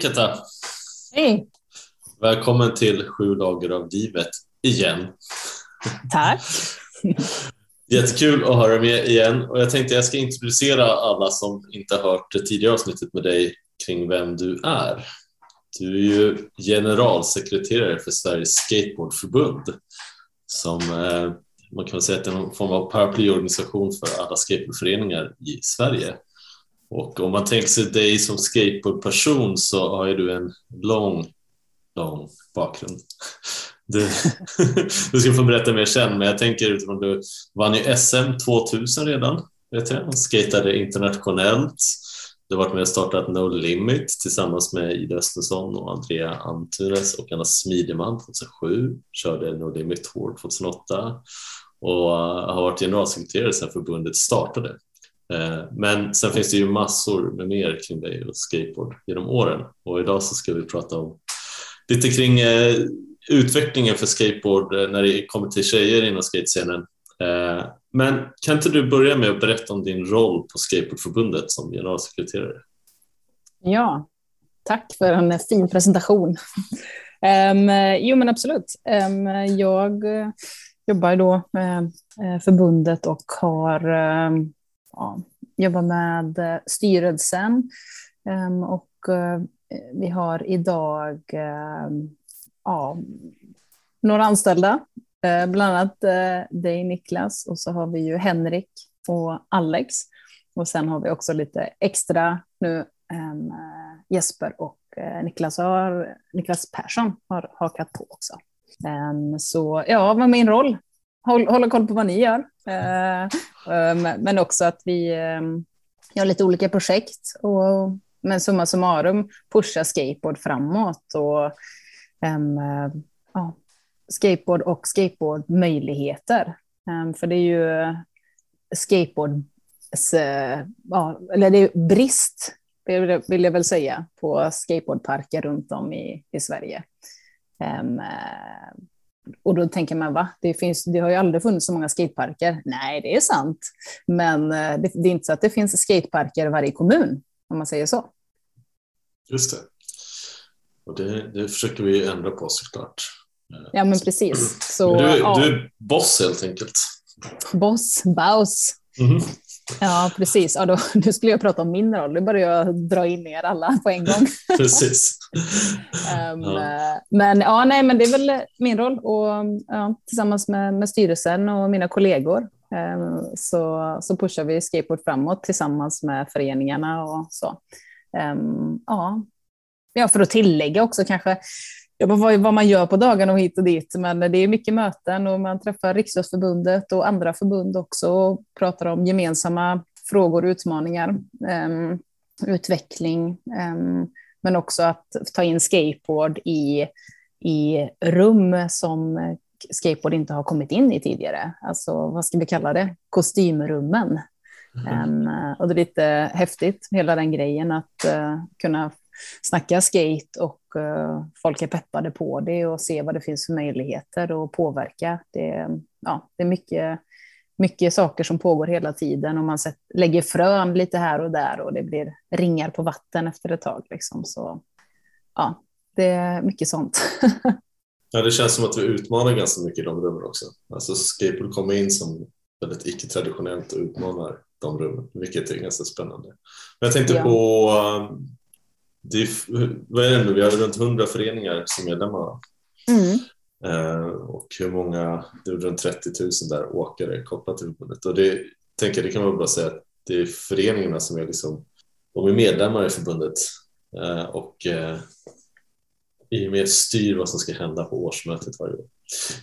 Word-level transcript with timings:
Hej 0.00 0.08
Katta! 0.08 0.38
Hej! 1.12 1.48
Välkommen 2.20 2.74
till 2.74 3.08
Sju 3.08 3.34
dagar 3.34 3.70
av 3.70 3.88
livet 3.92 4.28
igen. 4.62 5.06
Tack! 6.10 6.42
Jättekul 7.90 8.44
att 8.44 8.56
höra 8.56 8.80
med 8.80 9.08
igen 9.08 9.42
och 9.42 9.60
jag 9.60 9.70
tänkte 9.70 9.94
jag 9.94 10.04
ska 10.04 10.16
introducera 10.16 10.84
alla 10.84 11.30
som 11.30 11.62
inte 11.72 11.96
har 11.96 12.02
hört 12.02 12.32
det 12.32 12.46
tidigare 12.46 12.74
avsnittet 12.74 13.14
med 13.14 13.22
dig 13.22 13.54
kring 13.86 14.08
vem 14.08 14.36
du 14.36 14.60
är. 14.64 15.06
Du 15.78 15.96
är 15.96 16.18
ju 16.18 16.36
generalsekreterare 16.66 17.98
för 17.98 18.10
Sveriges 18.10 18.54
skateboardförbund 18.54 19.64
som 20.46 20.80
eh, 20.80 21.32
man 21.76 21.84
kan 21.84 22.02
säga 22.02 22.20
att 22.20 22.26
är 22.26 22.32
någon 22.32 22.54
form 22.54 22.72
av 22.72 22.90
paraplyorganisation 22.90 23.92
för 23.92 24.22
alla 24.22 24.36
skateboardföreningar 24.36 25.34
i 25.46 25.58
Sverige. 25.62 26.16
Och 26.90 27.20
om 27.20 27.32
man 27.32 27.44
tänker 27.44 27.68
sig 27.68 27.84
dig 27.84 28.18
som 28.18 28.38
skateboardperson 28.38 29.56
så 29.56 29.96
har 29.96 30.06
ju 30.06 30.16
du 30.16 30.32
en 30.32 30.52
lång, 30.82 31.32
lång 31.96 32.28
bakgrund. 32.54 33.00
Du, 33.86 34.08
du 35.12 35.20
ska 35.20 35.32
få 35.32 35.44
berätta 35.44 35.72
mer 35.72 35.84
sen, 35.84 36.18
men 36.18 36.28
jag 36.28 36.38
tänker 36.38 36.70
utifrån 36.70 37.00
du 37.00 37.22
vann 37.54 37.74
ju 37.74 37.96
SM 37.96 38.38
2000 38.44 39.06
redan, 39.06 39.42
vet 39.70 39.90
jag, 39.90 40.08
och 40.08 40.18
skatade 40.18 40.76
internationellt. 40.78 41.82
Du 42.48 42.56
har 42.56 42.64
varit 42.64 42.74
med 42.74 42.80
och 42.80 42.88
startat 42.88 43.28
No 43.28 43.48
Limit 43.48 44.08
tillsammans 44.08 44.72
med 44.72 44.92
Ida 44.92 45.16
Östensson 45.16 45.76
och 45.76 45.92
Andrea 45.92 46.34
Antunes 46.34 47.14
och 47.14 47.32
Anna 47.32 47.44
Smideman 47.44 48.18
2007, 48.18 48.96
körde 49.12 49.58
No 49.58 49.70
Limit 49.70 50.04
Tour 50.04 50.36
2008 50.40 51.20
och 51.80 52.10
eh, 52.10 52.54
har 52.54 52.62
varit 52.62 52.80
generalsekreterare 52.80 53.52
sedan 53.52 53.70
förbundet 53.72 54.16
startade. 54.16 54.78
Eh, 55.32 55.64
men 55.72 56.14
sen 56.14 56.30
finns 56.30 56.50
det 56.50 56.56
ju 56.56 56.68
massor 56.68 57.32
med 57.32 57.48
mer 57.48 57.78
kring 57.88 58.00
dig 58.00 58.24
och 58.24 58.36
skateboard 58.36 58.94
genom 59.06 59.28
åren 59.28 59.64
och 59.84 60.00
idag 60.00 60.22
så 60.22 60.34
ska 60.34 60.54
vi 60.54 60.62
prata 60.62 60.98
om 60.98 61.18
lite 61.88 62.08
kring 62.08 62.40
eh, 62.40 62.74
utvecklingen 63.30 63.94
för 63.94 64.06
skateboard 64.06 64.74
eh, 64.74 64.90
när 64.90 65.02
det 65.02 65.26
kommer 65.26 65.48
till 65.48 65.64
tjejer 65.64 66.08
inom 66.08 66.22
skatescenen. 66.22 66.86
Men 67.92 68.14
kan 68.46 68.56
inte 68.56 68.68
du 68.68 68.90
börja 68.90 69.16
med 69.16 69.30
att 69.30 69.40
berätta 69.40 69.72
om 69.74 69.84
din 69.84 70.06
roll 70.06 70.42
på 70.42 70.58
Skateboardförbundet 70.58 71.44
som 71.50 71.72
generalsekreterare? 71.72 72.56
Ja, 73.62 74.08
tack 74.62 74.86
för 74.98 75.12
en 75.12 75.38
fin 75.38 75.68
presentation. 75.68 76.28
um, 77.52 77.70
jo 78.00 78.16
men 78.16 78.28
absolut. 78.28 78.74
Um, 79.08 79.26
jag 79.58 80.04
jobbar 80.86 81.16
då 81.16 81.42
med 81.52 81.92
förbundet 82.44 83.06
och 83.06 83.22
har 83.40 83.88
um, 84.26 84.52
ja, 85.00 85.20
jobbar 85.56 85.82
med 85.82 86.38
eh, 86.38 86.60
styrelsen 86.66 87.70
ehm, 88.24 88.62
och 88.62 89.08
eh, 89.08 89.40
vi 89.92 90.08
har 90.08 90.46
idag 90.46 91.20
ehm, 91.32 92.10
ja, 92.64 92.98
några 94.02 94.24
anställda, 94.24 94.80
eh, 95.22 95.46
bland 95.46 95.76
annat 95.76 96.00
dig 96.50 96.84
Niklas 96.84 97.46
och 97.46 97.58
så 97.58 97.72
har 97.72 97.86
vi 97.86 98.00
ju 98.00 98.16
Henrik 98.16 98.70
och 99.08 99.46
Alex 99.48 99.94
och 100.54 100.68
sen 100.68 100.88
har 100.88 101.00
vi 101.00 101.10
också 101.10 101.32
lite 101.32 101.70
extra 101.80 102.40
nu 102.60 102.84
ehm, 103.12 103.52
Jesper 104.08 104.54
och 104.58 104.76
Niklas, 105.22 105.58
har, 105.58 106.16
Niklas 106.32 106.70
Persson 106.70 107.16
har 107.28 107.50
hakat 107.54 107.92
på 107.92 108.06
också. 108.10 108.34
Så 109.38 109.84
ja, 109.86 110.14
vad 110.14 110.22
är 110.22 110.28
min 110.28 110.48
roll? 110.48 110.76
Hålla 111.22 111.70
koll 111.70 111.86
på 111.86 111.94
vad 111.94 112.06
ni 112.06 112.20
gör. 112.20 112.44
Eh, 112.66 113.22
eh, 113.22 114.18
men 114.18 114.38
också 114.38 114.64
att 114.64 114.82
vi 114.84 115.08
eh, 115.08 115.40
gör 116.14 116.18
har 116.18 116.24
lite 116.24 116.44
olika 116.44 116.68
projekt. 116.68 117.32
Och, 117.42 117.98
men 118.20 118.40
summa 118.40 118.66
summarum 118.66 119.28
pusha 119.52 119.84
skateboard 119.84 120.38
framåt. 120.38 121.14
Och, 121.14 121.52
ja, 123.34 123.56
skateboard 124.08 124.62
och 124.62 124.86
skateboardmöjligheter. 124.86 126.56
För 127.16 127.26
det 127.26 127.34
är 127.34 127.40
ju 127.40 127.94
skateboard, 128.74 129.44
ja, 130.82 131.20
eller 131.34 131.50
det 131.50 131.58
är 131.58 131.88
brist, 131.88 132.54
vill 133.28 133.44
jag 133.44 133.50
väl 133.50 133.64
säga, 133.64 134.06
på 134.20 134.48
skateboardparker 134.52 135.42
runt 135.42 135.72
om 135.72 135.92
i, 135.92 136.24
i 136.30 136.40
Sverige. 136.40 136.84
Och 139.42 139.54
då 139.54 139.68
tänker 139.68 139.96
man, 139.96 140.12
va? 140.12 140.28
Det, 140.40 140.54
finns, 140.54 140.84
det 140.84 140.98
har 140.98 141.10
ju 141.10 141.14
aldrig 141.14 141.42
funnits 141.42 141.66
så 141.66 141.72
många 141.72 141.88
skateparker. 141.88 142.62
Nej, 142.64 143.00
det 143.00 143.16
är 143.16 143.20
sant. 143.20 143.58
Men 144.06 144.52
eh, 144.52 144.80
det, 144.80 144.90
det 144.94 145.08
är 145.08 145.12
inte 145.12 145.24
så 145.24 145.32
att 145.32 145.40
det 145.40 145.50
finns 145.50 145.82
skateparker 145.82 146.46
i 146.46 146.48
varje 146.48 146.72
kommun, 146.72 147.22
om 147.48 147.58
man 147.58 147.66
säger 147.66 147.86
så. 147.86 148.10
Just 149.30 149.50
det. 149.50 149.58
Och 150.86 150.96
det, 150.96 151.32
det 151.32 151.48
försöker 151.48 151.84
vi 151.84 152.06
ändra 152.06 152.30
på 152.30 152.48
såklart. 152.48 153.02
Ja, 153.72 153.84
men 153.84 153.98
precis. 153.98 154.56
Så, 154.76 154.98
du, 154.98 155.04
ja. 155.04 155.38
du 155.38 155.44
är 155.44 155.70
boss 155.78 156.20
helt 156.20 156.42
enkelt. 156.42 156.72
Boss, 157.52 158.02
baus. 158.16 158.74
Mm. 158.98 159.20
Ja, 159.80 160.10
precis. 160.16 160.54
Ja, 160.54 160.66
då, 160.66 160.76
nu 160.94 161.12
skulle 161.12 161.32
jag 161.32 161.40
prata 161.40 161.62
om 161.62 161.70
min 161.70 161.94
roll. 161.94 162.12
Nu 162.12 162.20
börjar 162.20 162.50
jag 162.50 162.74
dra 162.74 163.06
in 163.06 163.26
er 163.26 163.42
alla 163.42 163.78
på 163.82 163.90
en 163.90 164.04
gång. 164.04 164.26
precis. 164.56 165.18
um, 166.32 166.42
ja. 166.42 167.00
Men 167.10 167.40
ja, 167.40 167.64
nej, 167.64 167.82
men 167.82 167.98
det 167.98 168.04
är 168.04 168.18
väl 168.18 168.42
min 168.58 168.78
roll 168.78 168.98
och 168.98 169.26
ja, 169.66 169.94
tillsammans 170.06 170.48
med, 170.48 170.74
med 170.74 170.88
styrelsen 170.88 171.48
och 171.48 171.70
mina 171.70 171.88
kollegor 171.88 172.48
um, 172.94 173.26
så, 173.36 173.98
så 174.02 174.16
pushar 174.16 174.44
vi 174.44 174.60
skateboard 174.60 175.04
framåt 175.04 175.42
tillsammans 175.42 176.02
med 176.02 176.26
föreningarna 176.32 177.04
och 177.04 177.26
så. 177.30 177.60
Um, 178.32 178.80
ja. 178.86 179.24
ja, 179.92 180.08
för 180.08 180.20
att 180.20 180.30
tillägga 180.30 180.82
också 180.82 181.04
kanske 181.04 181.38
ja, 182.00 182.36
vad 182.38 182.54
man 182.54 182.68
gör 182.68 182.86
på 182.86 182.96
dagarna 182.96 183.32
och 183.32 183.40
hit 183.40 183.58
och 183.58 183.64
dit. 183.64 183.94
Men 183.98 184.20
det 184.20 184.38
är 184.38 184.48
mycket 184.48 184.74
möten 184.74 185.26
och 185.26 185.40
man 185.40 185.60
träffar 185.60 185.94
Riksidrottsförbundet 185.94 186.92
och 186.92 187.08
andra 187.08 187.32
förbund 187.32 187.76
också 187.76 188.10
och 188.10 188.42
pratar 188.58 188.86
om 188.86 189.06
gemensamma 189.06 189.84
frågor 190.10 190.44
och 190.44 190.48
utmaningar. 190.48 191.08
Um, 191.66 191.98
utveckling, 192.46 193.38
um, 193.72 194.10
men 194.40 194.56
också 194.56 194.82
att 194.82 195.06
ta 195.34 195.42
in 195.42 195.60
skateboard 195.60 196.38
i, 196.44 196.86
i 197.40 197.88
rum 198.04 198.68
som 198.68 199.18
skateboard 199.70 200.14
inte 200.14 200.32
har 200.32 200.42
kommit 200.42 200.72
in 200.72 200.92
i 200.92 201.00
tidigare. 201.00 201.52
Alltså 201.60 201.92
vad 202.08 202.24
ska 202.24 202.38
vi 202.38 202.46
kalla 202.46 202.72
det? 202.72 202.96
Kostymrummen. 203.10 204.20
Mm. 204.88 205.26
Um, 205.26 205.54
och 205.58 205.68
det 205.68 205.74
är 205.74 205.76
lite 205.76 206.30
häftigt, 206.34 206.88
hela 206.90 207.16
den 207.16 207.32
grejen 207.32 207.72
att 207.72 208.04
uh, 208.06 208.44
kunna 208.58 208.90
snacka 209.42 209.80
skate 209.80 210.40
och 210.40 210.60
uh, 210.76 211.24
folk 211.42 211.62
är 211.62 211.66
peppade 211.66 212.10
på 212.10 212.40
det 212.40 212.66
och 212.66 212.80
se 212.80 213.02
vad 213.02 213.14
det 213.14 213.20
finns 213.20 213.46
för 213.46 213.52
möjligheter 213.52 214.32
och 214.32 214.52
påverka. 214.52 215.20
Det, 215.32 215.68
ja, 216.00 216.30
det 216.36 216.42
är 216.42 216.46
mycket, 216.46 217.00
mycket 217.58 217.94
saker 217.94 218.24
som 218.24 218.38
pågår 218.38 218.66
hela 218.66 218.92
tiden 218.92 219.38
och 219.38 219.44
man 219.44 219.58
lägger 219.94 220.22
frön 220.22 220.74
lite 220.74 220.98
här 220.98 221.20
och 221.20 221.30
där 221.30 221.60
och 221.60 221.72
det 221.72 221.82
blir 221.82 222.14
ringar 222.30 222.70
på 222.70 222.82
vatten 222.82 223.26
efter 223.26 223.52
ett 223.52 223.60
tag. 223.60 223.86
Liksom. 223.90 224.24
Så 224.24 224.62
ja, 225.34 225.62
det 225.96 226.06
är 226.06 226.42
mycket 226.42 226.68
sånt. 226.68 227.00
ja, 228.10 228.22
det 228.22 228.30
känns 228.30 228.54
som 228.54 228.64
att 228.64 228.78
vi 228.78 228.82
utmanar 228.82 229.36
ganska 229.36 229.60
mycket 229.62 229.78
i 229.78 229.84
de 229.84 230.00
rummen 230.00 230.24
också. 230.24 230.46
Alltså 230.74 230.94
skateboard 230.94 231.54
kommer 231.54 231.74
in 231.74 231.90
som 231.90 232.26
väldigt 232.60 232.86
icke-traditionellt 232.86 233.72
och 233.72 233.78
utmanar 233.78 234.38
de 234.58 234.78
rummen, 234.78 235.08
vilket 235.14 235.50
är 235.50 235.56
ganska 235.56 235.84
spännande. 235.84 236.28
Men 236.28 236.86
jag 236.86 236.92
tänkte 236.92 237.14
ja. 237.14 237.22
på 237.22 237.70
det 239.02 239.22
är, 239.22 239.28
vad 239.88 240.04
är 240.04 240.10
det 240.10 240.24
nu? 240.24 240.34
Vi 240.34 240.42
har 240.42 240.50
runt 240.50 240.76
100 240.76 241.06
föreningar 241.06 241.62
som 241.66 241.84
medlemmar. 241.84 242.38
Mm. 242.88 243.18
Eh, 243.64 244.06
och 244.06 244.48
hur 244.58 244.70
många, 244.70 245.24
det 245.44 245.50
är 245.50 245.56
runt 245.56 245.78
30 245.78 246.10
000 246.20 246.30
där 246.50 246.76
åkare 246.76 247.22
kopplat 247.22 247.58
till 247.58 247.66
förbundet. 247.66 248.04
Och 248.04 248.14
det, 248.14 248.42
tänker, 248.78 249.02
det 249.02 249.12
kan 249.12 249.24
man 249.24 249.36
bara 249.36 249.46
säga 249.46 249.66
att 249.66 249.82
det 250.06 250.20
är 250.20 250.26
föreningarna 250.26 251.00
som 251.00 251.18
är, 251.18 251.26
liksom, 251.26 251.64
de 252.14 252.28
är 252.28 252.32
medlemmar 252.32 252.86
i 252.86 252.90
förbundet 252.90 253.32
eh, 253.96 254.24
och 254.24 254.66
eh, 254.66 254.98
i 256.30 256.48
och 256.48 256.52
med 256.52 256.68
styr 256.68 257.16
vad 257.16 257.28
som 257.28 257.38
ska 257.38 257.52
hända 257.52 257.84
på 257.84 258.04
årsmötet 258.04 258.54
varje 258.58 258.74
år. 258.74 258.84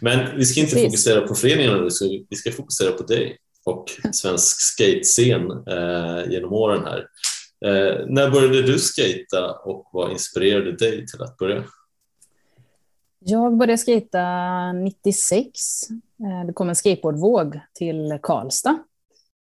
Men 0.01 0.37
vi 0.37 0.45
ska 0.45 0.59
inte 0.59 0.71
Precis. 0.71 0.87
fokusera 0.87 1.27
på 1.27 1.35
föreningarna, 1.35 1.83
vi 1.83 1.91
ska, 1.91 2.05
vi 2.29 2.35
ska 2.35 2.51
fokusera 2.51 2.91
på 2.91 3.03
dig 3.03 3.37
och 3.65 3.85
svensk 4.13 4.59
skatescen 4.59 5.51
eh, 5.51 6.31
genom 6.31 6.53
åren 6.53 6.83
här. 6.85 7.07
Eh, 7.65 8.05
när 8.07 8.31
började 8.31 8.61
du 8.61 8.79
skata 8.79 9.53
och 9.53 9.89
vad 9.91 10.11
inspirerade 10.11 10.71
dig 10.71 11.07
till 11.07 11.21
att 11.21 11.37
börja? 11.37 11.63
Jag 13.19 13.57
började 13.57 13.77
skata 13.77 14.71
96. 14.73 15.49
Eh, 16.19 16.47
det 16.47 16.53
kom 16.53 16.69
en 16.69 16.75
skateboardvåg 16.75 17.59
till 17.73 18.19
Karlstad. 18.21 18.79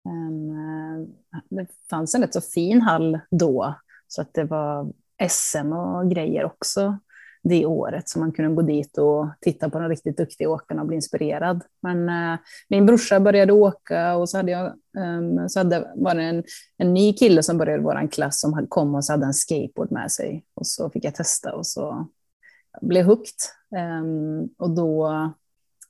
Eh, 0.06 1.08
det 1.50 1.68
fanns 1.90 2.16
en 2.16 2.22
rätt 2.22 2.34
så 2.34 2.42
fin 2.42 2.82
hall 2.82 3.20
då, 3.32 3.76
så 4.08 4.22
att 4.22 4.34
det 4.34 4.44
var 4.44 4.94
SM 5.30 5.74
och 5.74 6.12
grejer 6.12 6.46
också 6.46 6.98
det 7.44 7.66
året, 7.66 8.10
så 8.10 8.19
man 8.19 8.31
kunde 8.31 8.56
gå 8.56 8.62
dit 8.62 8.98
och 8.98 9.28
titta 9.42 9.69
på 9.69 9.80
de 9.80 9.90
riktigt 9.90 10.18
duktiga 10.18 10.50
åkarna 10.50 10.81
och 10.81 10.88
bli 10.88 10.95
inspirerad. 10.95 11.63
Men 11.81 12.10
eh, 12.10 12.40
min 12.69 12.86
brorsa 12.86 13.19
började 13.19 13.54
åka 13.54 14.16
och 14.16 14.30
så 14.30 14.38
hade 14.38 14.51
jag 14.51 14.74
um, 14.98 15.50
så 15.50 15.60
hade, 15.60 15.92
var 15.95 16.16
det 16.16 16.24
en, 16.24 16.44
en 16.78 16.94
ny 16.94 17.13
kille 17.13 17.44
som 17.44 17.57
började 17.57 17.80
i 17.80 17.84
vår 17.84 18.12
klass 18.12 18.42
som 18.42 18.68
kom 18.69 18.95
och 18.95 19.06
så 19.06 19.13
hade 19.13 19.25
en 19.25 19.34
skateboard 19.34 19.92
med 19.92 20.12
sig. 20.12 20.45
Och 20.54 20.68
så 20.68 20.90
fick 20.90 21.06
jag 21.06 21.16
testa 21.16 21.56
och 21.56 21.68
så 21.68 22.07
blev 22.81 23.06
hooked. 23.06 23.36
Um, 24.01 24.50
och 24.57 24.69
då 24.69 25.10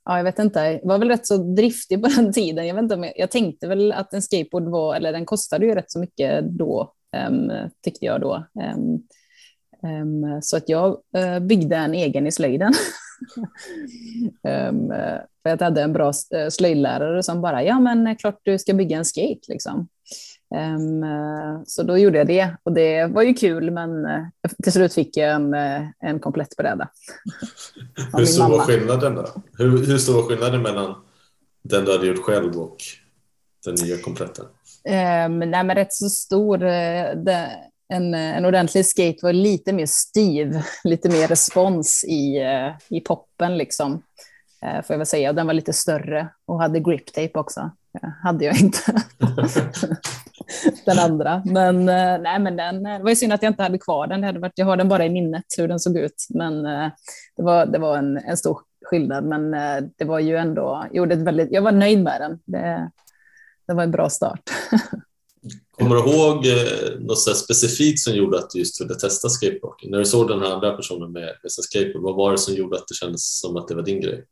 ja, 0.04 0.16
jag 0.16 0.24
vet 0.24 0.38
inte, 0.38 0.60
jag 0.60 0.88
var 0.88 0.98
väl 0.98 1.08
rätt 1.08 1.26
så 1.26 1.36
driftig 1.36 2.02
på 2.02 2.08
den 2.16 2.32
tiden. 2.32 2.66
Jag, 2.66 2.74
vet 2.74 2.82
inte 2.82 2.94
om 2.94 3.04
jag, 3.04 3.12
jag 3.16 3.30
tänkte 3.30 3.68
väl 3.68 3.92
att 3.92 4.14
en 4.14 4.22
skateboard 4.22 4.68
var, 4.68 4.94
eller 4.94 5.12
den 5.12 5.26
kostade 5.26 5.66
ju 5.66 5.74
rätt 5.74 5.90
så 5.90 5.98
mycket 5.98 6.44
då, 6.44 6.92
um, 7.28 7.52
tyckte 7.84 8.04
jag 8.04 8.20
då. 8.20 8.46
Um, 8.76 9.02
så 10.42 10.56
att 10.56 10.68
jag 10.68 10.98
uh, 11.16 11.38
byggde 11.38 11.76
en 11.76 11.94
egen 11.94 12.26
i 12.26 12.32
slöjden. 12.32 12.72
för 15.42 15.50
jag 15.50 15.60
hade 15.60 15.82
en 15.82 15.92
bra 15.92 16.12
eh, 16.34 16.48
slöjdlärare 16.48 17.22
som 17.22 17.40
bara, 17.40 17.62
ja 17.62 17.80
men 17.80 18.16
klart 18.16 18.40
du 18.42 18.58
ska 18.58 18.74
bygga 18.74 18.96
en 18.96 19.04
skate 19.04 19.40
liksom. 19.48 19.88
Um, 20.54 21.04
så 21.66 21.82
då 21.82 21.98
gjorde 21.98 22.18
jag 22.18 22.26
det 22.26 22.56
och 22.62 22.72
det 22.72 23.06
var 23.06 23.22
ju 23.22 23.34
kul 23.34 23.70
men 23.70 24.06
uh, 24.06 24.26
till 24.62 24.72
slut 24.72 24.94
fick 24.94 25.16
jag 25.16 25.30
en, 25.30 25.54
uh, 25.54 25.88
en 26.00 26.20
komplett 26.20 26.56
bräda. 26.56 26.88
hur 28.12 28.24
stor 28.24 28.48
var 28.48 28.58
skillnaden 28.58 29.14
då? 29.14 29.26
Hur, 29.58 29.86
hur 29.86 29.98
stor 29.98 30.14
var 30.14 30.22
skillnaden 30.22 30.62
mellan 30.62 30.94
den 31.62 31.84
du 31.84 31.92
hade 31.92 32.06
gjort 32.06 32.24
själv 32.24 32.58
och 32.58 32.76
den 33.64 33.74
nya 33.82 33.98
kompletten? 33.98 34.44
Um, 34.44 35.38
nej 35.38 35.64
men 35.64 35.74
rätt 35.74 35.92
så 35.92 36.08
stor. 36.08 36.58
Det, 36.58 37.50
en, 37.94 38.14
eh, 38.14 38.36
en 38.36 38.44
ordentlig 38.44 38.86
skate 38.86 39.18
var 39.22 39.32
lite 39.32 39.72
mer 39.72 39.86
styv, 39.86 40.62
lite 40.84 41.08
mer 41.08 41.28
respons 41.28 42.04
i, 42.04 42.42
eh, 42.42 42.96
i 42.96 43.00
poppen 43.00 43.58
liksom. 43.58 44.02
Eh, 44.62 44.82
får 44.82 44.94
jag 44.94 44.98
väl 44.98 45.06
säga. 45.06 45.32
Den 45.32 45.46
var 45.46 45.54
lite 45.54 45.72
större 45.72 46.28
och 46.46 46.60
hade 46.60 46.80
grip 46.80 47.12
tape 47.12 47.38
också. 47.38 47.70
hade 48.22 48.44
jag 48.44 48.60
inte. 48.60 48.78
den 50.84 50.98
andra. 50.98 51.42
Men, 51.44 51.84
nej, 52.22 52.38
men 52.38 52.56
den, 52.56 52.82
det 52.82 52.98
var 53.02 53.10
ju 53.10 53.16
synd 53.16 53.32
att 53.32 53.42
jag 53.42 53.50
inte 53.50 53.62
hade 53.62 53.78
kvar 53.78 54.06
den. 54.06 54.20
Det 54.20 54.26
hade 54.26 54.40
varit, 54.40 54.58
jag 54.58 54.66
har 54.66 54.76
den 54.76 54.88
bara 54.88 55.04
i 55.04 55.10
minnet 55.10 55.44
hur 55.58 55.68
den 55.68 55.80
såg 55.80 55.96
ut. 55.96 56.26
Men 56.28 56.62
det 57.36 57.42
var, 57.42 57.66
det 57.66 57.78
var 57.78 57.98
en, 57.98 58.16
en 58.16 58.36
stor 58.36 58.60
skillnad. 58.84 59.24
Men 59.24 59.50
det 59.96 60.04
var 60.04 60.18
ju 60.18 60.36
ändå, 60.36 60.84
gjorde 60.92 61.14
ett 61.14 61.20
väldigt, 61.20 61.52
jag 61.52 61.62
var 61.62 61.72
nöjd 61.72 62.02
med 62.02 62.20
den. 62.20 62.40
Det, 62.44 62.90
det 63.66 63.74
var 63.74 63.82
en 63.82 63.90
bra 63.90 64.10
start. 64.10 64.50
Kommer 65.84 65.96
du 65.96 66.10
ihåg 66.10 66.46
eh, 66.46 67.00
något 67.00 67.18
så 67.18 67.34
specifikt 67.34 67.98
som 67.98 68.14
gjorde 68.14 68.38
att 68.38 68.50
du 68.50 68.58
just 68.58 68.80
ville 68.80 68.94
testa 68.94 69.28
skateboarding? 69.28 69.90
När 69.90 69.98
du 69.98 70.04
såg 70.04 70.28
den 70.28 70.40
här 70.40 70.54
andra 70.54 70.70
personen 70.70 71.12
med, 71.12 71.36
med 71.42 71.52
sin 71.52 71.62
skateboard, 71.62 72.02
vad 72.02 72.16
var 72.16 72.32
det 72.32 72.38
som 72.38 72.54
gjorde 72.54 72.76
att 72.76 72.88
det 72.88 72.94
kändes 72.94 73.38
som 73.40 73.56
att 73.56 73.68
det 73.68 73.74
var 73.74 73.82
din 73.82 74.00
grej? 74.00 74.24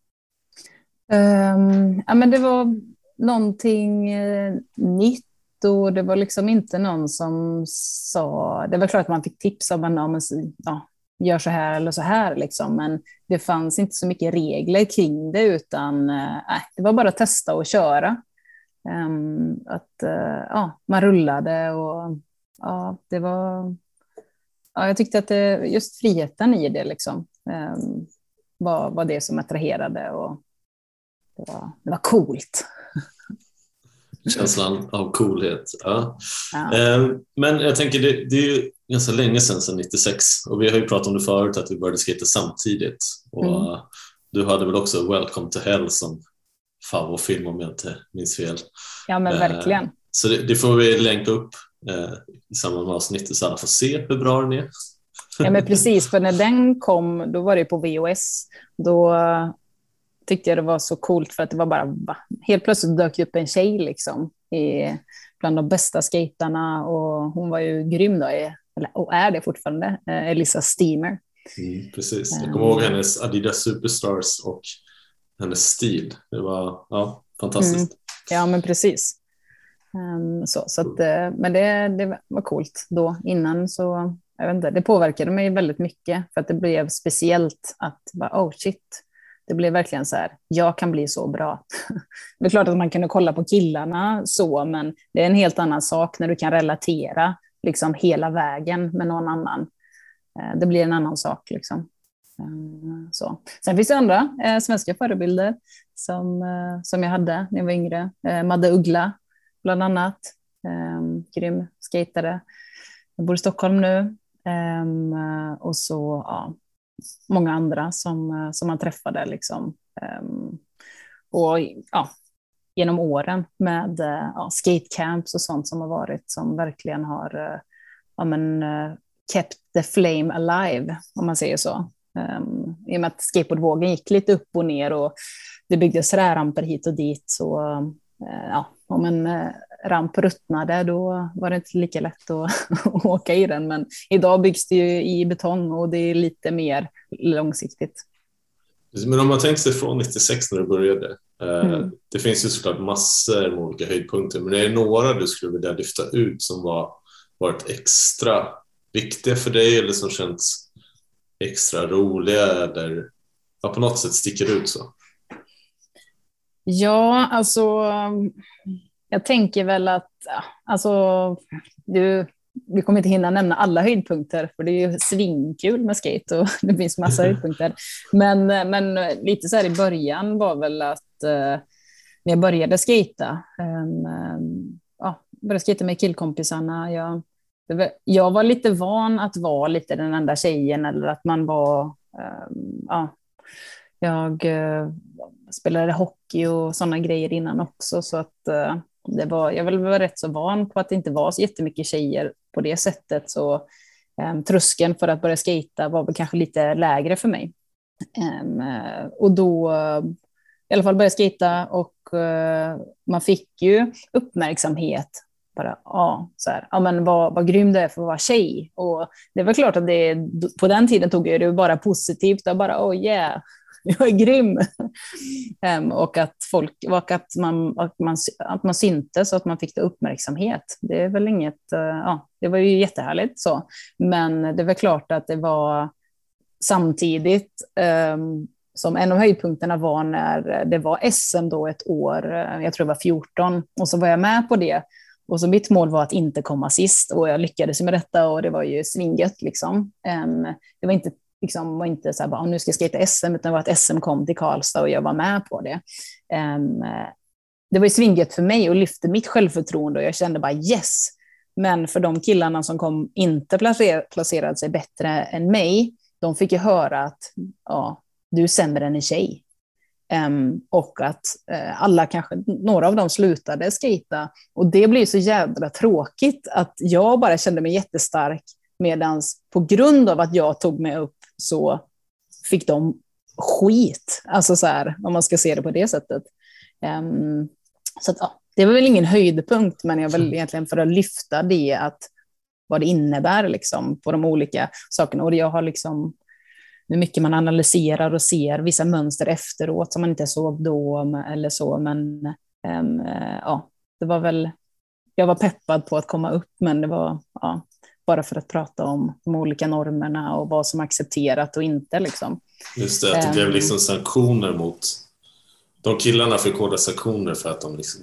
Um, 1.13 2.03
ja, 2.07 2.15
men 2.15 2.31
det 2.31 2.39
var 2.39 2.81
någonting 3.19 4.11
eh, 4.11 4.55
nytt 4.77 5.25
och 5.65 5.93
det 5.93 6.03
var 6.03 6.17
liksom 6.17 6.49
inte 6.49 6.79
någon 6.79 7.09
som 7.09 7.65
sa, 7.67 8.67
det 8.67 8.79
var 8.79 8.87
klart 8.87 9.01
att 9.01 9.09
man 9.09 9.23
fick 9.23 9.39
tips 9.39 9.71
om 9.71 9.85
att 9.85 10.23
ja, 10.65 10.89
gör 11.19 11.39
så 11.39 11.51
här 11.51 11.77
eller 11.77 11.91
så 11.91 12.03
här, 12.03 12.37
liksom. 12.37 12.77
men 12.77 13.01
det 13.29 13.39
fanns 13.39 13.79
inte 13.79 13.95
så 13.95 14.07
mycket 14.07 14.35
regler 14.35 14.85
kring 14.85 15.33
det, 15.33 15.43
utan 15.43 16.11
äh, 16.11 16.37
det 16.77 16.83
var 16.83 16.93
bara 16.93 17.09
att 17.09 17.17
testa 17.17 17.55
och 17.55 17.67
köra. 17.67 18.23
Um, 18.89 19.61
att 19.67 19.91
uh, 20.03 20.45
ja, 20.49 20.81
man 20.87 21.01
rullade 21.01 21.71
och 21.71 22.19
ja, 22.59 22.99
det 23.09 23.19
var, 23.19 23.77
ja, 24.75 24.87
jag 24.87 24.97
tyckte 24.97 25.19
att 25.19 25.29
det, 25.29 25.67
just 25.67 26.01
friheten 26.01 26.55
i 26.55 26.69
det 26.69 26.85
liksom, 26.85 27.27
um, 27.51 28.07
var, 28.59 28.91
var 28.91 29.05
det 29.05 29.21
som 29.21 29.39
attraherade 29.39 30.11
och 30.11 30.43
det 31.37 31.45
var, 31.53 31.71
det 31.83 31.91
var 31.91 32.01
coolt. 32.03 32.67
känslan 34.31 34.89
av 34.93 35.13
coolhet. 35.13 35.65
Ja. 35.85 36.19
ja. 36.53 36.73
Ehm, 36.73 37.19
men 37.37 37.61
jag 37.61 37.77
tänker, 37.77 37.99
det, 37.99 38.25
det, 38.31 38.37
är 38.37 38.57
ju 38.57 38.71
ganska 38.89 39.13
länge 39.13 39.41
sedan, 39.41 39.61
sedan 39.61 39.77
96 39.77 40.25
och 40.51 40.63
vi 40.63 40.71
har 40.71 40.79
ju 40.79 40.89
pratat 40.89 41.07
om 41.07 41.15
det 41.15 41.25
förut 41.25 41.57
att 41.57 41.71
vi 41.71 41.79
började 41.79 41.99
skata 41.99 42.25
samtidigt. 42.25 43.05
Och 43.31 43.67
mm. 43.67 43.81
Du 44.33 44.45
hade 44.45 44.67
väl 44.67 44.75
också 44.75 45.13
Welcome 45.13 45.51
to 45.51 45.59
Hell 45.59 45.91
som 45.91 46.23
favoritfilm 46.91 47.47
om 47.47 47.61
jag 47.61 47.71
inte 47.71 47.97
minns 48.13 48.37
fel. 48.37 48.57
Ja 49.09 49.19
men 49.19 49.39
verkligen. 49.39 49.91
Så 50.11 50.29
det, 50.29 50.43
det 50.43 50.57
får 50.57 50.77
vi 50.77 50.99
länka 50.99 51.31
upp 51.31 51.51
eh, 51.89 52.13
i 52.51 52.55
samband 52.55 52.87
med 52.87 52.95
avsnittet 52.95 53.37
så 53.37 53.47
alla 53.47 53.57
får 53.57 53.67
se 53.67 53.99
hur 53.99 54.19
bra 54.19 54.41
den 54.43 54.53
är. 54.53 54.71
Ja 55.39 55.51
men 55.51 55.67
precis, 55.67 56.11
för 56.11 56.21
när 56.21 56.33
den 56.33 56.81
kom 56.81 57.33
då 57.33 57.43
var 57.43 57.57
det 57.57 57.65
på 57.65 57.77
VOS. 57.77 58.47
Då 58.79 59.15
tyckte 60.27 60.51
jag 60.51 60.59
det 60.59 60.63
var 60.63 60.79
så 60.79 60.97
coolt 60.97 61.33
för 61.33 61.43
att 61.43 61.51
det 61.51 61.57
var 61.57 61.67
bara, 61.67 62.17
helt 62.41 62.65
plötsligt 62.65 62.97
dök 62.97 63.19
upp 63.19 63.37
en 63.37 63.47
tjej 63.47 63.79
liksom 63.79 64.31
i, 64.51 64.97
bland 65.41 65.57
de 65.57 65.69
bästa 65.69 66.03
skaterna 66.03 66.87
och 66.87 67.33
hon 67.33 67.51
var 67.51 67.59
ju 67.59 67.83
grym 67.83 68.19
då, 68.19 68.27
eller, 68.27 68.91
och 68.95 69.15
är 69.15 69.31
det 69.31 69.43
fortfarande, 69.43 69.87
eh, 69.87 70.29
Elisa 70.29 70.63
Steamer. 70.63 71.19
Mm, 71.59 71.91
precis, 71.95 72.39
jag 72.43 72.53
kommer 72.53 72.67
ihåg 72.67 72.83
eh. 72.83 72.89
hennes 72.89 73.21
Adidas 73.21 73.57
Superstars 73.57 74.45
och 74.45 74.61
hennes 75.43 75.65
stil. 75.65 76.15
Det 76.31 76.41
var 76.41 76.87
ja, 76.89 77.25
fantastiskt. 77.41 77.93
Mm, 77.93 77.99
ja, 78.31 78.47
men 78.47 78.63
precis. 78.63 79.19
Um, 79.95 80.47
så, 80.47 80.65
så 80.67 80.81
att, 80.81 81.01
eh, 81.01 81.31
men 81.39 81.53
det, 81.53 81.89
det 81.89 82.19
var 82.29 82.43
coolt 82.43 82.87
då. 82.91 83.17
Innan 83.25 83.69
så, 83.69 84.17
jag 84.39 84.47
vet 84.47 84.57
inte, 84.57 84.71
det 84.71 84.83
påverkade 84.83 85.31
mig 85.31 85.51
väldigt 85.51 85.79
mycket 85.79 86.25
för 86.35 86.41
att 86.41 86.49
det 86.49 86.55
blev 86.55 86.89
speciellt 86.89 87.77
att, 87.79 88.01
bara, 88.13 88.43
oh 88.43 88.51
shit, 88.57 89.03
det 89.47 89.55
blev 89.55 89.73
verkligen 89.73 90.07
så 90.07 90.17
här, 90.17 90.37
jag 90.49 90.79
kan 90.79 90.93
bli 90.93 91.09
så 91.09 91.29
bra. 91.29 91.65
Det 92.39 92.47
är 92.47 92.51
klart 92.51 92.69
att 92.69 92.77
man 92.77 92.91
kunde 92.91 93.09
kolla 93.09 93.33
på 93.33 93.45
killarna 93.45 94.23
så, 94.25 94.65
men 94.65 94.95
det 95.15 95.23
är 95.23 95.27
en 95.27 95.35
helt 95.35 95.59
annan 95.59 95.83
sak 95.83 96.19
när 96.19 96.29
du 96.29 96.37
kan 96.37 96.51
relatera 96.51 97.37
liksom 97.63 97.95
hela 97.95 98.31
vägen 98.31 98.91
med 98.91 99.07
någon 99.07 99.29
annan. 99.29 99.61
Eh, 100.41 100.59
det 100.59 100.67
blir 100.67 100.83
en 100.83 100.93
annan 100.93 101.17
sak. 101.17 101.51
Liksom. 101.51 101.89
Eh, 102.43 103.09
så. 103.11 103.41
Sen 103.65 103.77
finns 103.77 103.89
det 103.89 103.97
andra 103.97 104.37
eh, 104.45 104.59
svenska 104.59 104.95
förebilder 104.95 105.55
som, 105.95 106.43
eh, 106.43 106.83
som 106.83 107.03
jag 107.03 107.11
hade 107.11 107.47
när 107.51 107.59
jag 107.59 107.65
var 107.65 107.73
yngre. 107.73 108.11
Eh, 108.29 108.43
Madde 108.43 108.71
Uggla, 108.71 109.13
bland 109.63 109.83
annat. 109.83 110.19
Eh, 110.67 111.03
grym 111.37 111.67
skejtare. 111.93 112.41
Jag 113.17 113.27
bor 113.27 113.35
i 113.35 113.39
Stockholm 113.39 113.81
nu. 113.81 114.17
Ehm, 114.45 115.13
eh, 115.13 115.53
och 115.53 115.77
så 115.77 116.25
ja, 116.27 116.55
många 117.29 117.53
andra 117.53 117.93
som, 117.93 118.31
eh, 118.31 118.51
som 118.53 118.69
man 118.69 118.79
träffade. 118.79 119.27
Liksom. 119.27 119.75
Ehm, 120.03 120.59
och 121.31 121.61
ja, 121.93 122.11
genom 122.75 122.99
åren 122.99 123.45
med 123.59 123.95
ja, 124.35 124.49
skatecamps 124.51 125.35
och 125.35 125.41
sånt 125.41 125.69
som 125.69 125.81
har 125.81 125.89
varit 125.89 126.31
som 126.31 126.57
verkligen 126.57 127.05
har 127.05 127.61
ja, 128.17 128.25
men, 128.25 128.65
kept 129.33 129.55
the 129.75 129.83
flame 129.83 130.35
alive, 130.35 130.97
om 131.15 131.27
man 131.27 131.37
säger 131.37 131.57
så. 131.57 131.91
Um, 132.19 132.77
I 132.87 132.97
och 132.97 133.01
med 133.01 133.09
att 133.09 133.23
skateboardvågen 133.23 133.91
gick 133.91 134.11
lite 134.11 134.33
upp 134.33 134.49
och 134.55 134.65
ner 134.65 134.93
och 134.93 135.15
det 135.69 135.77
byggdes 135.77 136.15
ramper 136.15 136.63
hit 136.63 136.87
och 136.87 136.95
dit 136.95 137.25
så 137.27 137.61
ja, 138.51 138.77
om 138.87 139.05
en 139.05 139.29
ramp 139.85 140.19
ruttnade, 140.19 140.85
då 140.85 141.31
var 141.35 141.51
det 141.51 141.57
inte 141.57 141.79
lika 141.79 142.01
lätt 142.01 142.31
att 142.31 142.51
åka 143.05 143.35
i 143.35 143.47
den. 143.47 143.69
Men 143.69 143.87
idag 144.11 144.41
byggs 144.41 144.69
det 144.69 144.75
ju 144.75 145.03
i 145.03 145.27
betong 145.27 145.73
och 145.73 145.89
det 145.89 145.99
är 145.99 146.15
lite 146.15 146.51
mer 146.51 146.89
långsiktigt. 147.19 148.03
Men 149.07 149.21
om 149.21 149.29
man 149.29 149.39
tänker 149.39 149.61
sig 149.61 149.73
från 149.73 149.99
96 149.99 150.53
när 150.53 150.59
du 150.59 150.67
började, 150.67 151.17
eh, 151.43 151.71
mm. 151.71 151.91
det 152.13 152.19
finns 152.19 152.45
ju 152.45 152.49
såklart 152.49 152.81
massor 152.81 153.51
med 153.51 153.59
olika 153.59 153.87
höjdpunkter, 153.87 154.41
men 154.41 154.55
är 154.55 154.69
det 154.69 154.75
några 154.75 155.15
du 155.15 155.27
skulle 155.27 155.53
vilja 155.53 155.73
lyfta 155.73 156.03
ut 156.13 156.43
som 156.43 156.63
var 156.63 156.93
varit 157.39 157.71
extra 157.71 158.47
viktiga 158.93 159.37
för 159.37 159.51
dig 159.51 159.79
eller 159.79 159.93
som 159.93 160.11
känns 160.11 160.72
extra 161.43 161.87
roliga 161.87 162.47
eller 162.47 163.11
ja, 163.63 163.69
på 163.69 163.81
något 163.81 163.99
sätt 163.99 164.13
sticker 164.13 164.57
ut 164.57 164.69
så? 164.69 164.95
Ja, 166.65 167.29
alltså 167.33 167.63
jag 169.09 169.25
tänker 169.25 169.65
väl 169.65 169.89
att 169.89 170.11
alltså, 170.65 171.37
du, 171.85 172.27
vi 172.75 172.83
kommer 172.83 172.99
inte 172.99 173.09
hinna 173.09 173.31
nämna 173.31 173.55
alla 173.55 173.83
höjdpunkter, 173.83 174.51
för 174.57 174.63
det 174.63 174.71
är 174.71 174.89
ju 174.89 174.99
svinkul 174.99 175.85
med 175.85 175.97
skate 175.97 176.39
och 176.39 176.49
det 176.63 176.77
finns 176.77 176.99
massa 176.99 177.23
höjdpunkter. 177.27 177.75
Men, 178.13 178.47
men 178.47 178.95
lite 179.23 179.49
så 179.49 179.57
här 179.57 179.65
i 179.65 179.71
början 179.71 180.39
var 180.39 180.57
väl 180.57 180.83
att 180.83 181.23
eh, 181.25 181.61
när 182.25 182.33
jag 182.33 182.39
började 182.39 182.79
skata, 182.79 183.43
eh, 183.59 183.87
ja, 184.99 185.21
började 185.31 185.61
skata 185.61 185.85
med 185.85 186.01
killkompisarna. 186.01 186.93
Jag, 186.93 187.23
jag 188.05 188.31
var 188.31 188.43
lite 188.43 188.71
van 188.71 189.19
att 189.19 189.37
vara 189.37 189.69
lite 189.69 189.97
den 189.97 190.15
enda 190.15 190.37
tjejen 190.37 190.85
eller 190.85 191.07
att 191.07 191.25
man 191.25 191.47
var, 191.47 191.85
ehm, 192.19 192.87
ja, 192.89 193.09
jag 193.99 194.45
eh, 194.45 194.91
spelade 195.51 195.93
hockey 195.93 196.47
och 196.47 196.77
sådana 196.77 196.99
grejer 196.99 197.33
innan 197.33 197.61
också, 197.61 198.03
så 198.03 198.17
att 198.17 198.49
eh, 198.49 198.77
det 199.09 199.27
var, 199.27 199.51
jag 199.51 199.65
var 199.65 199.99
rätt 199.99 200.19
så 200.19 200.33
van 200.33 200.69
på 200.69 200.81
att 200.81 200.89
det 200.89 200.95
inte 200.95 201.11
var 201.11 201.31
så 201.31 201.43
jättemycket 201.43 201.87
tjejer 201.87 202.33
på 202.55 202.61
det 202.61 202.77
sättet. 202.77 203.31
Så 203.31 203.67
Um, 204.17 204.45
tröskeln 204.45 204.95
för 204.95 205.09
att 205.09 205.23
börja 205.23 205.37
skata 205.37 205.89
var 205.89 206.05
väl 206.05 206.15
kanske 206.15 206.37
lite 206.37 206.75
lägre 206.75 207.17
för 207.17 207.29
mig. 207.29 207.53
Um, 208.43 208.63
och 209.19 209.31
då 209.31 209.73
i 210.69 210.75
alla 210.75 210.83
fall 210.83 210.95
började 210.95 211.11
skata 211.11 211.67
och 211.67 211.95
uh, 212.15 212.83
man 213.05 213.21
fick 213.21 213.63
ju 213.63 213.93
uppmärksamhet. 214.13 215.09
Bara, 215.57 215.79
ja, 215.85 216.31
så 216.37 216.51
här, 216.51 216.69
ja 216.71 216.81
men 216.81 217.05
vad, 217.05 217.35
vad 217.35 217.47
grym 217.47 217.73
du 217.73 217.79
är 217.79 217.89
för 217.89 218.03
att 218.03 218.07
vara 218.07 218.19
tjej. 218.19 218.73
Och 218.75 219.09
det 219.35 219.43
var 219.43 219.53
klart 219.53 219.77
att 219.77 219.87
det, 219.87 220.17
på 220.61 220.69
den 220.69 220.89
tiden 220.89 221.11
tog 221.11 221.29
jag 221.29 221.41
det 221.41 221.53
bara 221.53 221.77
positivt. 221.77 222.47
Och 222.47 222.57
bara, 222.57 222.87
oh 222.87 222.97
yeah, 222.97 223.41
jag 223.85 224.09
är 224.09 224.11
grym. 224.11 224.59
um, 225.79 225.93
och 226.03 226.19
att, 226.19 226.37
folk, 226.51 226.77
och 226.89 227.11
att, 227.11 227.37
man, 227.41 227.79
att, 227.79 227.99
man, 227.99 228.17
att 228.39 228.63
man 228.63 228.75
syntes 228.75 229.33
och 229.33 229.37
att 229.37 229.45
man 229.45 229.59
fick 229.59 229.79
uppmärksamhet. 229.79 230.79
Det 230.81 231.03
är 231.03 231.09
väl 231.09 231.29
inget, 231.29 231.73
uh, 231.75 231.81
ja, 231.81 232.29
det 232.41 232.49
var 232.49 232.59
ju 232.59 232.79
jättehärligt 232.79 233.41
så. 233.41 233.69
Men 233.99 234.57
det 234.57 234.65
var 234.65 234.75
klart 234.75 235.13
att 235.13 235.27
det 235.27 235.37
var 235.37 235.91
samtidigt 236.65 237.53
um, 238.15 238.49
som 238.75 238.97
en 238.97 239.13
av 239.13 239.19
höjdpunkterna 239.19 239.77
var 239.77 240.05
när 240.05 240.65
det 240.65 240.79
var 240.79 241.11
SM 241.11 241.49
då 241.49 241.67
ett 241.67 241.87
år, 241.87 242.33
eh, 242.33 242.65
jag 242.65 242.73
tror 242.73 242.85
det 242.85 242.89
var 242.89 243.01
14, 243.03 243.63
och 243.81 243.89
så 243.89 243.99
var 243.99 244.09
jag 244.09 244.21
med 244.21 244.49
på 244.49 244.57
det. 244.57 244.83
Och 245.29 245.41
så 245.41 245.49
mitt 245.49 245.71
mål 245.71 245.91
var 245.91 246.03
att 246.03 246.13
inte 246.13 246.43
komma 246.43 246.71
sist 246.71 247.13
och 247.13 247.29
jag 247.29 247.41
lyckades 247.41 247.81
med 247.81 247.95
detta 247.95 248.29
och 248.29 248.43
det 248.43 248.51
var 248.51 248.63
ju 248.63 248.85
svinget 248.85 249.43
liksom. 249.43 249.93
Um, 250.25 250.43
det 250.81 250.87
var 250.87 250.93
inte 250.93 251.11
liksom 251.41 251.79
var 251.79 251.87
inte 251.87 252.13
så 252.13 252.23
här, 252.23 252.31
bara, 252.31 252.41
ah, 252.41 252.47
nu 252.47 252.59
ska 252.59 252.69
jag 252.69 252.79
skejta 252.79 253.07
SM, 253.07 253.27
utan 253.27 253.41
det 253.43 253.51
var 253.51 253.59
att 253.59 253.79
SM 253.79 253.99
kom 253.99 254.27
till 254.27 254.37
Karlstad 254.37 254.81
och 254.81 254.91
jag 254.91 255.03
var 255.03 255.13
med 255.13 255.45
på 255.45 255.61
det. 255.61 255.81
Um, 256.57 256.85
det 257.71 257.79
var 257.79 257.87
ju 257.87 257.91
svinget 257.91 258.35
för 258.35 258.43
mig 258.43 258.71
och 258.71 258.77
lyfte 258.77 259.09
mitt 259.09 259.27
självförtroende 259.27 260.01
och 260.01 260.07
jag 260.07 260.15
kände 260.15 260.41
bara 260.41 260.53
yes. 260.53 261.09
Men 261.57 261.89
för 261.89 262.01
de 262.01 262.21
killarna 262.21 262.63
som 262.63 262.79
kom 262.79 263.11
inte 263.15 263.59
placerade 264.11 264.57
sig 264.57 264.69
bättre 264.69 265.09
än 265.09 265.51
mig, 265.51 265.95
de 266.21 266.37
fick 266.37 266.53
ju 266.53 266.59
höra 266.59 267.05
att 267.05 267.19
ja, 267.65 268.03
du 268.31 268.43
är 268.43 268.47
sämre 268.47 268.87
än 268.87 268.95
en 268.95 269.03
tjej. 269.03 269.43
Um, 270.13 270.61
och 270.71 271.01
att 271.01 271.21
uh, 271.53 271.83
alla 271.83 272.07
kanske, 272.07 272.35
några 272.47 272.89
av 272.89 272.97
dem 272.97 273.11
slutade 273.11 273.71
skejta. 273.71 274.31
Och 274.55 274.67
det 274.67 274.89
blir 274.89 275.07
så 275.07 275.19
jävla 275.19 275.71
tråkigt 275.71 276.49
att 276.51 276.75
jag 276.77 277.21
bara 277.21 277.39
kände 277.39 277.61
mig 277.61 277.75
jättestark 277.75 278.43
medan 278.79 279.23
på 279.53 279.61
grund 279.61 280.09
av 280.09 280.21
att 280.21 280.35
jag 280.35 280.61
tog 280.61 280.81
mig 280.81 280.97
upp 280.97 281.17
så 281.37 281.81
fick 282.51 282.67
de 282.67 282.99
skit. 283.37 284.23
Alltså 284.25 284.57
så 284.57 284.67
här, 284.67 284.97
om 285.05 285.13
man 285.13 285.23
ska 285.23 285.39
se 285.39 285.55
det 285.55 285.63
på 285.63 285.71
det 285.71 285.89
sättet. 285.89 286.23
Um, 286.99 287.49
så 288.01 288.11
att, 288.11 288.17
ja, 288.21 288.41
det 288.57 288.67
var 288.67 288.73
väl 288.73 288.87
ingen 288.87 289.05
höjdpunkt, 289.05 289.85
men 289.85 289.99
jag 289.99 290.09
vill 290.09 290.23
mm. 290.23 290.35
egentligen 290.35 290.67
för 290.67 290.77
att 290.77 290.89
lyfta 290.89 291.43
det, 291.43 291.75
att 291.75 291.99
vad 292.67 292.81
det 292.81 292.87
innebär 292.87 293.49
liksom, 293.49 294.01
på 294.01 294.13
de 294.13 294.25
olika 294.25 294.71
sakerna. 294.91 295.25
Och 295.25 295.35
jag 295.35 295.51
har 295.51 295.63
liksom, 295.63 296.15
hur 296.93 296.99
mycket 296.99 297.23
man 297.23 297.35
analyserar 297.35 298.15
och 298.15 298.23
ser 298.23 298.59
vissa 298.59 298.85
mönster 298.85 299.27
efteråt 299.27 299.93
som 299.93 300.01
man 300.01 300.11
inte 300.11 300.27
såg 300.27 300.65
då 300.65 301.13
eller 301.33 301.49
så, 301.49 301.79
men 301.79 302.27
um, 302.69 303.07
ja, 303.43 303.71
det 304.01 304.07
var 304.07 304.21
väl, 304.21 304.51
jag 305.15 305.27
var 305.27 305.35
peppad 305.35 305.87
på 305.87 305.97
att 305.97 306.07
komma 306.07 306.31
upp, 306.31 306.51
men 306.61 306.81
det 306.81 306.87
var, 306.87 307.19
ja, 307.41 307.67
bara 308.07 308.23
för 308.23 308.37
att 308.37 308.49
prata 308.49 308.85
om 308.85 309.19
de 309.25 309.35
olika 309.35 309.67
normerna 309.67 310.37
och 310.37 310.49
vad 310.49 310.67
som 310.67 310.81
är 310.81 310.85
accepterat 310.85 311.57
och 311.57 311.63
inte. 311.63 312.01
Liksom. 312.01 312.41
Just 312.77 313.03
det, 313.03 313.19
att 313.19 313.27
det 313.27 313.33
blev 313.33 313.47
ehm. 313.47 313.53
liksom 313.53 313.79
sanktioner 313.79 314.53
mot... 314.53 314.87
De 315.81 315.99
killarna 315.99 316.39
fick 316.39 316.57
hårda 316.57 316.77
sanktioner 316.77 317.35
för 317.35 317.51
att 317.51 317.61
de 317.61 317.77
liksom 317.77 318.01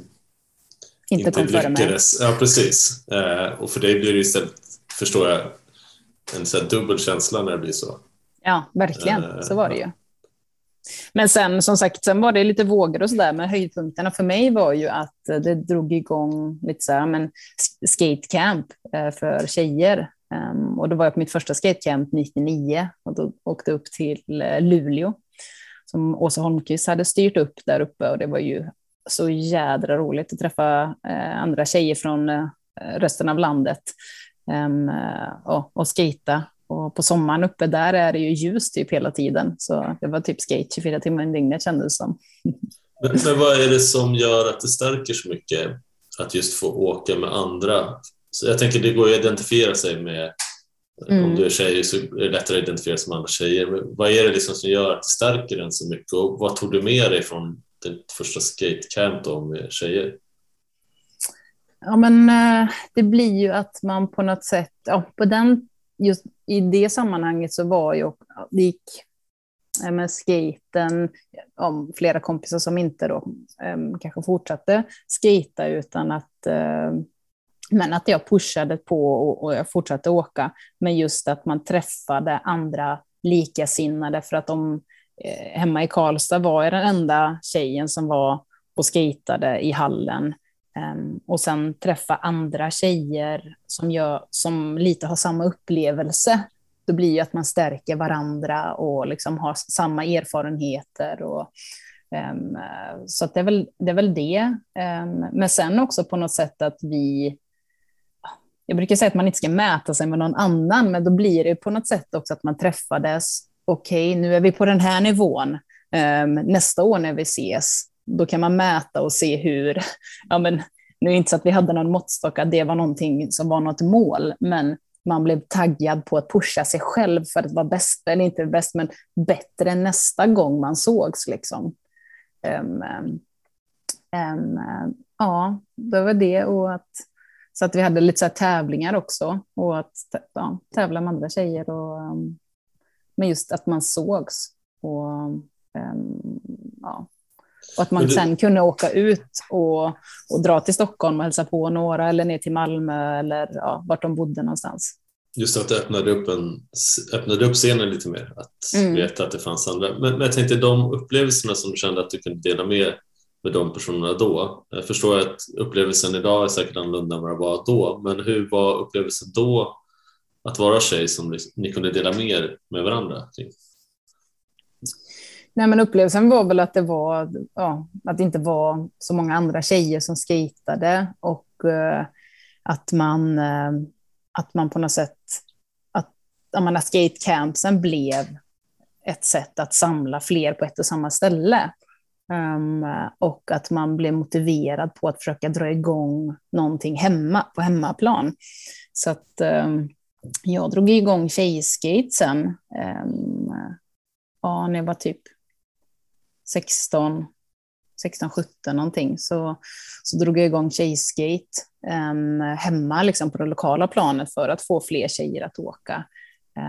inte, 1.09 1.41
inte 1.41 1.69
lyckades. 1.69 2.19
Ja, 2.19 2.35
precis. 2.39 3.07
Eh, 3.07 3.59
och 3.59 3.69
för 3.69 3.79
dig 3.79 3.99
blir 3.99 4.13
det 4.13 4.19
istället, 4.19 4.53
förstår 4.99 5.29
jag, 5.29 5.41
en 6.35 6.45
så 6.45 6.59
dubbel 6.59 6.99
känsla 6.99 7.43
när 7.43 7.51
det 7.51 7.57
blir 7.57 7.71
så. 7.71 7.99
Ja, 8.41 8.63
verkligen. 8.73 9.23
Eh, 9.23 9.41
så 9.41 9.55
var 9.55 9.69
det 9.69 9.75
ju. 9.75 9.91
Men 11.13 11.29
sen 11.29 11.61
som 11.61 11.77
sagt, 11.77 12.03
sen 12.03 12.21
var 12.21 12.31
det 12.31 12.43
lite 12.43 12.63
vågor 12.63 13.01
och 13.01 13.09
sådär, 13.09 13.33
men 13.33 13.49
höjdpunkterna 13.49 14.11
för 14.11 14.23
mig 14.23 14.49
var 14.49 14.73
ju 14.73 14.87
att 14.87 15.15
det 15.25 15.55
drog 15.55 15.93
igång 15.93 16.59
lite 16.61 16.81
så 16.81 16.91
här, 16.91 17.05
men 17.05 17.31
skatecamp 17.87 18.65
eh, 18.93 19.11
för 19.11 19.47
tjejer. 19.47 20.11
Um, 20.51 20.79
och 20.79 20.89
då 20.89 20.95
var 20.95 21.05
jag 21.05 21.13
på 21.13 21.19
mitt 21.19 21.31
första 21.31 21.53
skatecamp 21.53 22.11
99 22.11 22.89
och 23.03 23.15
då 23.15 23.31
åkte 23.43 23.71
upp 23.71 23.85
till 23.85 24.41
eh, 24.41 24.61
Luleå 24.61 25.13
som 25.85 26.15
Åsa 26.15 26.41
Holmqvist 26.41 26.87
hade 26.87 27.05
styrt 27.05 27.37
upp 27.37 27.53
där 27.65 27.79
uppe 27.79 28.09
och 28.09 28.17
det 28.17 28.27
var 28.27 28.39
ju 28.39 28.69
så 29.09 29.29
jädra 29.29 29.97
roligt 29.97 30.33
att 30.33 30.39
träffa 30.39 30.95
andra 31.35 31.65
tjejer 31.65 31.95
från 31.95 32.49
resten 32.95 33.29
av 33.29 33.39
landet 33.39 33.81
um, 34.51 34.91
och, 35.45 35.77
och 35.77 35.87
skata 35.87 36.43
och 36.69 36.95
på 36.95 37.03
sommaren 37.03 37.43
uppe 37.43 37.67
där 37.67 37.93
är 37.93 38.13
det 38.13 38.19
ju 38.19 38.33
ljus 38.33 38.71
typ 38.71 38.91
hela 38.91 39.11
tiden. 39.11 39.55
Så 39.57 39.97
det 40.01 40.07
var 40.07 40.21
typ 40.21 40.41
skate 40.41 40.67
24 40.75 40.99
timmar 40.99 41.29
i 41.29 41.31
dygnet 41.31 41.63
kändes 41.63 41.83
det 41.83 41.89
som. 41.89 42.19
Men, 43.01 43.19
men 43.25 43.39
vad 43.39 43.61
är 43.61 43.69
det 43.69 43.79
som 43.79 44.15
gör 44.15 44.49
att 44.49 44.59
det 44.59 44.67
stärker 44.67 45.13
så 45.13 45.29
mycket 45.29 45.71
att 46.19 46.35
just 46.35 46.53
få 46.53 46.67
åka 46.67 47.15
med 47.15 47.29
andra? 47.33 47.85
Så 48.31 48.47
jag 48.47 48.57
tänker 48.57 48.79
det 48.79 48.93
går 48.93 49.05
att 49.09 49.19
identifiera 49.19 49.75
sig 49.75 50.03
med 50.03 50.33
Mm. 51.07 51.23
Om 51.23 51.35
du 51.35 51.45
är 51.45 51.49
tjej 51.49 51.83
så 51.83 51.97
är 51.97 52.01
det 52.01 52.29
lättare 52.29 52.57
att 52.57 52.63
identifiera 52.63 52.97
sig 52.97 53.09
med 53.09 53.15
andra 53.15 53.27
tjejer. 53.27 53.65
Men 53.65 53.95
vad 53.95 54.11
är 54.11 54.23
det 54.23 54.33
liksom 54.33 54.55
som 54.55 54.69
gör 54.69 54.91
att 54.91 55.01
det 55.01 55.09
stärker 55.09 55.57
den 55.57 55.71
så 55.71 55.89
mycket 55.89 56.13
och 56.13 56.39
vad 56.39 56.55
tog 56.55 56.71
du 56.71 56.81
med 56.81 57.11
dig 57.11 57.23
från 57.23 57.61
ditt 57.83 58.11
första 58.11 58.39
skatecamp 58.39 59.23
då 59.23 59.45
med 59.45 59.67
tjejer? 59.71 60.15
Ja, 61.85 61.97
men 61.97 62.29
eh, 62.29 62.69
det 62.95 63.03
blir 63.03 63.39
ju 63.39 63.49
att 63.49 63.83
man 63.83 64.11
på 64.11 64.21
något 64.21 64.43
sätt, 64.43 64.73
ja, 64.85 65.11
på 65.15 65.25
den 65.25 65.67
just 66.03 66.23
i 66.49 66.61
det 66.61 66.89
sammanhanget 66.89 67.53
så 67.53 67.67
var 67.67 67.93
ju, 67.93 68.11
det 68.49 68.61
gick 68.61 68.83
med 69.91 70.11
skaten, 70.11 71.09
om 71.55 71.91
flera 71.95 72.19
kompisar 72.19 72.59
som 72.59 72.77
inte 72.77 73.07
då 73.07 73.23
ehm, 73.63 73.99
kanske 73.99 74.23
fortsatte 74.23 74.83
skita 75.21 75.67
utan 75.67 76.11
att 76.11 76.47
ehm, 76.47 77.05
men 77.71 77.93
att 77.93 78.07
jag 78.07 78.25
pushade 78.25 78.77
på 78.77 79.13
och, 79.13 79.55
jag 79.55 79.71
fortsatte 79.71 80.09
åka. 80.09 80.51
Men 80.79 80.97
just 80.97 81.27
att 81.27 81.45
man 81.45 81.63
träffade 81.63 82.37
andra 82.37 82.99
likasinnade 83.23 84.21
för 84.21 84.37
att 84.37 84.47
de 84.47 84.81
eh, 85.23 85.59
hemma 85.59 85.83
i 85.83 85.87
Karlstad 85.87 86.39
var 86.39 86.63
jag 86.63 86.73
den 86.73 86.87
enda 86.87 87.39
tjejen 87.41 87.89
som 87.89 88.07
var 88.07 88.43
och 88.75 88.85
skejtade 88.93 89.59
i 89.59 89.71
hallen. 89.71 90.33
Um, 90.79 91.19
och 91.25 91.39
sen 91.39 91.73
träffa 91.73 92.15
andra 92.15 92.71
tjejer 92.71 93.55
som, 93.67 93.91
gör, 93.91 94.25
som 94.29 94.77
lite 94.77 95.07
har 95.07 95.15
samma 95.15 95.43
upplevelse. 95.45 96.43
Då 96.87 96.93
blir 96.93 97.13
det 97.13 97.19
att 97.19 97.33
man 97.33 97.45
stärker 97.45 97.95
varandra 97.95 98.73
och 98.73 99.07
liksom 99.07 99.37
har 99.37 99.53
samma 99.53 100.05
erfarenheter. 100.05 101.21
Och, 101.21 101.51
um, 102.31 102.57
så 103.07 103.25
det, 103.25 103.39
är 103.39 103.43
väl, 103.43 103.69
det 103.79 103.91
är 103.91 103.95
väl 103.95 104.13
det. 104.13 104.39
Um, 105.03 105.25
men 105.33 105.49
sen 105.49 105.79
också 105.79 106.03
på 106.03 106.17
något 106.17 106.33
sätt 106.33 106.61
att 106.61 106.77
vi... 106.81 107.37
Jag 108.65 108.77
brukar 108.77 108.95
säga 108.95 109.07
att 109.07 109.13
man 109.13 109.25
inte 109.25 109.37
ska 109.37 109.49
mäta 109.49 109.93
sig 109.93 110.07
med 110.07 110.19
någon 110.19 110.35
annan, 110.35 110.91
men 110.91 111.03
då 111.03 111.11
blir 111.11 111.43
det 111.43 111.55
på 111.55 111.69
något 111.69 111.87
sätt 111.87 112.15
också 112.15 112.33
att 112.33 112.43
man 112.43 112.57
träffades. 112.57 113.39
Okej, 113.65 114.11
okay, 114.11 114.21
nu 114.21 114.35
är 114.35 114.39
vi 114.39 114.51
på 114.51 114.65
den 114.65 114.79
här 114.79 115.01
nivån. 115.01 115.57
nästa 116.45 116.83
år 116.83 116.99
när 116.99 117.13
vi 117.13 117.21
ses, 117.21 117.88
då 118.17 118.25
kan 118.25 118.39
man 118.39 118.55
mäta 118.55 119.01
och 119.01 119.13
se 119.13 119.35
hur, 119.37 119.77
ja 120.29 120.37
men 120.37 120.61
nu 121.01 121.09
är 121.09 121.13
det 121.13 121.17
inte 121.17 121.29
så 121.29 121.35
att 121.35 121.45
vi 121.45 121.51
hade 121.51 121.73
någon 121.73 121.91
måttstock 121.91 122.39
att 122.39 122.51
det 122.51 122.63
var 122.63 122.75
någonting 122.75 123.31
som 123.31 123.49
var 123.49 123.59
något 123.59 123.81
mål, 123.81 124.33
men 124.39 124.77
man 125.05 125.23
blev 125.23 125.41
taggad 125.47 126.05
på 126.05 126.17
att 126.17 126.29
pusha 126.29 126.65
sig 126.65 126.79
själv 126.79 127.23
för 127.33 127.39
att 127.39 127.51
vara 127.51 127.65
bäst, 127.65 128.07
eller 128.07 128.25
inte 128.25 128.45
bäst, 128.45 128.75
men 128.75 128.89
bättre 129.27 129.75
nästa 129.75 130.27
gång 130.27 130.59
man 130.59 130.75
sågs. 130.75 131.27
Liksom. 131.27 131.75
Um, 132.61 132.83
um, 134.33 134.59
ja, 135.17 135.61
det 135.75 136.01
var 136.01 136.13
det 136.13 136.45
och 136.45 136.73
att, 136.73 136.89
så 137.53 137.65
att 137.65 137.75
vi 137.75 137.81
hade 137.81 138.01
lite 138.01 138.19
så 138.19 138.29
tävlingar 138.29 138.93
också 138.93 139.39
och 139.55 139.79
att 139.79 139.93
ja, 140.33 140.59
tävla 140.75 141.01
med 141.01 141.09
andra 141.09 141.29
tjejer 141.29 141.69
och 141.69 142.11
um, 142.11 142.39
men 143.15 143.29
just 143.29 143.51
att 143.51 143.65
man 143.65 143.81
sågs. 143.81 144.47
Och, 144.81 145.09
ja, 146.81 147.07
och 147.77 147.83
att 147.83 147.91
man 147.91 148.03
du... 148.03 148.09
sen 148.09 148.37
kunde 148.37 148.61
åka 148.61 148.89
ut 148.89 149.29
och, 149.49 149.85
och 150.29 150.43
dra 150.43 150.59
till 150.59 150.73
Stockholm 150.73 151.17
och 151.17 151.23
hälsa 151.23 151.45
på 151.45 151.69
några 151.69 152.09
eller 152.09 152.25
ner 152.25 152.37
till 152.37 152.51
Malmö 152.51 153.19
eller 153.19 153.49
ja, 153.53 153.85
vart 153.87 154.01
de 154.01 154.15
bodde 154.15 154.43
någonstans. 154.43 154.95
Just 155.37 155.57
att 155.57 155.67
det 155.67 155.75
öppnade 155.75 156.11
upp, 156.11 156.27
en, 156.27 156.59
öppnade 157.13 157.45
upp 157.45 157.53
scenen 157.53 157.89
lite 157.89 158.09
mer, 158.09 158.33
att 158.35 158.73
mm. 158.75 158.95
veta 158.95 159.23
att 159.23 159.31
det 159.31 159.39
fanns 159.39 159.67
andra. 159.67 159.99
Men, 159.99 160.11
men 160.11 160.21
jag 160.21 160.31
tänkte 160.31 160.55
de 160.55 160.91
upplevelserna 160.91 161.55
som 161.55 161.71
du 161.71 161.77
kände 161.77 162.01
att 162.01 162.09
du 162.09 162.17
kunde 162.17 162.49
dela 162.49 162.65
med 162.65 162.93
med 163.43 163.53
de 163.53 163.73
personerna 163.73 164.13
då. 164.13 164.65
Jag 164.69 164.85
förstår 164.85 165.19
att 165.19 165.35
upplevelsen 165.57 166.15
idag 166.15 166.43
är 166.43 166.47
säkert 166.47 166.77
annorlunda 166.77 167.15
än 167.15 167.21
vad 167.21 167.31
det 167.31 167.37
var 167.37 167.63
då, 167.65 168.01
men 168.03 168.25
hur 168.25 168.49
var 168.49 168.79
upplevelsen 168.79 169.27
då 169.33 169.77
att 170.43 170.59
vara 170.59 170.79
tjej 170.79 171.07
som 171.07 171.37
ni 171.55 171.71
kunde 171.71 171.91
dela 171.91 172.13
mer 172.13 172.57
med 172.69 172.83
varandra 172.83 173.29
kring? 173.35 173.51
Nej, 175.53 175.67
men 175.67 175.79
upplevelsen 175.79 176.29
var 176.29 176.43
väl 176.43 176.59
att 176.59 176.73
det 176.73 176.81
var, 176.81 177.31
ja, 177.53 177.87
att 178.05 178.17
det 178.17 178.23
inte 178.23 178.39
var 178.39 178.89
så 178.97 179.13
många 179.13 179.35
andra 179.35 179.61
tjejer 179.61 179.99
som 179.99 180.15
skejtade 180.15 181.13
och 181.19 181.47
uh, 181.65 182.05
att 182.63 182.91
man, 182.91 183.39
uh, 183.39 183.71
att 184.31 184.53
man 184.53 184.69
på 184.69 184.79
något 184.79 184.91
sätt, 184.91 185.17
att 185.91 186.13
menar, 186.63 186.81
skatecampsen 186.81 187.81
blev 187.81 188.25
ett 189.05 189.25
sätt 189.25 189.59
att 189.59 189.73
samla 189.73 190.19
fler 190.19 190.53
på 190.53 190.65
ett 190.65 190.79
och 190.79 190.85
samma 190.85 191.09
ställe. 191.09 191.73
Um, 192.31 192.85
och 193.19 193.51
att 193.51 193.69
man 193.69 193.97
blev 193.97 194.13
motiverad 194.13 194.95
på 194.95 195.07
att 195.07 195.17
försöka 195.17 195.49
dra 195.49 195.71
igång 195.71 196.35
någonting 196.51 196.95
hemma, 196.95 197.41
på 197.55 197.61
hemmaplan. 197.61 198.35
Så 198.93 199.09
att 199.09 199.41
um, 199.41 199.89
jag 200.43 200.71
drog 200.71 200.89
igång 200.89 201.29
tjejskate 201.29 202.09
sen, 202.11 202.57
um, 203.05 203.53
ja, 204.41 204.67
när 204.67 204.79
jag 204.79 204.85
var 204.85 204.93
typ 204.93 205.21
16, 206.53 207.25
16, 208.01 208.29
17 208.29 208.75
någonting, 208.75 209.17
så, 209.17 209.55
så 210.03 210.17
drog 210.17 210.37
jag 210.37 210.45
igång 210.45 210.71
tjejskate 210.71 211.45
um, 211.87 212.41
ehm, 212.41 212.57
hemma 212.57 213.03
liksom 213.03 213.31
på 213.31 213.37
det 213.37 213.45
lokala 213.45 213.87
planet 213.87 214.33
för 214.33 214.49
att 214.49 214.61
få 214.61 214.81
fler 214.81 215.07
tjejer 215.07 215.45
att 215.45 215.59
åka. 215.59 216.05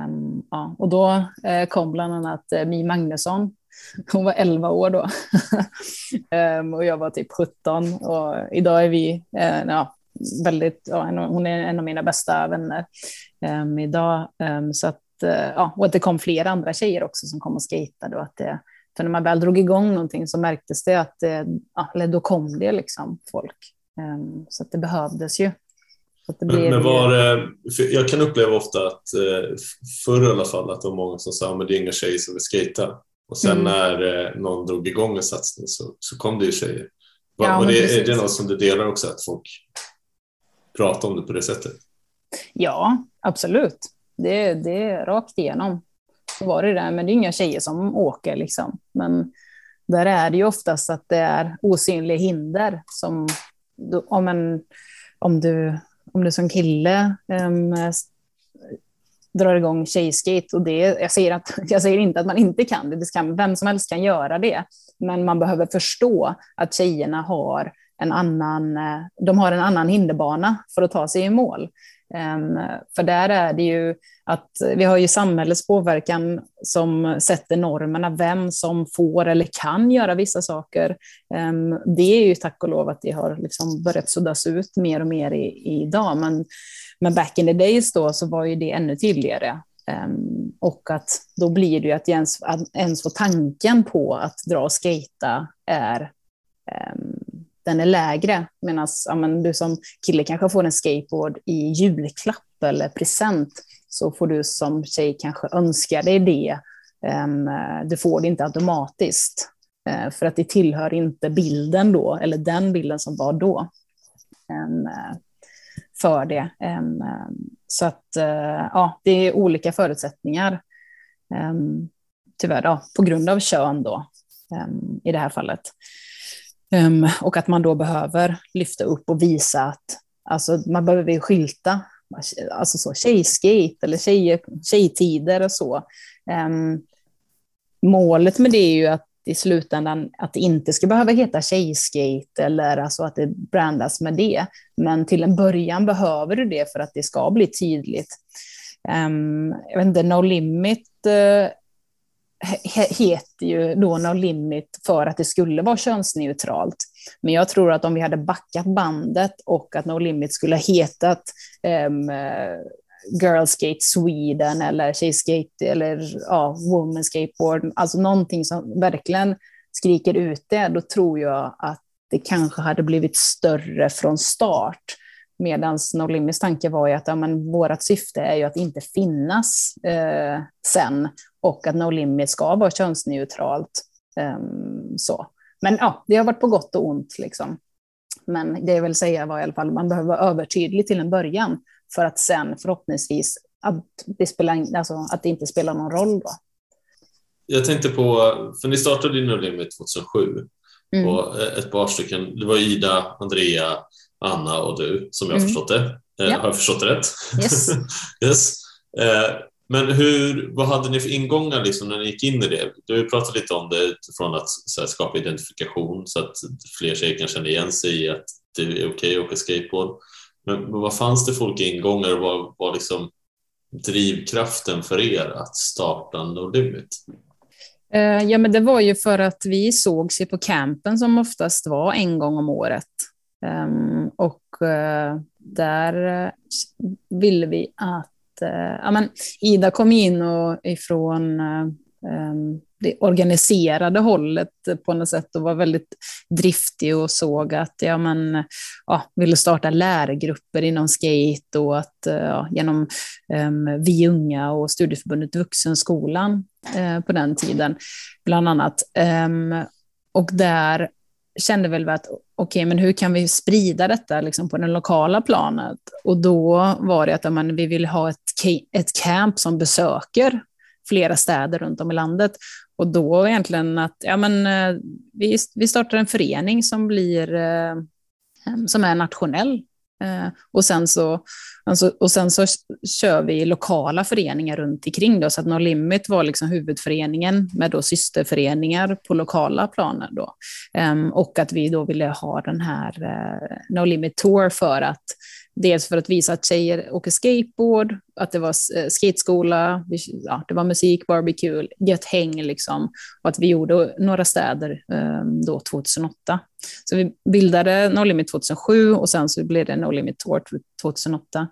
Um, 0.06 0.42
ja, 0.50 0.76
och 0.78 0.88
då 0.88 1.24
uh, 1.46 1.66
kom 1.68 1.92
bland 1.92 2.14
annat 2.14 2.52
eh, 2.52 2.60
uh, 2.60 2.68
Mi 2.68 2.84
Magnusson. 2.84 3.56
Hon 4.12 4.24
var 4.24 4.32
11 4.32 4.70
år 4.70 4.90
då. 4.90 5.08
um, 6.60 6.74
och 6.74 6.84
jag 6.84 6.96
var 6.96 7.10
typ 7.10 7.32
17. 7.32 7.94
Och 7.94 8.36
idag 8.52 8.84
är 8.84 8.88
vi 8.88 9.24
uh, 9.36 9.64
ja, 9.68 9.94
väldigt, 10.44 10.82
ja, 10.90 11.26
hon 11.26 11.46
är 11.46 11.62
en 11.62 11.78
av 11.78 11.84
mina 11.84 12.02
bästa 12.02 12.48
vänner 12.48 12.86
um, 13.46 13.78
idag. 13.78 14.28
så 14.72 14.86
att, 14.86 15.00
ja, 15.54 15.74
och 15.76 15.86
att 15.86 15.92
det 15.92 15.98
kom 15.98 16.18
flera 16.18 16.50
andra 16.50 16.72
tjejer 16.72 17.02
också 17.02 17.26
som 17.26 17.40
kom 17.40 17.54
och 17.54 17.62
skejtade. 17.70 18.16
Och 18.16 18.22
att 18.22 18.36
det, 18.36 18.60
för 19.00 19.04
när 19.04 19.10
man 19.10 19.22
väl 19.22 19.40
drog 19.40 19.58
igång 19.58 19.94
någonting 19.94 20.26
så 20.26 20.38
märktes 20.38 20.84
det 20.84 21.00
att 21.00 21.16
det, 21.20 21.46
eller 21.94 22.06
då 22.06 22.20
kom 22.20 22.58
det 22.58 22.72
liksom 22.72 23.18
folk. 23.30 23.56
Um, 24.00 24.46
så 24.48 24.62
att 24.62 24.72
det 24.72 24.78
behövdes 24.78 25.40
ju. 25.40 25.50
Det 26.40 26.46
blir... 26.46 26.70
Men 26.70 26.82
var 26.82 27.12
jag 27.78 28.08
kan 28.08 28.20
uppleva 28.20 28.56
ofta 28.56 28.86
att, 28.86 29.14
eh, 29.14 29.56
förr 30.04 30.28
i 30.28 30.30
alla 30.30 30.44
fall, 30.44 30.70
att 30.70 30.80
det 30.80 30.88
var 30.88 30.96
många 30.96 31.18
som 31.18 31.32
sa 31.32 31.60
att 31.60 31.68
det 31.68 31.76
är 31.76 31.82
inga 31.82 31.92
tjejer 31.92 32.18
som 32.18 32.34
vill 32.34 32.40
skejta. 32.52 32.98
Och 33.28 33.38
sen 33.38 33.60
mm. 33.60 33.64
när 33.64 34.26
eh, 34.26 34.40
någon 34.40 34.66
drog 34.66 34.88
igång 34.88 35.16
en 35.16 35.22
satsning 35.22 35.66
så, 35.66 35.94
så 35.98 36.16
kom 36.16 36.38
det 36.38 36.44
ju 36.44 36.52
tjejer. 36.52 36.88
Var, 37.36 37.46
ja, 37.46 37.64
det, 37.66 38.00
är 38.00 38.06
det 38.06 38.16
något 38.16 38.30
som 38.30 38.46
du 38.46 38.56
delar 38.56 38.86
också, 38.86 39.06
att 39.06 39.24
folk 39.24 39.42
pratar 40.76 41.08
om 41.08 41.16
det 41.16 41.22
på 41.22 41.32
det 41.32 41.42
sättet? 41.42 41.72
Ja, 42.52 43.04
absolut. 43.20 43.78
Det, 44.16 44.54
det 44.54 44.82
är 44.82 45.06
rakt 45.06 45.38
igenom 45.38 45.82
var 46.44 46.62
det 46.62 46.74
där, 46.74 46.90
men 46.90 47.06
det 47.06 47.12
är 47.12 47.14
inga 47.14 47.32
tjejer 47.32 47.60
som 47.60 47.96
åker 47.96 48.36
liksom. 48.36 48.78
Men 48.92 49.32
där 49.88 50.06
är 50.06 50.30
det 50.30 50.36
ju 50.36 50.44
oftast 50.44 50.90
att 50.90 51.04
det 51.06 51.16
är 51.16 51.56
osynliga 51.62 52.18
hinder 52.18 52.82
som 52.86 53.28
om, 54.06 54.28
en, 54.28 54.62
om, 55.18 55.40
du, 55.40 55.78
om 56.12 56.24
du 56.24 56.32
som 56.32 56.48
kille 56.48 57.16
um, 57.28 57.74
drar 59.32 59.54
igång 59.54 59.86
tjejskate 59.86 60.56
och 60.56 60.62
det, 60.62 60.78
jag 60.78 61.10
säger, 61.10 61.32
att, 61.32 61.54
jag 61.68 61.82
säger 61.82 61.98
inte 61.98 62.20
att 62.20 62.26
man 62.26 62.38
inte 62.38 62.64
kan 62.64 62.90
det, 62.90 62.96
det 62.96 63.12
kan, 63.12 63.36
vem 63.36 63.56
som 63.56 63.68
helst 63.68 63.88
kan 63.88 64.02
göra 64.02 64.38
det, 64.38 64.64
men 64.98 65.24
man 65.24 65.38
behöver 65.38 65.66
förstå 65.66 66.34
att 66.56 66.74
tjejerna 66.74 67.22
har 67.22 67.72
en 68.02 68.12
annan, 68.12 68.76
eh, 68.76 69.00
de 69.20 69.38
har 69.38 69.52
en 69.52 69.60
annan 69.60 69.88
hinderbana 69.88 70.64
för 70.74 70.82
att 70.82 70.90
ta 70.90 71.08
sig 71.08 71.22
i 71.22 71.30
mål. 71.30 71.68
Ehm, 72.14 72.58
för 72.96 73.02
där 73.02 73.28
är 73.28 73.52
det 73.52 73.62
ju 73.62 73.94
att 74.24 74.50
vi 74.76 74.84
har 74.84 74.96
ju 74.96 75.08
samhällets 75.08 75.66
påverkan 75.66 76.40
som 76.62 77.16
sätter 77.20 77.56
normerna, 77.56 78.10
vem 78.10 78.52
som 78.52 78.86
får 78.96 79.28
eller 79.28 79.48
kan 79.60 79.90
göra 79.90 80.14
vissa 80.14 80.42
saker. 80.42 80.96
Ehm, 81.34 81.70
det 81.96 82.02
är 82.02 82.26
ju 82.26 82.34
tack 82.34 82.62
och 82.62 82.68
lov 82.68 82.88
att 82.88 83.02
det 83.02 83.10
har 83.10 83.36
liksom 83.36 83.82
börjat 83.82 84.08
suddas 84.08 84.46
ut 84.46 84.76
mer 84.76 85.00
och 85.00 85.06
mer 85.06 85.30
i, 85.30 85.82
idag, 85.82 86.16
men, 86.16 86.44
men 87.00 87.14
back 87.14 87.38
in 87.38 87.46
the 87.46 87.52
days 87.52 87.92
då 87.92 88.12
så 88.12 88.26
var 88.26 88.44
ju 88.44 88.56
det 88.56 88.70
ännu 88.70 88.96
tydligare. 88.96 89.60
Ehm, 89.86 90.52
och 90.58 90.90
att 90.90 91.10
då 91.36 91.50
blir 91.50 91.80
det 91.80 91.88
ju 91.88 91.92
att 91.92 92.08
ens, 92.08 92.42
att 92.42 92.76
ens 92.76 93.02
få 93.02 93.10
tanken 93.10 93.84
på 93.84 94.14
att 94.14 94.36
dra 94.46 94.58
och 94.58 94.72
skejta 94.82 95.48
är 95.66 96.10
den 97.70 97.80
är 97.80 97.86
lägre. 97.86 98.46
Medan 98.62 98.88
ja, 99.06 99.14
du 99.14 99.54
som 99.54 99.76
kille 100.06 100.24
kanske 100.24 100.48
får 100.48 100.64
en 100.64 100.72
skateboard 100.72 101.38
i 101.46 101.72
julklapp 101.72 102.62
eller 102.64 102.88
present, 102.88 103.52
så 103.88 104.12
får 104.12 104.26
du 104.26 104.44
som 104.44 104.84
tjej 104.84 105.16
kanske 105.20 105.48
önska 105.52 106.02
dig 106.02 106.18
det. 106.18 106.58
Um, 107.24 107.50
du 107.88 107.96
får 107.96 108.20
det 108.20 108.26
inte 108.28 108.44
automatiskt, 108.44 109.50
uh, 109.90 110.10
för 110.10 110.26
att 110.26 110.36
det 110.36 110.48
tillhör 110.48 110.94
inte 110.94 111.30
bilden 111.30 111.92
då, 111.92 112.16
eller 112.16 112.38
den 112.38 112.72
bilden 112.72 112.98
som 112.98 113.16
var 113.16 113.32
då. 113.32 113.68
Um, 114.48 114.88
för 116.00 116.26
det. 116.26 116.50
Um, 116.78 117.02
så 117.66 117.86
att 117.86 118.04
uh, 118.16 118.68
ja, 118.72 119.00
det 119.04 119.10
är 119.10 119.32
olika 119.32 119.72
förutsättningar. 119.72 120.62
tyvärr, 122.40 122.62
då, 122.62 122.82
på 122.96 123.02
grund 123.02 123.30
av 123.30 123.40
kön 123.40 123.82
då, 123.82 124.10
i 125.04 125.12
det 125.12 125.18
här 125.18 125.28
fallet. 125.28 125.60
Um, 126.76 127.08
och 127.20 127.36
att 127.36 127.48
man 127.48 127.62
då 127.62 127.74
behöver 127.74 128.40
lyfta 128.54 128.84
upp 128.84 129.10
och 129.10 129.22
visa 129.22 129.62
att 129.62 129.84
alltså, 130.24 130.62
man 130.66 130.84
behöver 130.84 131.20
skylta, 131.20 131.80
alltså 132.52 132.78
så, 132.78 132.94
tjejskate 132.94 133.76
eller 133.82 133.96
tjej, 133.96 134.42
tjejtider 134.62 135.42
och 135.42 135.52
så. 135.52 135.76
Um, 136.46 136.82
målet 137.82 138.38
med 138.38 138.50
det 138.50 138.58
är 138.58 138.74
ju 138.74 138.86
att 138.86 139.06
i 139.24 139.34
slutändan 139.34 140.10
att 140.18 140.32
det 140.32 140.40
inte 140.40 140.72
ska 140.72 140.86
behöva 140.86 141.12
heta 141.12 141.42
tjejskate 141.42 142.44
eller 142.44 142.76
alltså 142.76 143.04
att 143.04 143.16
det 143.16 143.26
brandas 143.26 144.00
med 144.00 144.14
det. 144.14 144.46
Men 144.76 145.06
till 145.06 145.22
en 145.22 145.36
början 145.36 145.86
behöver 145.86 146.36
du 146.36 146.44
det 146.44 146.72
för 146.72 146.80
att 146.80 146.90
det 146.94 147.02
ska 147.02 147.30
bli 147.30 147.46
tydligt. 147.46 148.16
Um, 149.06 149.54
jag 149.68 149.78
vet 149.78 149.86
inte, 149.86 150.02
No 150.02 150.22
Limit 150.22 150.88
uh, 151.06 151.50
heter 152.98 153.46
ju 153.46 153.74
då 153.74 153.98
No 153.98 154.12
Limit 154.12 154.68
för 154.86 155.06
att 155.06 155.16
det 155.16 155.24
skulle 155.24 155.62
vara 155.62 155.76
könsneutralt. 155.76 156.76
Men 157.20 157.34
jag 157.34 157.48
tror 157.48 157.72
att 157.72 157.84
om 157.84 157.94
vi 157.94 158.00
hade 158.00 158.16
backat 158.16 158.66
bandet 158.66 159.34
och 159.46 159.76
att 159.76 159.84
No 159.84 159.98
Limit 159.98 160.34
skulle 160.34 160.56
ha 160.56 160.62
hetat 160.62 161.22
ehm, 161.62 161.92
um, 161.92 162.10
Girl 163.22 163.46
Skate 163.46 163.80
Sweden 163.80 164.62
eller 164.62 164.92
Tjejskate 164.92 165.66
eller 165.66 166.00
ja, 166.28 166.56
Woman 166.70 167.04
Skateboard, 167.04 167.72
alltså 167.76 168.00
någonting 168.00 168.44
som 168.44 168.80
verkligen 168.80 169.36
skriker 169.72 170.14
ut 170.14 170.44
det, 170.48 170.68
då 170.68 170.80
tror 170.80 171.18
jag 171.18 171.54
att 171.58 171.82
det 172.10 172.18
kanske 172.18 172.62
hade 172.62 172.82
blivit 172.82 173.16
större 173.16 173.90
från 173.90 174.18
start. 174.18 174.82
Medan 175.38 175.78
No 175.94 176.06
Limits 176.06 176.38
tanke 176.38 176.68
var 176.68 176.88
ju 176.88 176.94
att 176.94 177.08
ja, 177.08 177.14
men 177.14 177.52
vårt 177.52 177.82
syfte 177.82 178.20
är 178.20 178.36
ju 178.36 178.44
att 178.44 178.56
inte 178.56 178.80
finnas 178.80 179.74
eh, 179.84 180.40
sen 180.66 181.08
och 181.40 181.66
att 181.66 181.74
No 181.74 181.90
Limit 181.90 182.30
ska 182.30 182.56
vara 182.56 182.70
könsneutralt. 182.70 183.84
Eh, 184.16 184.38
så. 184.96 185.26
Men 185.62 185.76
ja, 185.80 186.04
det 186.06 186.16
har 186.16 186.24
varit 186.24 186.40
på 186.40 186.46
gott 186.46 186.74
och 186.74 186.88
ont. 186.88 187.18
Liksom. 187.18 187.58
Men 188.26 188.66
det 188.66 188.72
jag 188.72 188.82
vill 188.82 188.94
säga 188.94 189.26
var 189.26 189.40
i 189.40 189.42
alla 189.42 189.52
fall 189.52 189.72
man 189.72 189.88
behöver 189.88 190.08
vara 190.08 190.18
övertydlig 190.18 190.86
till 190.86 191.00
en 191.00 191.10
början 191.10 191.62
för 191.94 192.04
att 192.04 192.18
sen 192.18 192.58
förhoppningsvis 192.58 193.38
att 193.62 193.84
det, 194.06 194.26
spelar, 194.26 194.76
alltså, 194.76 194.94
att 195.12 195.22
det 195.22 195.28
inte 195.28 195.46
spelar 195.46 195.74
någon 195.74 195.90
roll. 195.90 196.20
Då. 196.20 196.30
Jag 197.46 197.64
tänkte 197.64 197.88
på, 197.88 198.04
för 198.62 198.68
ni 198.68 198.76
startade 198.76 199.18
ju 199.18 199.26
No 199.26 199.36
Limit 199.36 199.76
2007 199.78 200.48
mm. 200.96 201.08
och 201.08 201.40
ett 201.40 201.70
par 201.70 201.86
stycken, 201.86 202.36
det 202.36 202.46
var 202.46 202.58
Ida, 202.58 203.16
Andrea, 203.20 203.78
Anna 204.24 204.58
och 204.58 204.78
du, 204.78 205.08
som 205.10 205.28
jag 205.28 205.36
mm. 205.36 205.48
förstått 205.48 205.68
det. 205.68 206.00
Eh, 206.20 206.30
ja. 206.30 206.38
Har 206.38 206.46
jag 206.46 206.56
förstått 206.56 206.80
det 206.80 206.86
rätt? 206.86 207.06
Yes. 207.42 207.68
yes. 208.24 208.56
Eh, 208.98 209.36
men 209.72 209.92
hur, 209.92 210.50
vad 210.52 210.66
hade 210.66 210.90
ni 210.90 211.00
för 211.00 211.14
ingångar 211.14 211.64
liksom 211.64 211.88
när 211.88 211.98
ni 211.98 212.04
gick 212.04 212.22
in 212.22 212.42
i 212.42 212.48
det? 212.48 212.72
Du 212.86 213.08
pratade 213.08 213.40
lite 213.40 213.54
om 213.54 213.68
det 213.68 213.84
utifrån 213.84 214.34
att 214.34 214.46
här, 214.78 214.86
skapa 214.86 215.18
identifikation 215.18 216.06
så 216.06 216.18
att 216.18 216.32
fler 216.78 216.94
tjejer 216.94 217.18
kan 217.18 217.28
känna 217.28 217.48
igen 217.48 217.72
sig 217.72 218.04
i 218.04 218.08
att 218.08 218.24
det 218.56 218.62
är 218.62 218.66
okej 218.68 218.86
okay 218.86 219.18
att 219.18 219.24
åka 219.24 219.36
skateboard. 219.36 219.98
Men, 220.46 220.60
men 220.62 220.80
vad 220.80 220.96
fanns 220.96 221.26
det 221.26 221.32
för 221.32 221.44
olika 221.44 221.64
ingångar 221.64 222.12
och 222.14 222.20
vad 222.20 222.54
var 222.58 222.72
liksom 222.72 223.10
drivkraften 223.86 224.82
för 224.82 225.00
er 225.00 225.26
att 225.26 225.56
starta 225.56 226.24
No 226.24 226.50
Limit? 226.50 226.96
Eh, 227.92 228.22
ja, 228.22 228.38
men 228.38 228.52
det 228.52 228.60
var 228.60 228.80
ju 228.80 228.94
för 228.94 229.18
att 229.18 229.42
vi 229.44 229.72
sågs 229.72 230.20
ju 230.20 230.26
på 230.26 230.38
campen 230.38 230.98
som 230.98 231.18
oftast 231.18 231.66
var 231.66 231.92
en 231.92 232.18
gång 232.18 232.38
om 232.38 232.48
året. 232.48 232.84
Ehm, 233.46 234.08
och 234.16 234.66
eh, 234.66 235.20
där 235.38 236.24
eh, 236.24 236.30
ville 237.08 237.46
vi 237.46 237.72
att 237.76 238.10
Eh, 238.42 238.78
ja, 238.82 238.90
men 238.90 239.08
Ida 239.40 239.70
kom 239.70 239.92
in 239.92 240.22
och 240.22 240.60
ifrån 240.62 241.40
eh, 241.40 241.62
eh, 242.12 242.34
det 242.80 242.96
organiserade 243.00 244.00
hållet 244.00 244.48
på 244.84 244.92
något 244.92 245.08
sätt 245.08 245.36
och 245.36 245.42
var 245.42 245.54
väldigt 245.54 245.94
driftig 246.30 246.96
och 246.96 247.10
såg 247.10 247.54
att 247.54 247.74
ja, 247.82 247.98
men, 247.98 248.44
ja, 248.86 249.02
ville 249.16 249.36
starta 249.36 249.70
lärgrupper 249.70 250.62
inom 250.62 250.88
skate 250.88 251.58
och 251.58 251.78
att 251.78 251.96
ja, 252.06 252.48
genom 252.50 252.88
um, 253.34 253.84
Vi 253.84 254.08
unga 254.08 254.50
och 254.50 254.70
Studieförbundet 254.70 255.36
Vuxenskolan 255.36 256.44
på 257.06 257.12
den 257.12 257.36
tiden, 257.36 257.76
bland 258.24 258.48
annat. 258.48 258.82
och 260.12 260.28
där 260.32 260.88
kände 261.38 261.68
väl 261.68 261.88
att 261.88 262.06
okej, 262.06 262.20
okay, 262.36 262.66
men 262.66 262.78
hur 262.78 262.92
kan 262.92 263.12
vi 263.12 263.28
sprida 263.28 263.88
detta 263.88 264.20
liksom 264.20 264.48
på 264.48 264.58
det 264.58 264.66
lokala 264.66 265.20
planet? 265.20 265.78
Och 266.04 266.16
då 266.16 266.76
var 266.78 267.06
det 267.06 267.14
att 267.14 267.32
man, 267.32 267.56
vi 267.56 267.66
vill 267.66 267.86
ha 267.86 268.10
ett, 268.10 268.16
ett 268.72 268.92
camp 269.02 269.38
som 269.38 269.58
besöker 269.58 270.42
flera 270.88 271.16
städer 271.16 271.58
runt 271.58 271.80
om 271.80 271.90
i 271.90 271.94
landet. 271.94 272.32
Och 272.76 272.86
då 272.86 273.28
egentligen 273.28 273.78
att 273.78 273.96
ja, 273.98 274.16
men, 274.16 274.46
eh, 274.46 274.80
vi, 275.12 275.38
vi 275.54 275.68
startar 275.68 275.98
en 275.98 276.06
förening 276.06 276.62
som, 276.62 276.86
blir, 276.86 277.34
eh, 277.34 277.74
som 278.66 278.84
är 278.84 278.94
nationell. 278.94 279.62
Eh, 280.04 280.28
och 280.52 280.64
sen 280.64 280.88
så 280.88 281.24
Alltså, 281.64 281.92
och 282.00 282.10
sen 282.10 282.30
så 282.30 282.46
kör 283.00 283.22
vi 283.22 283.44
lokala 283.44 284.04
föreningar 284.04 284.56
runt 284.56 284.86
omkring 284.86 285.20
då, 285.20 285.30
så 285.30 285.40
att 285.40 285.46
No 285.46 285.58
Limit 285.58 286.08
var 286.08 286.24
liksom 286.24 286.48
huvudföreningen 286.48 287.50
med 287.54 287.70
då 287.70 287.82
systerföreningar 287.82 288.96
på 289.08 289.14
lokala 289.14 289.66
planer. 289.66 290.08
Då. 290.12 290.34
Ehm, 290.74 291.12
och 291.12 291.38
att 291.38 291.52
vi 291.52 291.68
då 291.68 291.84
ville 291.84 292.06
ha 292.08 292.40
den 292.40 292.60
här 292.60 293.02
eh, 293.02 293.56
No 293.68 293.84
Limit 293.84 294.16
Tour 294.16 294.48
för 294.48 294.82
att 294.82 295.04
Dels 295.56 295.88
för 295.88 295.96
att 295.96 296.10
visa 296.10 296.32
att 296.32 296.44
tjejer 296.44 296.92
åker 296.92 297.10
skateboard, 297.10 297.98
att 298.16 298.32
det 298.32 298.38
var 298.38 298.54
eh, 298.76 298.88
skateskola, 298.88 299.84
ja, 300.06 300.44
det 300.48 300.54
var 300.54 300.64
musik, 300.64 301.06
barbecue, 301.06 301.68
gött 301.78 302.04
häng 302.04 302.42
liksom. 302.42 302.92
Och 303.22 303.30
att 303.30 303.38
vi 303.38 303.46
gjorde 303.46 303.94
några 303.98 304.24
städer 304.24 304.84
ehm, 304.92 305.42
då 305.42 305.60
2008. 305.60 306.40
Så 306.84 306.96
vi 306.96 307.12
bildade 307.30 307.88
No 307.88 308.04
Limit 308.04 308.28
2007 308.28 308.94
och 308.94 309.08
sen 309.08 309.28
så 309.28 309.44
blev 309.44 309.66
det 309.66 309.76
No 309.76 309.90
Limit 309.90 310.18
Tour 310.18 310.42
2008. 310.82 311.48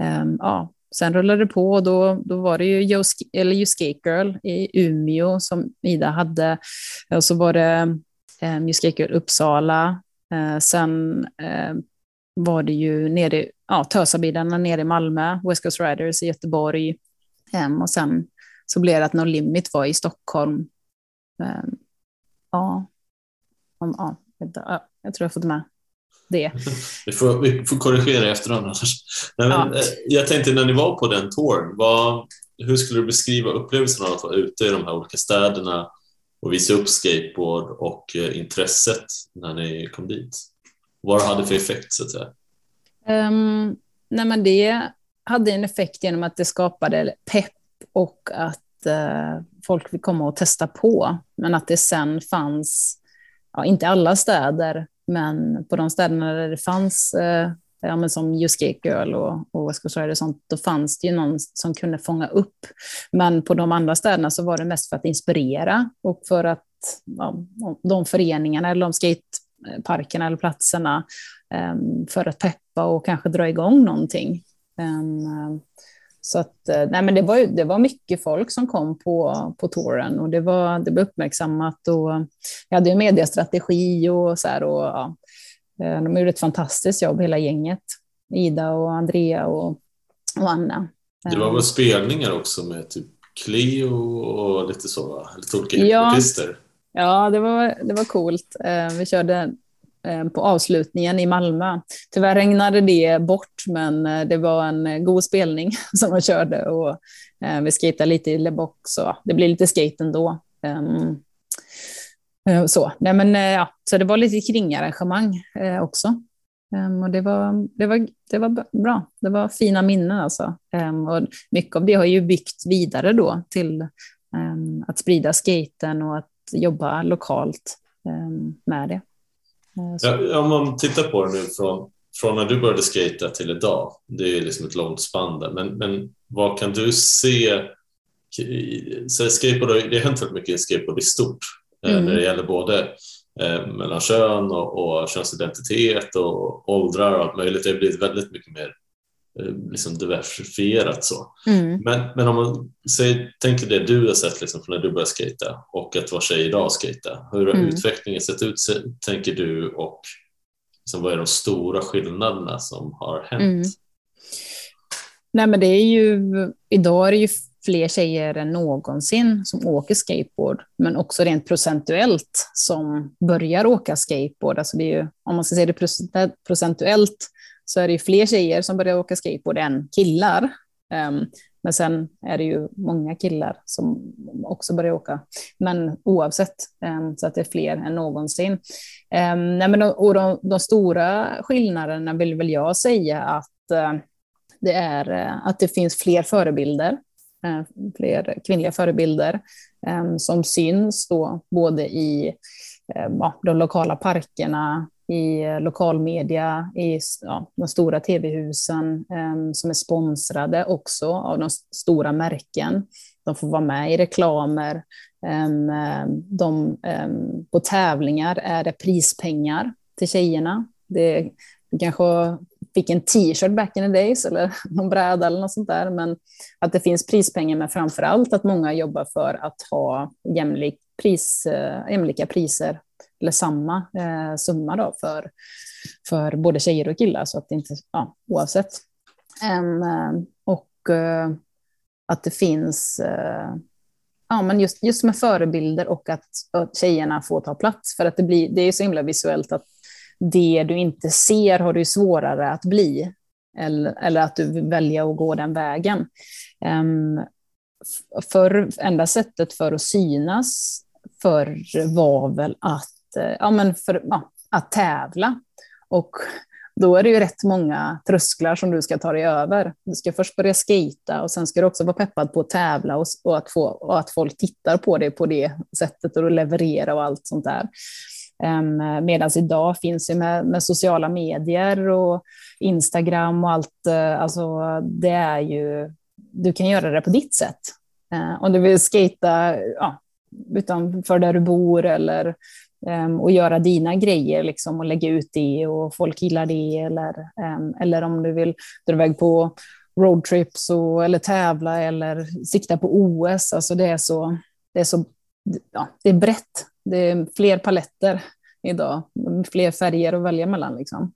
Ehm, 0.00 0.36
ja, 0.38 0.72
sen 0.96 1.14
rullade 1.14 1.44
det 1.44 1.52
på 1.52 1.72
och 1.72 1.82
då, 1.82 2.22
då 2.24 2.40
var 2.40 2.58
det 2.58 2.64
ju 2.64 2.82
Yo, 2.82 3.02
eller 3.32 3.52
you 3.52 3.66
Skate 3.66 4.00
Girl 4.04 4.36
i 4.42 4.86
Umeå 4.86 5.40
som 5.40 5.72
Ida 5.82 6.10
hade. 6.10 6.58
Och 7.14 7.24
så 7.24 7.34
var 7.34 7.52
det 7.52 7.62
ehm, 7.62 8.02
um, 8.42 8.62
You 8.62 8.72
Skate 8.72 9.02
Girl 9.02 9.12
Uppsala. 9.12 10.02
Uh, 10.34 10.58
sen 10.58 11.18
uh, 11.42 11.80
var 12.36 12.62
det 12.62 12.72
ju 12.72 13.08
nere, 13.08 13.46
ja, 13.68 13.84
Tösabilarna 13.84 14.58
nere 14.58 14.80
i 14.80 14.84
Malmö, 14.84 15.38
West 15.48 15.62
Coast 15.62 15.80
Riders 15.80 16.22
i 16.22 16.26
Göteborg. 16.26 16.96
Um, 17.66 17.82
och 17.82 17.90
sen 17.90 18.26
så 18.66 18.80
blev 18.80 18.98
det 19.00 19.04
att 19.04 19.12
No 19.12 19.24
Limit 19.24 19.70
var 19.72 19.84
i 19.84 19.94
Stockholm. 19.94 20.68
Um, 21.42 21.78
ja, 22.50 22.86
um, 23.80 23.94
ja, 23.98 24.16
ja, 24.54 24.88
jag 25.02 25.14
tror 25.14 25.24
jag 25.24 25.32
fått 25.32 25.44
med 25.44 25.62
det. 26.28 26.52
vi, 27.06 27.12
får, 27.12 27.40
vi 27.40 27.64
får 27.64 27.76
korrigera 27.76 28.30
efterhand 28.30 28.64
annars. 28.64 28.82
Nej, 29.38 29.48
men, 29.48 29.72
ja. 29.72 29.78
Eh, 29.78 29.84
jag 30.06 30.26
tänkte 30.26 30.52
när 30.52 30.64
ni 30.64 30.72
var 30.72 30.98
på 30.98 31.06
den 31.06 31.30
touren, 31.30 31.76
vad, 31.76 32.26
hur 32.58 32.76
skulle 32.76 33.00
du 33.00 33.06
beskriva 33.06 33.50
upplevelsen 33.50 34.06
av 34.06 34.12
att 34.12 34.22
vara 34.22 34.36
ute 34.36 34.64
i 34.64 34.70
de 34.70 34.84
här 34.84 34.94
olika 34.94 35.16
städerna 35.16 35.90
och 36.42 36.52
visa 36.52 36.74
upp 36.74 36.88
skateboard 36.88 37.76
och 37.78 38.16
eh, 38.16 38.38
intresset 38.38 39.06
när 39.34 39.54
ni 39.54 39.86
kom 39.86 40.08
dit? 40.08 40.36
Vad 41.06 41.20
det 41.20 41.24
hade 41.24 41.46
för 41.46 41.54
effekt 41.54 41.92
så 41.92 42.04
att 42.04 42.10
säga? 42.10 42.26
Um, 43.28 43.76
nej 44.08 44.24
men 44.24 44.42
det 44.42 44.82
hade 45.24 45.50
en 45.50 45.64
effekt 45.64 46.04
genom 46.04 46.22
att 46.22 46.36
det 46.36 46.44
skapade 46.44 47.14
pepp 47.32 47.52
och 47.92 48.30
att 48.34 48.86
uh, 48.86 49.42
folk 49.66 49.88
fick 49.88 50.02
komma 50.02 50.28
och 50.28 50.36
testa 50.36 50.66
på. 50.66 51.18
Men 51.36 51.54
att 51.54 51.68
det 51.68 51.76
sen 51.76 52.20
fanns, 52.20 52.98
ja, 53.52 53.64
inte 53.64 53.88
alla 53.88 54.16
städer, 54.16 54.86
men 55.06 55.64
på 55.64 55.76
de 55.76 55.90
städerna 55.90 56.32
där 56.32 56.48
det 56.48 56.56
fanns, 56.56 57.14
uh, 57.18 57.52
ja, 57.80 57.96
men 57.96 58.10
som 58.10 58.34
Just 58.34 58.60
Gate 58.60 58.88
Girl 58.88 59.14
och, 59.14 59.48
och 59.52 59.68
West 59.68 59.82
Coast 59.82 59.96
och 59.96 60.18
sånt, 60.18 60.44
då 60.50 60.56
fanns 60.56 60.98
det 60.98 61.06
ju 61.06 61.16
någon 61.16 61.38
som 61.38 61.74
kunde 61.74 61.98
fånga 61.98 62.26
upp. 62.26 62.66
Men 63.12 63.42
på 63.42 63.54
de 63.54 63.72
andra 63.72 63.94
städerna 63.94 64.30
så 64.30 64.44
var 64.44 64.58
det 64.58 64.64
mest 64.64 64.88
för 64.88 64.96
att 64.96 65.04
inspirera 65.04 65.90
och 66.02 66.22
för 66.28 66.44
att 66.44 66.64
ja, 67.04 67.36
de 67.82 68.04
föreningarna 68.04 68.70
eller 68.70 68.80
de 68.80 68.92
skate 68.92 69.20
parkerna 69.84 70.26
eller 70.26 70.36
platserna 70.36 71.04
ehm, 71.54 72.06
för 72.06 72.28
att 72.28 72.38
peppa 72.38 72.84
och 72.84 73.06
kanske 73.06 73.28
dra 73.28 73.48
igång 73.48 73.84
någonting. 73.84 74.42
Ehm, 74.78 75.60
så 76.20 76.38
att, 76.38 76.68
eh, 76.68 76.88
nej 76.90 77.02
men 77.02 77.14
det, 77.14 77.22
var, 77.22 77.46
det 77.46 77.64
var 77.64 77.78
mycket 77.78 78.22
folk 78.22 78.50
som 78.50 78.66
kom 78.66 78.98
på, 78.98 79.54
på 79.58 79.68
touren 79.68 80.20
och 80.20 80.30
det, 80.30 80.40
var, 80.40 80.78
det 80.78 80.90
blev 80.90 81.06
uppmärksammat. 81.06 81.88
Och 81.88 82.10
jag 82.68 82.76
hade 82.76 82.90
ju 82.90 82.96
mediestrategi 82.96 84.08
och 84.08 84.38
så 84.38 84.48
här. 84.48 84.62
Och, 84.62 84.82
ja, 84.82 85.16
eh, 85.82 86.02
de 86.02 86.16
gjorde 86.16 86.30
ett 86.30 86.40
fantastiskt 86.40 87.02
jobb, 87.02 87.20
hela 87.20 87.38
gänget. 87.38 87.82
Ida 88.34 88.70
och 88.70 88.92
Andrea 88.92 89.46
och, 89.46 89.68
och 90.40 90.50
Anna. 90.50 90.88
Det 91.30 91.38
var 91.38 91.52
väl 91.52 91.62
spelningar 91.62 92.32
också 92.32 92.64
med 92.64 92.90
typ 92.90 93.06
Cleo 93.44 94.18
och 94.18 94.68
lite 94.68 94.88
så, 94.88 95.28
lite 95.36 95.56
olika 95.56 95.76
ja, 95.76 96.12
artister? 96.12 96.58
Ja, 96.98 97.30
det 97.30 97.40
var, 97.40 97.74
det 97.82 97.94
var 97.94 98.04
coolt. 98.04 98.56
Eh, 98.64 98.98
vi 98.98 99.06
körde 99.06 99.52
eh, 100.06 100.24
på 100.24 100.40
avslutningen 100.40 101.18
i 101.18 101.26
Malmö. 101.26 101.80
Tyvärr 102.14 102.34
regnade 102.34 102.80
det 102.80 103.22
bort, 103.22 103.64
men 103.66 104.06
eh, 104.06 104.24
det 104.24 104.36
var 104.36 104.64
en 104.64 105.04
god 105.04 105.24
spelning 105.24 105.70
som 105.92 106.14
vi 106.14 106.20
körde 106.20 106.68
och 106.68 106.98
vi 107.62 107.70
skejtade 107.70 108.08
lite 108.08 108.30
i 108.30 108.38
Le 108.38 108.50
Box, 108.50 108.76
så 108.82 109.16
det 109.24 109.34
blir 109.34 109.48
lite 109.48 109.66
skate 109.66 110.04
ändå. 110.04 110.40
Ehm, 110.62 111.22
så, 112.68 112.92
Nej, 112.98 113.12
men, 113.12 113.34
ja, 113.34 113.68
så 113.90 113.98
det 113.98 114.04
var 114.04 114.16
lite 114.16 114.52
kringarrangemang 114.52 115.42
också. 115.82 116.22
Ehm, 116.76 117.02
och 117.02 117.10
det 117.10 117.20
var, 117.20 117.68
det, 117.78 117.86
var, 117.86 118.08
det 118.30 118.38
var 118.38 118.82
bra. 118.82 119.10
Det 119.20 119.28
var 119.28 119.48
fina 119.48 119.82
minnen. 119.82 120.18
Alltså. 120.18 120.56
Ehm, 120.72 121.08
och 121.08 121.26
mycket 121.50 121.76
av 121.76 121.84
det 121.84 121.94
har 121.94 122.04
ju 122.04 122.20
byggt 122.20 122.66
vidare 122.66 123.12
då 123.12 123.42
till 123.48 123.88
att 124.86 124.98
sprida 124.98 125.32
skaten 125.32 126.02
och 126.02 126.18
att 126.18 126.28
jobba 126.52 127.02
lokalt 127.02 127.78
ehm, 128.08 128.54
med 128.66 128.88
det. 128.88 129.00
Eh, 130.04 130.20
ja, 130.30 130.38
om 130.38 130.48
man 130.48 130.76
tittar 130.76 131.02
på 131.02 131.26
det 131.26 131.32
nu 131.32 131.42
från, 131.42 131.90
från 132.20 132.36
när 132.36 132.44
du 132.44 132.60
började 132.60 132.82
skata 132.82 133.30
till 133.30 133.50
idag, 133.50 133.92
det 134.06 134.38
är 134.38 134.40
liksom 134.40 134.66
ett 134.66 134.74
långt 134.74 135.00
spann 135.00 135.40
där, 135.40 135.50
men, 135.50 135.68
men 135.68 136.14
vad 136.26 136.58
kan 136.58 136.72
du 136.72 136.92
se? 136.92 137.62
Så 139.08 139.30
skateboard, 139.30 139.90
det 139.90 139.98
har 139.98 140.04
hänt 140.04 140.22
väldigt 140.22 140.34
mycket 140.34 140.54
i 140.54 140.58
skateboard 140.58 140.98
i 140.98 141.02
stort 141.02 141.44
eh, 141.86 141.92
mm. 141.92 142.04
när 142.04 142.14
det 142.14 142.22
gäller 142.22 142.42
både 142.42 142.88
eh, 143.40 143.66
mellan 143.66 144.00
kön 144.00 144.44
och, 144.44 144.78
och 144.78 145.08
könsidentitet 145.08 146.16
och 146.16 146.68
åldrar 146.68 147.12
och 147.12 147.24
allt 147.24 147.36
möjligt. 147.36 147.64
Det 147.64 147.70
har 147.70 147.78
blivit 147.78 148.02
väldigt 148.02 148.32
mycket 148.32 148.54
mer 148.54 148.72
liksom 149.70 149.98
diversifierat 149.98 151.04
så. 151.04 151.32
Mm. 151.46 151.80
Men, 151.84 152.10
men 152.16 152.28
om 152.28 152.36
man 152.36 152.72
säger, 152.96 153.34
tänker 153.40 153.66
det 153.66 153.78
du 153.78 154.06
har 154.06 154.14
sett 154.14 154.40
liksom 154.40 154.62
från 154.62 154.76
när 154.76 154.82
du 154.82 154.92
började 154.92 155.10
skata 155.10 155.64
och 155.72 155.96
att 155.96 156.12
vara 156.12 156.22
tjej 156.22 156.46
idag 156.46 156.64
och 156.64 156.72
skata. 156.72 157.26
Hur 157.32 157.46
har 157.46 157.54
mm. 157.54 157.68
utvecklingen 157.68 158.20
sett 158.20 158.42
ut 158.42 158.54
tänker 159.06 159.34
du 159.34 159.68
och 159.68 160.00
liksom, 160.84 161.02
vad 161.02 161.12
är 161.12 161.16
de 161.16 161.26
stora 161.26 161.80
skillnaderna 161.80 162.58
som 162.58 162.92
har 162.92 163.26
hänt? 163.30 163.42
Mm. 163.42 163.62
Nej 165.32 165.46
men 165.46 165.60
det 165.60 165.66
är 165.66 165.84
ju, 165.84 166.20
idag 166.68 167.08
är 167.08 167.12
det 167.12 167.18
ju 167.18 167.28
fler 167.64 167.88
tjejer 167.88 168.34
än 168.34 168.52
någonsin 168.52 169.44
som 169.44 169.66
åker 169.66 169.94
skateboard, 169.94 170.62
men 170.78 170.96
också 170.96 171.24
rent 171.24 171.46
procentuellt 171.46 172.50
som 172.54 173.14
börjar 173.26 173.66
åka 173.66 173.96
skateboard. 173.96 174.58
Alltså 174.58 174.76
det 174.76 174.84
är 174.84 175.02
ju, 175.02 175.06
om 175.24 175.36
man 175.36 175.44
ska 175.44 175.54
säga 175.54 175.66
det 175.66 176.30
procentuellt 176.46 177.30
så 177.66 177.80
är 177.80 177.88
det 177.88 177.98
fler 177.98 178.26
tjejer 178.26 178.62
som 178.62 178.76
börjar 178.76 178.98
åka 178.98 179.16
skateboard 179.16 179.58
än 179.58 179.88
killar. 179.96 180.42
Um, 181.08 181.30
men 181.62 181.72
sen 181.72 182.08
är 182.26 182.38
det 182.38 182.44
ju 182.44 182.68
många 182.76 183.14
killar 183.14 183.56
som 183.64 184.14
också 184.44 184.74
börjar 184.74 184.92
åka. 184.92 185.20
Men 185.58 185.96
oavsett, 186.02 186.54
um, 186.84 187.16
så 187.16 187.26
att 187.26 187.34
det 187.34 187.40
är 187.40 187.50
fler 187.52 187.76
än 187.76 187.94
någonsin. 187.94 188.52
Um, 188.52 189.58
nej 189.58 189.68
men 189.68 189.80
de, 189.80 189.90
och 189.90 190.14
de, 190.14 190.38
de, 190.42 190.60
stora 190.60 191.36
skillnaderna 191.42 192.14
vill 192.14 192.34
väl 192.34 192.50
jag 192.50 192.76
säga 192.76 193.22
att 193.22 193.72
uh, 193.72 194.00
det 194.60 194.72
är 194.72 195.10
uh, 195.10 195.46
att 195.46 195.58
det 195.58 195.68
finns 195.68 195.96
fler 195.96 196.22
förebilder, 196.22 196.92
uh, 197.46 197.90
fler 197.96 198.38
kvinnliga 198.46 198.72
förebilder 198.72 199.40
som 200.18 200.44
syns 200.44 201.08
då 201.08 201.40
både 201.50 201.88
i 201.88 202.34
de 203.42 203.56
lokala 203.56 203.96
parkerna, 203.96 204.88
i 205.08 205.42
eh, 205.42 205.60
lokalmedia, 205.60 206.70
i 206.74 206.98
ja, 207.20 207.50
de 207.56 207.68
stora 207.68 208.00
tv-husen 208.00 209.04
eh, 209.10 209.52
som 209.52 209.70
är 209.70 209.74
sponsrade 209.74 210.64
också 210.64 211.12
av 211.12 211.38
de 211.38 211.50
stora 211.74 212.12
märken. 212.12 212.86
De 213.24 213.34
får 213.34 213.48
vara 213.48 213.60
med 213.60 213.92
i 213.92 213.96
reklamer. 213.96 214.82
Eh, 215.26 216.06
de, 216.16 216.76
eh, 216.86 217.08
på 217.50 217.60
tävlingar 217.60 218.38
är 218.42 218.64
det 218.64 218.72
prispengar 218.72 219.74
till 219.98 220.08
tjejerna. 220.08 220.66
Det 220.88 221.30
kanske 221.80 222.36
fick 222.74 222.90
en 222.90 223.00
t-shirt 223.00 223.50
back 223.50 223.76
in 223.76 223.82
the 223.82 223.88
days 223.88 224.24
eller 224.24 224.52
någon 224.70 224.88
bräda 224.88 225.26
eller 225.26 225.40
något 225.40 225.52
sånt 225.52 225.68
där. 225.68 225.90
Men 225.90 226.16
att 226.58 226.72
det 226.72 226.80
finns 226.80 227.06
prispengar, 227.06 227.56
men 227.56 227.68
framför 227.68 228.02
allt 228.02 228.32
att 228.32 228.44
många 228.44 228.72
jobbar 228.72 229.06
för 229.12 229.34
att 229.34 229.62
ha 229.70 230.12
jämlik 230.36 230.78
pris, 231.02 231.46
eh, 231.46 231.90
jämlika 231.90 232.26
priser 232.26 232.80
eller 233.20 233.30
samma 233.30 233.76
eh, 233.98 234.36
summa 234.36 234.76
då 234.76 234.94
för, 235.00 235.30
för 236.08 236.36
både 236.36 236.60
tjejer 236.60 236.88
och 236.88 236.98
killar, 236.98 237.24
så 237.24 237.38
att 237.38 237.48
det 237.48 237.54
inte, 237.54 237.74
ja, 237.92 238.16
oavsett. 238.28 238.70
Um, 239.60 240.26
och 240.44 240.68
uh, 240.90 241.36
att 242.06 242.22
det 242.22 242.30
finns 242.30 243.00
uh, 243.04 243.56
ja, 244.28 244.42
men 244.42 244.60
just, 244.60 244.82
just 244.82 245.04
med 245.04 245.16
förebilder 245.16 245.88
och 245.88 246.08
att, 246.08 246.28
att 246.52 246.76
tjejerna 246.76 247.22
får 247.22 247.40
ta 247.40 247.54
plats. 247.54 247.96
För 247.96 248.04
att 248.04 248.16
det, 248.16 248.22
blir, 248.22 248.48
det 248.48 248.62
är 248.62 248.72
så 248.72 248.82
himla 248.82 249.02
visuellt 249.02 249.52
att 249.52 249.64
det 250.18 250.64
du 250.68 250.78
inte 250.78 251.10
ser 251.10 251.58
har 251.58 251.72
du 251.72 251.84
svårare 251.84 252.50
att 252.50 252.64
bli. 252.64 253.12
Eller, 253.58 253.94
eller 254.02 254.20
att 254.20 254.36
du 254.36 254.68
väljer 254.68 255.10
att 255.10 255.16
gå 255.16 255.34
den 255.34 255.52
vägen. 255.52 256.08
Um, 256.80 257.20
för 258.32 258.68
enda 258.78 259.06
sättet 259.06 259.52
för 259.52 259.72
att 259.72 259.82
synas 259.82 260.80
förr 261.22 261.58
var 261.94 262.28
väl 262.28 262.56
att, 262.60 262.90
Eh, 263.18 263.36
ja, 263.38 263.50
men 263.50 263.74
för, 263.74 264.02
ja, 264.04 264.30
att 264.50 264.72
tävla. 264.72 265.40
Och 265.88 266.10
då 266.80 266.96
är 266.96 267.02
det 267.02 267.08
ju 267.08 267.20
rätt 267.20 267.44
många 267.44 268.00
trösklar 268.06 268.54
som 268.54 268.70
du 268.70 268.82
ska 268.82 268.98
ta 268.98 269.12
dig 269.12 269.24
över. 269.24 269.74
Du 269.84 269.94
ska 269.94 270.12
först 270.12 270.36
börja 270.36 270.54
skita 270.54 271.22
och 271.22 271.30
sen 271.30 271.46
ska 271.46 271.60
du 271.60 271.66
också 271.66 271.84
vara 271.84 271.96
peppad 271.96 272.32
på 272.32 272.40
att 272.40 272.50
tävla 272.50 272.96
och, 272.96 273.06
och, 273.24 273.36
att, 273.36 273.50
få, 273.50 273.64
och 273.64 273.98
att 273.98 274.10
folk 274.10 274.36
tittar 274.36 274.76
på 274.76 274.98
dig 274.98 275.10
på 275.10 275.26
det 275.26 275.52
sättet 275.78 276.16
och 276.16 276.30
leverera 276.30 276.94
och 276.94 277.02
allt 277.02 277.26
sånt 277.26 277.44
där. 277.44 277.68
Ehm, 278.42 278.80
um, 278.80 279.04
Medan 279.04 279.30
idag 279.36 279.78
finns 279.78 280.10
ju 280.10 280.14
med, 280.14 280.46
med, 280.46 280.62
sociala 280.62 281.08
medier 281.08 281.88
och 281.88 282.22
Instagram 282.60 283.44
och 283.44 283.50
allt, 283.50 283.86
uh, 283.88 284.20
alltså 284.22 284.60
det 284.80 285.08
är 285.08 285.40
ju, 285.40 285.92
du 286.16 286.52
kan 286.52 286.66
göra 286.66 286.90
det 286.90 287.00
på 287.00 287.10
ditt 287.10 287.34
sätt. 287.34 287.60
Uh, 288.14 288.42
om 288.42 288.52
du 288.52 288.58
vill 288.58 288.78
skejta 288.78 289.56
ja, 289.58 290.00
utanför 290.54 291.18
där 291.18 291.32
du 291.32 291.40
bor 291.40 291.86
eller 291.86 292.34
och 293.20 293.30
göra 293.30 293.58
dina 293.58 293.94
grejer 293.94 294.42
liksom, 294.42 294.78
och 294.78 294.84
lägga 294.84 295.08
ut 295.08 295.28
det 295.32 295.66
och 295.66 295.94
folk 295.94 296.22
gillar 296.22 296.46
det. 296.46 296.78
Eller, 296.78 297.14
um, 297.58 297.74
eller 297.80 298.02
om 298.02 298.22
du 298.22 298.32
vill 298.32 298.54
dra 298.86 298.94
iväg 298.94 299.18
på 299.18 299.54
roadtrips 300.00 300.70
och, 300.70 301.04
eller 301.04 301.18
tävla 301.18 301.82
eller 301.82 302.44
sikta 302.44 302.78
på 302.78 302.96
OS. 302.96 303.52
Alltså 303.52 303.74
det 303.74 303.86
är 303.86 303.96
så, 303.96 304.38
det 304.74 304.80
är 304.80 304.84
så 304.84 305.04
ja, 305.70 305.88
det 306.02 306.08
är 306.08 306.14
brett. 306.14 306.66
Det 306.84 306.96
är 306.96 307.26
fler 307.36 307.58
paletter 307.58 308.24
idag, 308.62 309.02
fler 309.52 309.70
färger 309.70 310.12
att 310.12 310.22
välja 310.22 310.46
mellan. 310.46 310.76
Liksom. 310.76 311.12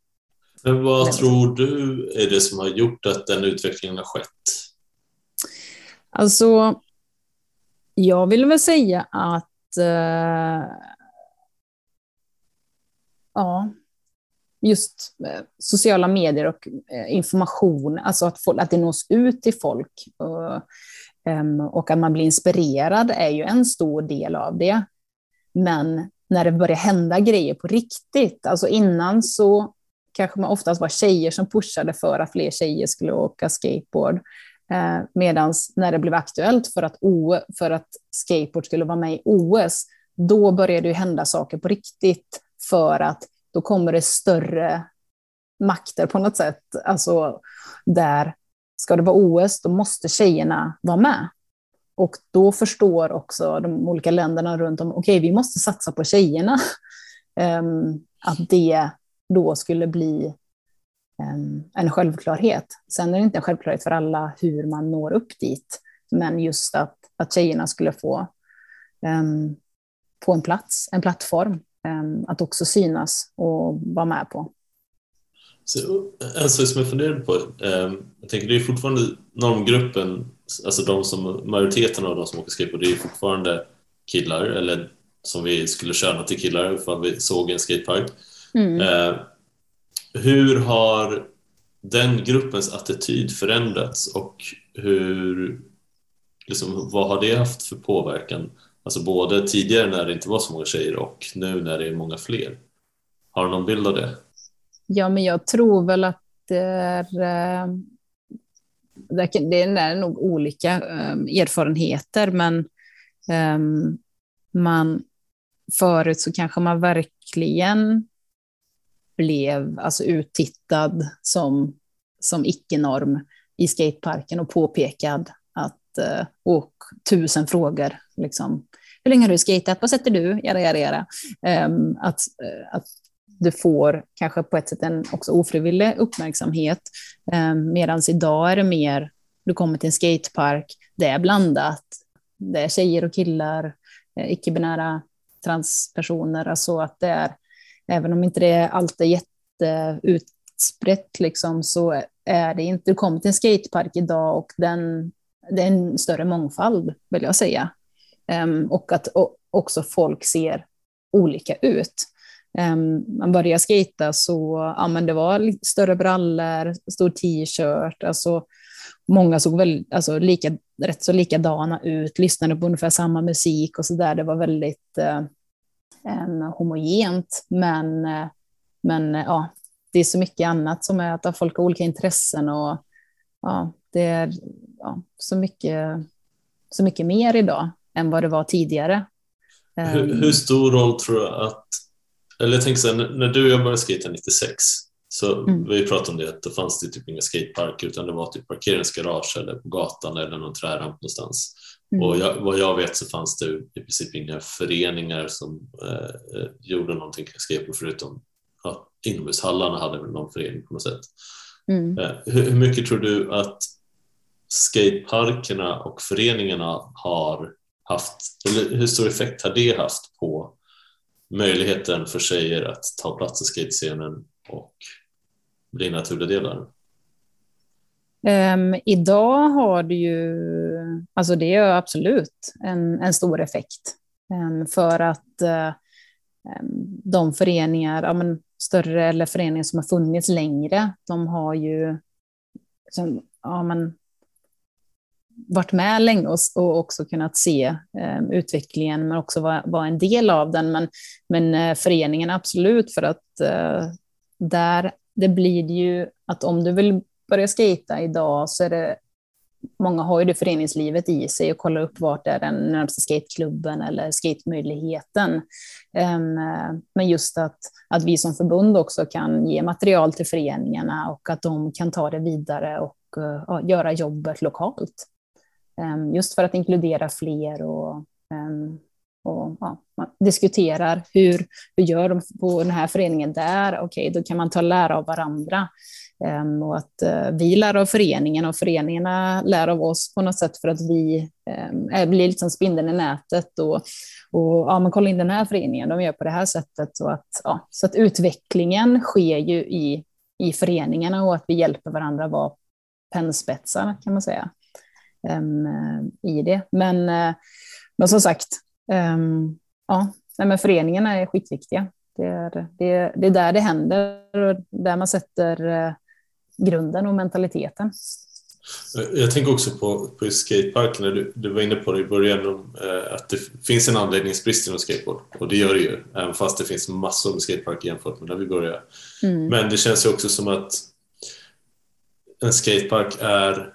Men 0.65 0.85
vad 0.85 1.13
tror 1.13 1.57
du 1.57 2.05
är 2.17 2.31
det 2.31 2.41
som 2.41 2.59
har 2.59 2.69
gjort 2.69 3.07
att 3.07 3.27
den 3.27 3.45
utvecklingen 3.45 3.97
har 3.97 4.05
skett? 4.05 4.27
Alltså, 6.11 6.81
jag 7.95 8.27
vill 8.27 8.45
väl 8.45 8.61
säga 8.61 9.07
att 9.11 9.77
eh, 9.79 10.65
ja, 13.41 13.69
just 14.61 15.17
eh, 15.27 15.41
sociala 15.59 16.09
medier 16.09 16.47
och 16.47 16.69
eh, 16.93 17.15
information, 17.15 17.99
alltså 17.99 18.27
att, 18.27 18.43
folk, 18.43 18.63
att 18.63 18.71
det 18.71 18.77
nås 18.77 19.07
ut 19.09 19.43
till 19.43 19.55
folk 19.61 19.93
och, 20.17 20.63
ehm, 21.25 21.61
och 21.61 21.91
att 21.91 21.99
man 21.99 22.13
blir 22.13 22.25
inspirerad 22.25 23.11
är 23.15 23.29
ju 23.29 23.43
en 23.43 23.65
stor 23.65 24.03
del 24.03 24.37
av 24.37 24.59
det. 24.59 24.83
Men 25.53 26.11
när 26.29 26.45
det 26.45 26.53
börjar 26.53 26.77
hända 26.77 27.21
grejer 27.21 27.55
på 27.55 27.67
riktigt, 27.67 28.47
alltså 28.47 28.69
innan 28.69 29.23
så 29.23 29.75
kanske 30.13 30.41
man 30.41 30.51
oftast 30.51 30.81
var 30.81 30.89
tjejer 30.89 31.31
som 31.31 31.47
pushade 31.47 31.93
för 31.93 32.19
att 32.19 32.33
fler 32.33 32.51
tjejer 32.51 32.87
skulle 32.87 33.13
åka 33.13 33.49
skateboard. 33.49 34.21
Eh, 34.73 34.99
Medan 35.15 35.55
när 35.77 35.93
det 35.93 35.99
blev 35.99 36.15
aktuellt 36.15 36.67
för 36.67 36.83
att, 36.83 36.97
o, 37.01 37.37
för 37.59 37.71
att 37.71 37.89
skateboard 38.11 38.67
skulle 38.67 38.85
vara 38.85 38.99
med 38.99 39.15
i 39.15 39.23
OS, 39.25 39.87
då 40.15 40.53
började 40.53 40.89
det 40.89 40.95
hända 40.95 41.25
saker 41.25 41.59
på 41.59 41.69
riktigt 41.69 42.41
för 42.71 43.01
att 43.01 43.23
då 43.53 43.61
kommer 43.61 43.93
det 43.93 44.03
större 44.03 44.85
makter 45.61 46.07
på 46.07 46.19
något 46.19 46.37
sätt. 46.37 46.63
Alltså 46.85 47.41
där 47.87 48.35
ska 48.77 48.97
det 48.97 49.03
vara 49.03 49.17
OS, 49.17 49.61
då 49.61 49.69
måste 49.69 50.09
tjejerna 50.09 50.79
vara 50.83 50.97
med. 50.97 51.29
Och 51.95 52.17
då 52.31 52.53
förstår 52.53 53.13
också 53.13 53.61
de 53.61 53.89
olika 53.89 54.11
länderna 54.11 54.59
runt 54.59 54.81
om, 54.81 54.93
okej, 54.93 54.99
okay, 54.99 55.21
vi 55.21 55.33
måste 55.33 55.59
satsa 55.59 55.93
på 55.93 56.05
tjejerna. 56.05 56.59
Um, 57.41 58.07
att 58.25 58.49
det 58.49 58.91
då 59.29 59.57
skulle 59.57 59.87
bli 59.87 60.35
um, 61.23 61.71
en 61.75 61.91
självklarhet. 61.91 62.67
Sen 62.93 63.15
är 63.15 63.19
det 63.19 63.25
inte 63.25 63.39
en 63.39 63.43
självklarhet 63.43 63.83
för 63.83 63.91
alla 63.91 64.33
hur 64.41 64.67
man 64.67 64.91
når 64.91 65.13
upp 65.13 65.39
dit, 65.41 65.81
men 66.11 66.39
just 66.39 66.75
att, 66.75 66.97
att 67.17 67.33
tjejerna 67.33 67.67
skulle 67.67 67.93
få, 67.93 68.27
um, 69.07 69.57
få 70.25 70.35
en 70.35 70.43
plats, 70.43 70.89
en 70.93 71.01
plattform 71.01 71.61
att 72.27 72.41
också 72.41 72.65
synas 72.65 73.33
och 73.37 73.81
vara 73.83 74.07
med 74.07 74.31
på. 74.31 74.53
Så, 75.65 76.11
en 76.43 76.51
sak 76.51 76.67
som 76.67 76.81
jag 76.81 76.91
funderade 76.91 77.21
på, 77.21 77.35
eh, 77.63 77.93
jag 78.21 78.29
tänker 78.29 78.49
det 78.49 78.57
är 78.57 78.61
fortfarande 78.61 79.01
normgruppen, 79.33 80.27
alltså 80.65 80.83
de 80.83 81.05
som, 81.05 81.51
majoriteten 81.51 82.07
av 82.07 82.17
de 82.17 82.27
som 82.27 82.41
åker 82.41 82.51
skateboard, 82.51 82.81
det 82.81 82.93
är 82.93 82.97
fortfarande 82.97 83.67
killar, 84.07 84.45
eller 84.45 84.93
som 85.23 85.45
vi 85.45 85.67
skulle 85.67 85.95
köna 85.95 86.23
till 86.23 86.41
killar 86.41 86.75
ifall 86.75 87.03
vi 87.03 87.21
såg 87.21 87.51
en 87.51 87.59
skatepark. 87.59 88.13
Mm. 88.55 88.81
Eh, 88.81 89.17
hur 90.15 90.61
har 90.61 91.27
den 91.81 92.25
gruppens 92.25 92.75
attityd 92.75 93.31
förändrats 93.31 94.15
och 94.15 94.37
hur, 94.75 95.61
liksom, 96.47 96.91
vad 96.93 97.09
har 97.09 97.21
det 97.21 97.35
haft 97.35 97.63
för 97.63 97.77
påverkan 97.77 98.51
Alltså 98.83 99.05
både 99.05 99.49
tidigare 99.49 99.91
när 99.91 100.07
det 100.07 100.13
inte 100.13 100.29
var 100.29 100.39
så 100.39 100.53
många 100.53 100.65
tjejer 100.65 100.97
och 100.97 101.27
nu 101.35 101.63
när 101.63 101.79
det 101.79 101.89
är 101.89 101.95
många 101.95 102.17
fler. 102.17 102.59
Har 103.31 103.45
du 103.45 103.51
någon 103.51 103.67
bild 103.67 103.87
av 103.87 103.95
det? 103.95 104.17
Ja, 104.87 105.09
men 105.09 105.25
jag 105.25 105.47
tror 105.47 105.87
väl 105.87 106.05
att 106.05 106.23
det 106.49 106.59
är, 106.59 107.05
eh, 107.05 107.75
det 109.41 109.63
är 109.63 109.95
nog 109.95 110.19
olika 110.19 110.71
eh, 110.71 111.41
erfarenheter, 111.41 112.31
men 112.31 112.69
ehm, 113.29 113.99
man, 114.53 115.03
förut 115.79 116.21
så 116.21 116.33
kanske 116.33 116.61
man 116.61 116.81
verkligen 116.81 118.09
blev 119.17 119.79
alltså 119.79 120.05
uttittad 120.05 121.09
som, 121.23 121.79
som 122.21 122.45
icke-norm 122.45 123.21
i 123.57 123.69
skateparken 123.69 124.41
och 124.41 124.49
påpekad 124.49 125.31
att, 125.53 125.99
eh, 125.99 126.27
och 126.43 126.73
tusen 127.11 127.47
frågor. 127.47 127.97
Liksom. 128.21 128.67
Hur 129.05 129.11
länge 129.11 129.25
har 129.25 129.29
du 129.29 129.39
skatat? 129.39 129.79
Vad 129.81 129.91
sätter 129.91 130.11
du? 130.11 130.41
Jada, 130.43 130.61
jada, 130.61 130.79
jada. 130.79 131.07
Um, 131.67 131.99
att, 132.01 132.21
eh, 132.43 132.77
att 132.77 132.85
du 133.27 133.51
får 133.51 134.05
kanske 134.15 134.43
på 134.43 134.57
ett 134.57 134.69
sätt 134.69 134.83
en 134.83 135.05
också 135.13 135.33
ofrivillig 135.33 135.95
uppmärksamhet. 135.99 136.81
Ehm, 137.33 137.59
um, 137.59 137.73
Medan 137.73 138.01
idag 138.09 138.53
är 138.53 138.57
det 138.57 138.65
mer, 138.65 139.11
du 139.45 139.55
kommer 139.55 139.79
till 139.79 139.87
en 139.87 139.93
skatepark, 139.93 140.77
det 140.97 141.07
är 141.07 141.19
blandat. 141.19 141.85
Det 142.39 142.61
är 142.61 142.69
tjejer 142.69 143.05
och 143.05 143.13
killar, 143.13 143.75
eh, 144.21 144.33
icke-binära 144.33 145.03
transpersoner. 145.45 146.49
Alltså 146.49 146.81
att 146.81 147.01
det 147.01 147.09
är, 147.09 147.37
även 147.87 148.13
om 148.13 148.25
inte 148.25 148.41
det 148.41 148.69
allt 148.69 149.01
är 149.01 149.21
jätteutspritt, 149.61 151.21
liksom, 151.21 151.63
så 151.63 152.03
är 152.25 152.55
det 152.55 152.63
inte, 152.63 152.91
du 152.91 152.95
kommer 152.95 153.21
till 153.21 153.29
en 153.29 153.35
skatepark 153.35 153.97
idag 153.97 154.39
och 154.39 154.53
den, 154.57 155.13
det 155.51 155.63
är 155.63 155.67
en 155.67 155.99
större 155.99 156.25
mångfald, 156.25 156.95
vill 157.09 157.23
jag 157.23 157.35
säga. 157.35 157.71
Ehm, 158.31 158.73
och 158.73 158.93
att 158.93 159.09
också 159.51 159.83
folk 159.83 160.25
ser 160.25 160.67
olika 161.13 161.55
ut. 161.55 161.95
Ehm, 162.59 163.05
man 163.19 163.33
började 163.33 163.59
skita 163.59 164.13
så 164.13 164.57
ja, 164.77 164.89
men 164.89 165.07
det 165.07 165.13
var 165.13 165.53
större 165.67 165.97
brallor, 165.97 166.91
stor 166.91 167.11
t-shirt, 167.11 168.05
alltså 168.05 168.45
många 169.09 169.41
såg 169.41 169.59
väl, 169.59 169.85
alltså, 169.91 170.19
lika, 170.19 170.51
rätt 170.83 171.03
så 171.03 171.13
likadana 171.13 171.81
ut, 171.83 172.19
lyssnade 172.19 172.57
på 172.57 172.67
ungefär 172.67 172.91
samma 172.91 173.23
musik 173.23 173.79
och 173.79 173.87
så 173.87 173.95
där. 173.95 174.15
Det 174.15 174.23
var 174.23 174.37
väldigt 174.37 174.99
eh, 174.99 175.23
ehm, 176.05 176.43
homogent, 176.43 177.47
men, 177.49 178.05
eh, 178.05 178.27
men 178.83 179.15
eh, 179.15 179.25
ja, 179.25 179.49
det 179.93 179.99
är 179.99 180.05
så 180.05 180.19
mycket 180.19 180.49
annat 180.49 180.85
som 180.85 181.01
är 181.01 181.13
att 181.13 181.39
folk 181.39 181.57
har 181.57 181.65
olika 181.65 181.85
intressen 181.85 182.49
och 182.49 182.79
ja, 183.43 183.73
det 183.93 184.03
är 184.03 184.33
ja, 184.79 185.03
så, 185.17 185.37
mycket, 185.37 185.99
så 186.71 186.85
mycket 186.85 187.07
mer 187.07 187.37
idag 187.37 187.71
än 187.95 188.11
vad 188.11 188.23
det 188.23 188.29
var 188.29 188.45
tidigare. 188.45 189.07
Hur, 189.77 190.07
hur 190.07 190.25
ehm. 190.25 190.33
stor 190.33 190.71
roll 190.71 191.01
tror 191.01 191.21
du 191.21 191.29
att, 191.29 191.67
eller 192.43 192.53
jag 192.53 192.63
tänker 192.65 192.81
så 192.81 192.89
här, 192.89 192.95
när 192.95 193.29
du 193.29 193.45
och 193.45 193.51
jag 193.51 193.59
började 193.59 193.79
skata 193.79 194.09
96 194.09 194.55
så 195.09 195.43
mm. 195.43 195.69
vi 195.69 195.87
pratade 195.87 196.11
om 196.11 196.17
det 196.17 196.29
att 196.29 196.43
det 196.43 196.51
fanns 196.51 196.81
det 196.81 196.89
typ 196.89 197.09
inga 197.09 197.21
skateparker 197.21 197.87
utan 197.87 198.07
det 198.07 198.13
var 198.13 198.33
typ 198.33 198.49
parkeringsgarage 198.49 199.37
eller 199.41 199.55
på 199.55 199.69
gatan 199.69 200.17
eller 200.17 200.39
någon 200.39 200.55
träramp 200.55 201.03
någonstans. 201.03 201.55
Mm. 201.93 202.05
Och 202.05 202.17
jag, 202.17 202.35
vad 202.35 202.59
jag 202.59 202.77
vet 202.77 202.97
så 202.97 203.07
fanns 203.07 203.39
det 203.39 203.47
i 203.81 203.81
princip 203.81 204.15
inga 204.15 204.41
föreningar 204.41 205.29
som 205.29 205.71
eh, 205.83 206.47
gjorde 206.61 206.95
någonting 206.95 207.25
kring 207.25 207.39
skateboard 207.39 207.77
förutom 207.77 208.23
ja, 208.63 208.89
inomhushallarna 209.07 209.79
hade 209.79 210.03
väl 210.03 210.11
någon 210.11 210.33
förening 210.33 210.67
på 210.67 210.75
något 210.75 210.83
sätt. 210.83 211.01
Mm. 211.69 211.99
Eh, 211.99 212.11
hur, 212.27 212.43
hur 212.43 212.57
mycket 212.57 212.87
tror 212.87 212.99
du 212.99 213.35
att 213.35 213.59
skateparkerna 214.49 215.81
och 215.81 216.03
föreningarna 216.03 216.93
har 216.95 217.53
haft, 217.91 218.17
eller 218.49 218.77
hur 218.77 218.87
stor 218.87 219.09
effekt 219.09 219.43
har 219.43 219.55
det 219.55 219.77
haft 219.77 220.19
på 220.21 220.55
möjligheten 221.31 222.07
för 222.07 222.19
tjejer 222.19 222.63
att 222.63 222.85
ta 223.03 223.17
plats 223.17 223.43
i 223.43 223.45
skatescenen 223.45 224.25
och 224.49 224.75
bli 225.73 225.91
naturliga 225.91 226.29
delar? 226.29 226.67
Um, 228.55 228.81
idag 228.87 229.49
har 229.49 229.83
det 229.83 229.95
ju, 229.95 230.37
alltså 231.15 231.37
det 231.37 231.55
är 231.55 231.63
absolut 231.63 232.55
en, 232.65 233.03
en 233.03 233.15
stor 233.15 233.41
effekt. 233.41 233.97
Um, 234.33 234.67
för 234.67 235.01
att 235.01 235.43
uh, 235.43 235.73
de 237.05 237.33
föreningar, 237.33 238.03
ja, 238.03 238.13
men, 238.13 238.43
större 238.59 239.09
eller 239.09 239.27
föreningar 239.27 239.63
som 239.63 239.79
har 239.79 239.85
funnits 239.85 240.29
längre, 240.29 240.93
de 241.07 241.27
har 241.27 241.55
ju 241.55 241.99
som, 242.91 243.23
ja, 243.43 243.63
men, 243.63 243.95
varit 245.49 245.73
med 245.73 246.03
länge 246.03 246.27
och, 246.27 246.39
och 246.55 246.79
också 246.79 247.05
kunnat 247.05 247.37
se 247.37 247.77
eh, 247.99 248.23
utvecklingen, 248.31 249.09
men 249.09 249.19
också 249.19 249.41
vara, 249.41 249.63
var 249.67 249.87
en 249.87 249.99
del 249.99 250.31
av 250.31 250.51
den. 250.51 250.73
Men, 250.73 250.89
men 251.29 251.55
eh, 251.55 251.75
föreningen 251.75 252.31
absolut, 252.31 252.95
för 252.95 253.03
att 253.03 253.41
eh, 253.43 253.83
där 254.39 254.93
det 255.15 255.29
blir 255.29 255.63
det 255.63 255.73
ju 255.73 256.07
att 256.27 256.45
om 256.45 256.65
du 256.65 256.73
vill 256.73 257.01
börja 257.29 257.49
skita 257.49 258.01
idag 258.01 258.51
så 258.51 258.65
är 258.65 258.71
det 258.71 258.97
Många 259.79 260.03
har 260.03 260.21
ju 260.21 260.25
det 260.25 260.35
föreningslivet 260.35 261.09
i 261.09 261.29
sig 261.29 261.53
och 261.53 261.59
kollar 261.59 261.81
upp 261.81 262.01
vart 262.01 262.27
är 262.27 262.39
den 262.39 262.55
närmsta 262.55 263.01
skateklubben 263.01 263.83
eller 263.83 264.11
skatemöjligheten. 264.11 265.43
Ehm, 265.97 266.39
eh, 266.39 266.73
men 266.95 267.09
just 267.09 267.39
att, 267.39 267.59
att 267.89 268.05
vi 268.05 268.17
som 268.17 268.35
förbund 268.35 268.77
också 268.77 269.07
kan 269.07 269.47
ge 269.47 269.63
material 269.63 270.13
till 270.13 270.27
föreningarna 270.27 271.11
och 271.11 271.31
att 271.31 271.43
de 271.43 271.73
kan 271.73 271.91
ta 271.91 272.11
det 272.11 272.19
vidare 272.19 272.81
och 272.81 272.97
eh, 273.17 273.45
ja, 273.47 273.61
göra 273.63 273.93
jobbet 273.93 274.43
lokalt. 274.43 275.07
Um, 275.81 276.15
just 276.15 276.35
för 276.35 276.45
att 276.45 276.55
inkludera 276.55 277.09
fler 277.09 277.63
och, 277.63 278.05
um, 278.35 278.81
och 279.25 279.57
ja, 279.61 279.83
man 279.97 280.07
diskuterar 280.25 281.03
hur, 281.13 281.47
hur 281.77 281.85
gör 281.85 282.09
de 282.09 282.21
på 282.41 282.63
den 282.63 282.71
här 282.71 282.87
föreningen 282.87 283.33
där? 283.33 283.81
Okej, 283.81 284.09
okay, 284.09 284.21
då 284.21 284.27
kan 284.27 284.37
man 284.37 284.51
ta 284.51 284.61
lära 284.61 284.97
av 284.99 285.07
varandra. 285.07 285.69
Um, 286.25 286.63
och 286.63 286.77
att 286.77 286.95
uh, 287.05 287.39
vi 287.39 287.57
lär 287.57 287.77
av 287.77 287.87
föreningen 287.87 288.45
och 288.45 288.57
föreningarna 288.57 289.43
lär 289.43 289.69
av 289.69 289.83
oss 289.83 290.15
på 290.15 290.23
något 290.23 290.39
sätt 290.39 290.59
för 290.59 290.69
att 290.69 290.81
vi 290.81 291.31
um, 291.73 292.11
blir 292.11 292.29
liksom 292.29 292.51
spindeln 292.51 292.89
i 292.89 292.93
nätet. 292.93 293.59
Och, 293.59 293.77
och 294.33 294.71
ja, 294.71 294.79
man 294.79 294.93
kollar 294.93 295.11
in 295.11 295.19
den 295.19 295.31
här 295.31 295.45
föreningen, 295.45 295.89
de 295.89 296.03
gör 296.03 296.13
på 296.13 296.25
det 296.25 296.31
här 296.31 296.47
sättet. 296.47 296.97
Så 296.97 297.11
att, 297.11 297.27
ja, 297.45 297.69
så 297.71 297.87
att 297.87 297.95
utvecklingen 297.95 299.01
sker 299.01 299.39
ju 299.39 299.59
i, 299.59 300.05
i 300.39 300.53
föreningarna 300.53 301.25
och 301.25 301.35
att 301.35 301.45
vi 301.49 301.55
hjälper 301.55 301.91
varandra 301.91 302.25
att 302.25 302.31
vara 302.31 302.53
pennspetsar 303.15 303.97
kan 304.05 304.13
man 304.13 304.23
säga 304.23 304.51
i 306.23 306.43
det. 306.43 306.63
Men, 306.73 306.97
uh, 306.97 307.35
men 307.99 308.09
som 308.09 308.21
sagt, 308.21 308.49
ja, 309.87 310.13
nej, 310.39 310.49
men 310.49 310.59
föreningarna 310.59 311.17
är 311.17 311.27
skitviktiga. 311.27 311.87
Det 312.17 312.27
är, 312.27 312.69
det, 312.79 313.13
det 313.17 313.27
är 313.27 313.31
där 313.31 313.53
det 313.53 313.61
händer 313.61 314.37
och 314.37 314.57
där 314.71 314.97
man 314.97 315.09
sätter 315.09 315.67
uh, 315.67 315.93
grunden 316.59 317.07
och 317.07 317.15
mentaliteten. 317.15 317.93
Jag 319.13 319.31
tänker 319.31 319.53
också 319.53 319.71
på, 319.71 320.09
på 320.09 320.31
skateparkerna, 320.31 321.11
du, 321.11 321.33
du 321.37 321.53
var 321.53 321.61
inne 321.61 321.75
på 321.75 321.93
det 321.93 322.01
i 322.01 322.05
början, 322.05 322.47
om, 322.47 322.77
eh, 322.83 323.15
att 323.15 323.29
det 323.29 323.39
finns 323.67 323.89
en 323.89 323.97
anläggningsbrist 323.97 324.67
inom 324.67 324.79
skateboard. 324.79 325.21
Och 325.39 325.49
det 325.49 325.57
gör 325.57 325.75
det 325.75 325.81
ju, 325.81 326.05
även 326.15 326.35
fast 326.35 326.59
det 326.59 326.65
finns 326.65 326.89
massor 326.89 327.33
med 327.33 327.43
skateparker 327.43 327.89
jämfört 327.89 328.21
med 328.21 328.29
när 328.29 328.37
vi 328.37 328.47
började. 328.47 328.83
Mm. 329.23 329.47
Men 329.47 329.71
det 329.71 329.77
känns 329.77 330.07
ju 330.07 330.11
också 330.11 330.29
som 330.29 330.49
att 330.49 330.73
en 332.43 332.53
skatepark 332.53 333.17
är 333.21 333.75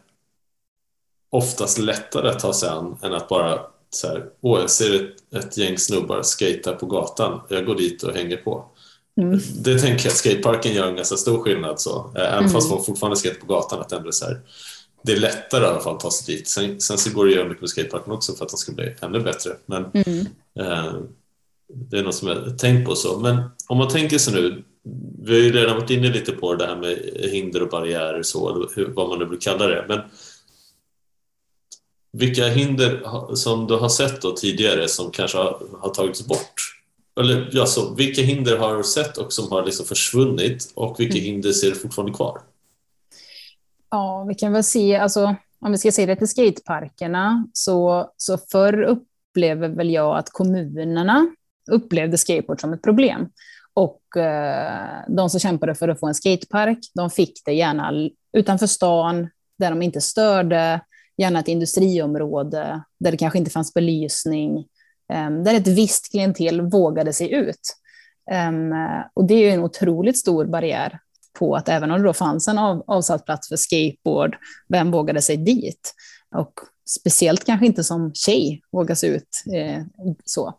oftast 1.36 1.78
lättare 1.78 2.30
att 2.30 2.39
ta 2.39 2.54
sig 2.54 2.69
an 2.69 2.98
än 3.02 3.13
att 3.13 3.28
bara 3.28 3.60
så 3.89 4.08
här, 4.08 4.26
åh, 4.41 4.60
jag 4.60 4.69
ser 4.69 4.95
ett, 4.95 5.43
ett 5.45 5.58
gäng 5.58 5.78
snubbar 5.78 6.24
skata 6.24 6.71
på 6.71 6.86
gatan, 6.86 7.41
jag 7.50 7.65
går 7.65 7.76
dit 7.76 8.04
och 8.04 8.13
hänger 8.13 8.38
på. 8.38 8.65
Mm. 9.21 9.39
Det 9.56 9.80
tänker 9.80 10.06
jag 10.06 10.12
att 10.12 10.17
skateparken 10.17 10.74
gör 10.74 10.88
en 10.88 10.95
ganska 10.95 11.15
stor 11.15 11.43
skillnad. 11.43 11.80
Så. 11.80 12.12
Eh, 12.15 12.21
även 12.21 12.39
mm. 12.39 12.52
fast 12.52 12.69
man 12.69 12.84
fortfarande 12.84 13.17
skate 13.17 13.36
på 13.36 13.45
gatan. 13.45 13.80
Att 13.82 13.91
ändå 13.91 14.12
så 14.12 14.26
här, 14.26 14.39
det 15.04 15.12
är 15.12 15.17
lättare 15.17 15.63
i 15.63 15.67
alla 15.67 15.80
fall 15.80 15.95
att 15.95 16.00
ta 16.00 16.12
sig 16.12 16.36
dit. 16.36 16.48
Sen, 16.48 16.82
sen 16.82 16.98
så 16.98 17.10
går 17.10 17.26
det 17.26 17.32
att 17.32 17.36
göra 17.36 17.48
mycket 17.48 17.62
med 17.62 17.69
skateparken 17.69 18.13
också 18.13 18.34
för 18.34 18.45
att 18.45 18.52
de 18.52 18.58
ska 18.58 18.71
bli 18.71 18.95
ännu 19.02 19.19
bättre. 19.19 19.52
Men 19.65 19.86
mm. 19.93 20.19
eh, 20.60 20.93
det 21.74 21.98
är 21.98 22.04
något 22.04 22.15
som 22.15 22.28
jag 22.28 22.60
tänkt 22.60 22.88
på 22.88 22.95
så. 22.95 23.19
Men 23.19 23.43
om 23.67 23.78
man 23.78 23.89
tänker 23.89 24.17
sig 24.17 24.34
nu, 24.34 24.63
vi 25.24 25.34
har 25.34 25.41
ju 25.41 25.52
redan 25.52 25.76
varit 25.78 25.89
inne 25.89 26.10
lite 26.10 26.32
på 26.32 26.56
det 26.56 26.65
här 26.65 26.76
med 26.76 26.98
hinder 27.32 27.62
och 27.63 27.69
barriärer 27.69 28.24
så, 28.24 28.67
hur, 28.76 28.86
vad 28.86 29.10
man 29.10 29.19
nu 29.19 29.26
vill 29.26 29.39
kalla 29.39 29.67
det. 29.67 29.86
Men 29.88 30.00
vilka 32.19 32.47
hinder 32.47 33.01
som 33.36 33.67
du 33.67 33.75
har 33.75 33.89
sett 33.89 34.21
då 34.21 34.32
tidigare 34.32 34.88
som 34.88 35.12
kanske 35.12 35.38
har, 35.38 35.62
har 35.80 35.89
tagits 35.89 36.28
bort 36.28 36.75
eller 37.19 37.60
alltså, 37.60 37.93
vilka 37.93 38.21
hinder 38.21 38.58
har 38.58 38.78
du 38.78 38.84
sett 38.84 39.17
och 39.17 39.34
som 39.34 39.51
har 39.51 39.65
liksom 39.65 39.86
försvunnit 39.86 40.71
och 40.75 40.99
vilka 40.99 41.17
mm. 41.17 41.25
hinder 41.25 41.51
ser 41.51 41.69
du 41.69 41.75
fortfarande 41.75 42.13
kvar? 42.13 42.41
Ja, 43.89 44.25
vi 44.28 44.36
kan 44.36 44.54
väl 44.54 44.63
se, 44.63 44.95
alltså, 44.95 45.36
om 45.60 45.71
vi 45.71 45.78
ska 45.78 45.91
se 45.91 46.06
det 46.06 46.15
till 46.15 46.28
skateparkerna, 46.28 47.47
så, 47.54 48.10
så 48.17 48.38
förr 48.38 48.82
upplever 48.82 49.69
väl 49.69 49.89
jag 49.89 50.17
att 50.17 50.30
kommunerna 50.30 51.28
upplevde 51.71 52.17
skateboard 52.17 52.62
som 52.62 52.73
ett 52.73 52.84
problem. 52.84 53.30
Och 53.73 54.17
eh, 54.17 55.04
de 55.08 55.30
som 55.30 55.39
kämpade 55.39 55.75
för 55.75 55.88
att 55.88 55.99
få 55.99 56.08
en 56.08 56.15
skatepark, 56.15 56.80
de 56.93 57.10
fick 57.10 57.41
det 57.45 57.54
gärna 57.54 58.10
utanför 58.34 58.67
stan, 58.67 59.30
där 59.60 59.69
de 59.69 59.82
inte 59.82 60.01
störde, 60.01 60.82
gärna 61.17 61.39
ett 61.39 61.47
industriområde, 61.47 62.84
där 62.99 63.12
det 63.12 63.17
kanske 63.17 63.39
inte 63.39 63.51
fanns 63.51 63.73
belysning, 63.73 64.65
ehm, 65.13 65.43
där 65.43 65.54
ett 65.54 65.67
visst 65.67 66.12
klientel 66.12 66.62
vågade 66.62 67.13
sig 67.13 67.34
ut. 67.34 67.75
Ehm, 68.32 68.73
och 69.13 69.28
det 69.28 69.34
är 69.34 69.54
en 69.54 69.63
otroligt 69.63 70.17
stor 70.17 70.45
barriär 70.45 70.99
på 71.39 71.56
att 71.56 71.69
även 71.69 71.91
om 71.91 71.97
det 71.97 72.08
då 72.08 72.13
fanns 72.13 72.47
en 72.47 72.58
av, 72.58 72.84
avsatt 72.88 73.25
plats 73.25 73.49
för 73.49 73.56
skateboard, 73.56 74.36
vem 74.69 74.91
vågade 74.91 75.21
sig 75.21 75.38
dit? 75.38 75.93
Och 76.36 76.54
speciellt 76.99 77.45
kanske 77.45 77.65
inte 77.65 77.84
som 77.84 78.13
tjej 78.13 78.62
vågas 78.71 78.99
sig 78.99 79.10
ut. 79.10 79.43
Eh, 79.56 79.84
så. 80.25 80.54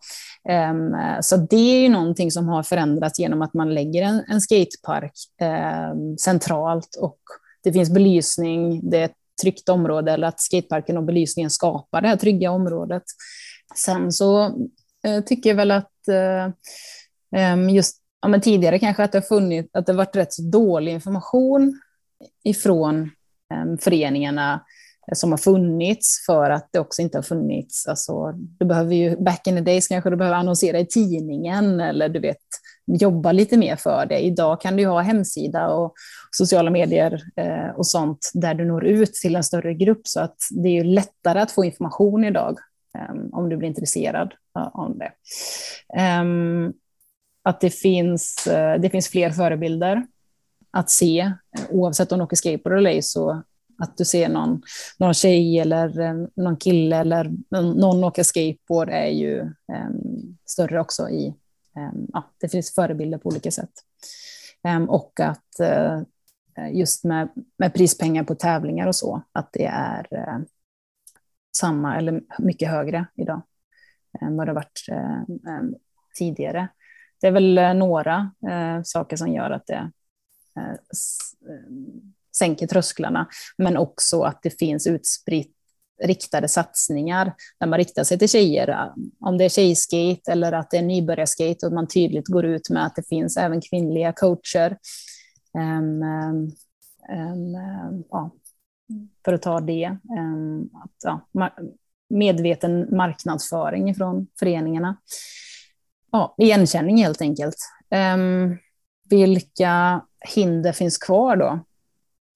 Ehm, 0.49 0.95
så 1.21 1.37
det 1.37 1.75
är 1.75 1.79
ju 1.79 1.89
någonting 1.89 2.31
som 2.31 2.47
har 2.47 2.63
förändrats 2.63 3.19
genom 3.19 3.41
att 3.41 3.53
man 3.53 3.73
lägger 3.73 4.01
en, 4.01 4.23
en 4.27 4.41
skatepark 4.41 5.13
centralt 6.19 6.95
och 6.99 7.19
det 7.63 7.73
finns 7.73 7.89
belysning, 7.89 8.89
det 8.89 8.97
är 8.97 9.05
ett 9.05 9.15
tryggt 9.41 9.69
område, 9.69 10.11
eller 10.11 10.27
att 10.27 10.41
skateparken 10.41 10.97
och 10.97 11.03
belysningen 11.03 11.49
skapar 11.49 12.01
det 12.01 12.07
här 12.07 12.15
trygga 12.15 12.51
området. 12.51 13.03
Sen 13.75 14.11
så 14.11 14.45
eh, 15.05 15.23
tycker 15.25 15.49
jag 15.49 15.55
väl 15.55 15.71
att 15.71 16.07
eh, 16.07 17.73
just 17.75 17.97
ja, 18.21 18.27
men 18.27 18.41
tidigare 18.41 18.79
kanske 18.79 19.03
att 19.03 19.11
det 19.11 19.17
har 19.17 19.23
funnits, 19.23 19.69
att 19.73 19.85
det 19.85 19.93
varit 19.93 20.15
rätt 20.15 20.33
så 20.33 20.41
dålig 20.41 20.91
information 20.91 21.79
ifrån 22.43 23.01
eh, 23.53 23.77
föreningarna 23.79 24.61
som 25.15 25.31
har 25.31 25.37
funnits 25.37 26.25
för 26.25 26.49
att 26.49 26.69
det 26.71 26.79
också 26.79 27.01
inte 27.01 27.17
har 27.17 27.23
funnits. 27.23 27.87
Alltså, 27.87 28.31
du 28.31 28.65
behöver 28.65 28.95
ju, 28.95 29.17
back 29.17 29.47
in 29.47 29.55
the 29.55 29.61
days 29.61 29.87
kanske 29.87 30.09
du 30.09 30.15
behöver 30.15 30.37
annonsera 30.37 30.79
i 30.79 30.85
tidningen 30.85 31.79
eller 31.79 32.09
du 32.09 32.19
vet, 32.19 32.37
jobba 32.87 33.31
lite 33.31 33.57
mer 33.57 33.75
för 33.75 34.05
det. 34.05 34.19
Idag 34.19 34.61
kan 34.61 34.77
du 34.77 34.85
ha 34.85 35.01
hemsida 35.01 35.67
och 35.67 35.93
sociala 36.31 36.69
medier 36.69 37.21
eh, 37.35 37.69
och 37.75 37.87
sånt 37.87 38.31
där 38.33 38.53
du 38.53 38.65
når 38.65 38.85
ut 38.85 39.13
till 39.13 39.35
en 39.35 39.43
större 39.43 39.73
grupp 39.73 40.07
så 40.07 40.19
att 40.19 40.37
det 40.49 40.67
är 40.69 40.73
ju 40.73 40.83
lättare 40.83 41.39
att 41.39 41.51
få 41.51 41.65
information 41.65 42.23
idag 42.23 42.57
Ehm, 42.97 43.29
om 43.31 43.49
du 43.49 43.57
blir 43.57 43.69
intresserad 43.69 44.33
av 44.53 44.97
det. 44.97 45.11
Ehm, 46.01 46.73
att 47.43 47.61
det 47.61 47.69
finns, 47.69 48.47
eh, 48.47 48.79
det 48.79 48.89
finns 48.89 49.07
fler 49.07 49.29
förebilder 49.29 50.07
att 50.71 50.89
se, 50.89 51.33
oavsett 51.69 52.11
om 52.11 52.19
du 52.19 52.25
åker 52.25 52.35
skateboard 52.35 52.77
eller 52.77 52.89
ej, 52.89 53.01
så 53.01 53.43
att 53.79 53.97
du 53.97 54.05
ser 54.05 54.29
någon, 54.29 54.61
någon 54.99 55.13
tjej 55.13 55.59
eller 55.59 55.99
eh, 55.99 56.27
någon 56.35 56.57
kille 56.57 56.97
eller 56.97 57.31
någon 57.51 58.03
åker 58.03 58.23
skateboard 58.23 58.89
är 58.89 59.07
ju 59.07 59.39
ehm, 59.73 60.37
större 60.45 60.81
också 60.81 61.09
i, 61.09 61.33
Ehm, 61.77 62.07
ja, 62.13 62.23
det 62.39 62.49
finns 62.49 62.75
förebilder 62.75 63.17
på 63.17 63.29
olika 63.29 63.51
sätt. 63.51 63.71
Ehm, 64.63 64.89
och 64.89 65.19
att 65.19 65.59
eh, 65.59 66.01
just 66.71 67.03
med, 67.03 67.29
med 67.57 67.73
prispengar 67.73 68.23
på 68.23 68.35
tävlingar 68.35 68.87
och 68.87 68.95
så, 68.95 69.21
att 69.31 69.49
det 69.53 69.65
är 69.65 70.07
eh, 70.11 70.39
samma 71.57 71.97
eller 71.97 72.21
mycket 72.39 72.69
högre 72.69 73.05
idag 73.15 73.41
än 74.21 74.37
vad 74.37 74.47
det 74.47 74.53
varit 74.53 74.85
eh, 74.91 75.21
ehm, 75.47 75.75
tidigare. 76.15 76.67
Det 77.21 77.27
är 77.27 77.31
väl 77.31 77.77
några 77.77 78.31
saker 78.83 79.15
som 79.15 79.33
gör 79.33 79.51
att 79.51 79.67
det 79.67 79.91
sänker 82.37 82.67
trösklarna, 82.67 83.27
men 83.57 83.77
också 83.77 84.21
att 84.21 84.41
det 84.41 84.49
finns 84.49 84.87
utspritt 84.87 85.56
riktade 86.03 86.47
satsningar 86.47 87.33
där 87.59 87.67
man 87.67 87.79
riktar 87.79 88.03
sig 88.03 88.19
till 88.19 88.29
tjejer, 88.29 88.91
om 89.19 89.37
det 89.37 89.45
är 89.45 89.49
tjejskate 89.49 90.31
eller 90.31 90.51
att 90.51 90.71
det 90.71 90.77
är 90.77 90.81
nybörjarskate 90.81 91.65
och 91.65 91.73
man 91.73 91.87
tydligt 91.87 92.27
går 92.27 92.45
ut 92.45 92.69
med 92.69 92.85
att 92.85 92.95
det 92.95 93.07
finns 93.07 93.37
även 93.37 93.61
kvinnliga 93.61 94.13
coacher. 94.13 94.77
Um, 95.53 96.03
um, 96.03 96.51
um, 97.09 98.03
ja, 98.09 98.31
för 99.25 99.33
att 99.33 99.41
ta 99.41 99.59
det. 99.59 99.97
Um, 100.19 100.69
att, 100.83 100.91
ja, 101.03 101.21
medveten 102.09 102.97
marknadsföring 102.97 103.95
från 103.95 104.27
föreningarna. 104.39 104.97
Ja, 106.11 106.35
igenkänning 106.37 106.97
helt 106.97 107.21
enkelt. 107.21 107.55
Um, 108.15 108.57
vilka 109.09 110.01
hinder 110.35 110.71
finns 110.71 110.97
kvar 110.97 111.35
då? 111.35 111.59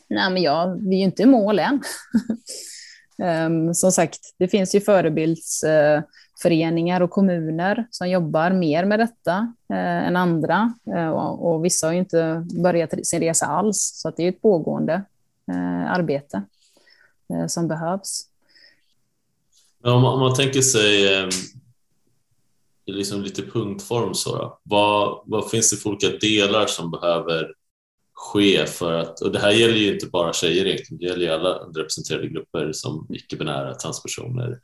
Nej, 0.10 0.32
men 0.34 0.42
ja, 0.42 0.78
vi 0.80 0.96
är 0.96 1.00
ju 1.00 1.06
inte 1.06 1.24
i 1.24 1.26
mål 1.26 1.60
än. 1.60 1.82
Ehm, 3.22 3.74
som 3.74 3.92
sagt, 3.92 4.20
det 4.38 4.48
finns 4.48 4.76
ju 4.76 4.82
förebildsföreningar 4.82 7.02
och 7.02 7.10
kommuner 7.10 7.88
som 7.90 8.10
jobbar 8.10 8.52
mer 8.52 8.86
med 8.86 9.00
detta 9.00 9.54
eh, 9.70 10.08
än 10.08 10.16
andra. 10.16 10.74
Eh, 10.96 11.10
och, 11.10 11.66
vissa 11.66 11.88
har 11.88 11.94
ju 11.94 12.00
inte 12.00 12.48
börjat 12.64 13.08
sin 13.08 13.20
resa 13.20 13.46
alls, 13.46 13.92
så 13.96 14.08
att 14.08 14.18
det 14.18 14.24
är 14.24 14.30
ett 14.30 14.42
pågående 14.42 14.94
eh, 15.52 15.92
arbete 15.92 16.44
som 17.48 17.68
behövs. 17.68 18.28
Om 19.84 20.02
man, 20.02 20.14
om 20.14 20.20
man 20.20 20.34
tänker 20.34 20.62
sig 20.62 21.16
ehm, 21.16 21.30
liksom 22.86 23.22
lite 23.22 23.42
punktform, 23.42 24.14
så 24.14 24.38
då, 24.38 24.60
vad, 24.64 25.24
vad 25.26 25.50
finns 25.50 25.72
det 25.72 25.78
för 25.78 25.90
olika 25.90 26.08
delar 26.08 26.66
som 26.66 26.92
behöver 26.92 27.54
ske 28.22 28.66
för 28.66 28.94
att, 28.94 29.22
och 29.22 29.32
det 29.32 29.40
här 29.40 29.52
gäller 29.52 29.76
ju 29.76 29.94
inte 29.94 30.06
bara 30.06 30.34
tjejer 30.34 30.66
egentligen, 30.66 31.00
det 31.00 31.06
gäller 31.06 31.26
ju 31.26 31.32
alla 31.32 31.56
underrepresenterade 31.56 32.28
grupper 32.28 32.72
som 32.74 33.08
icke-binära, 33.10 33.76
transpersoner, 33.76 34.60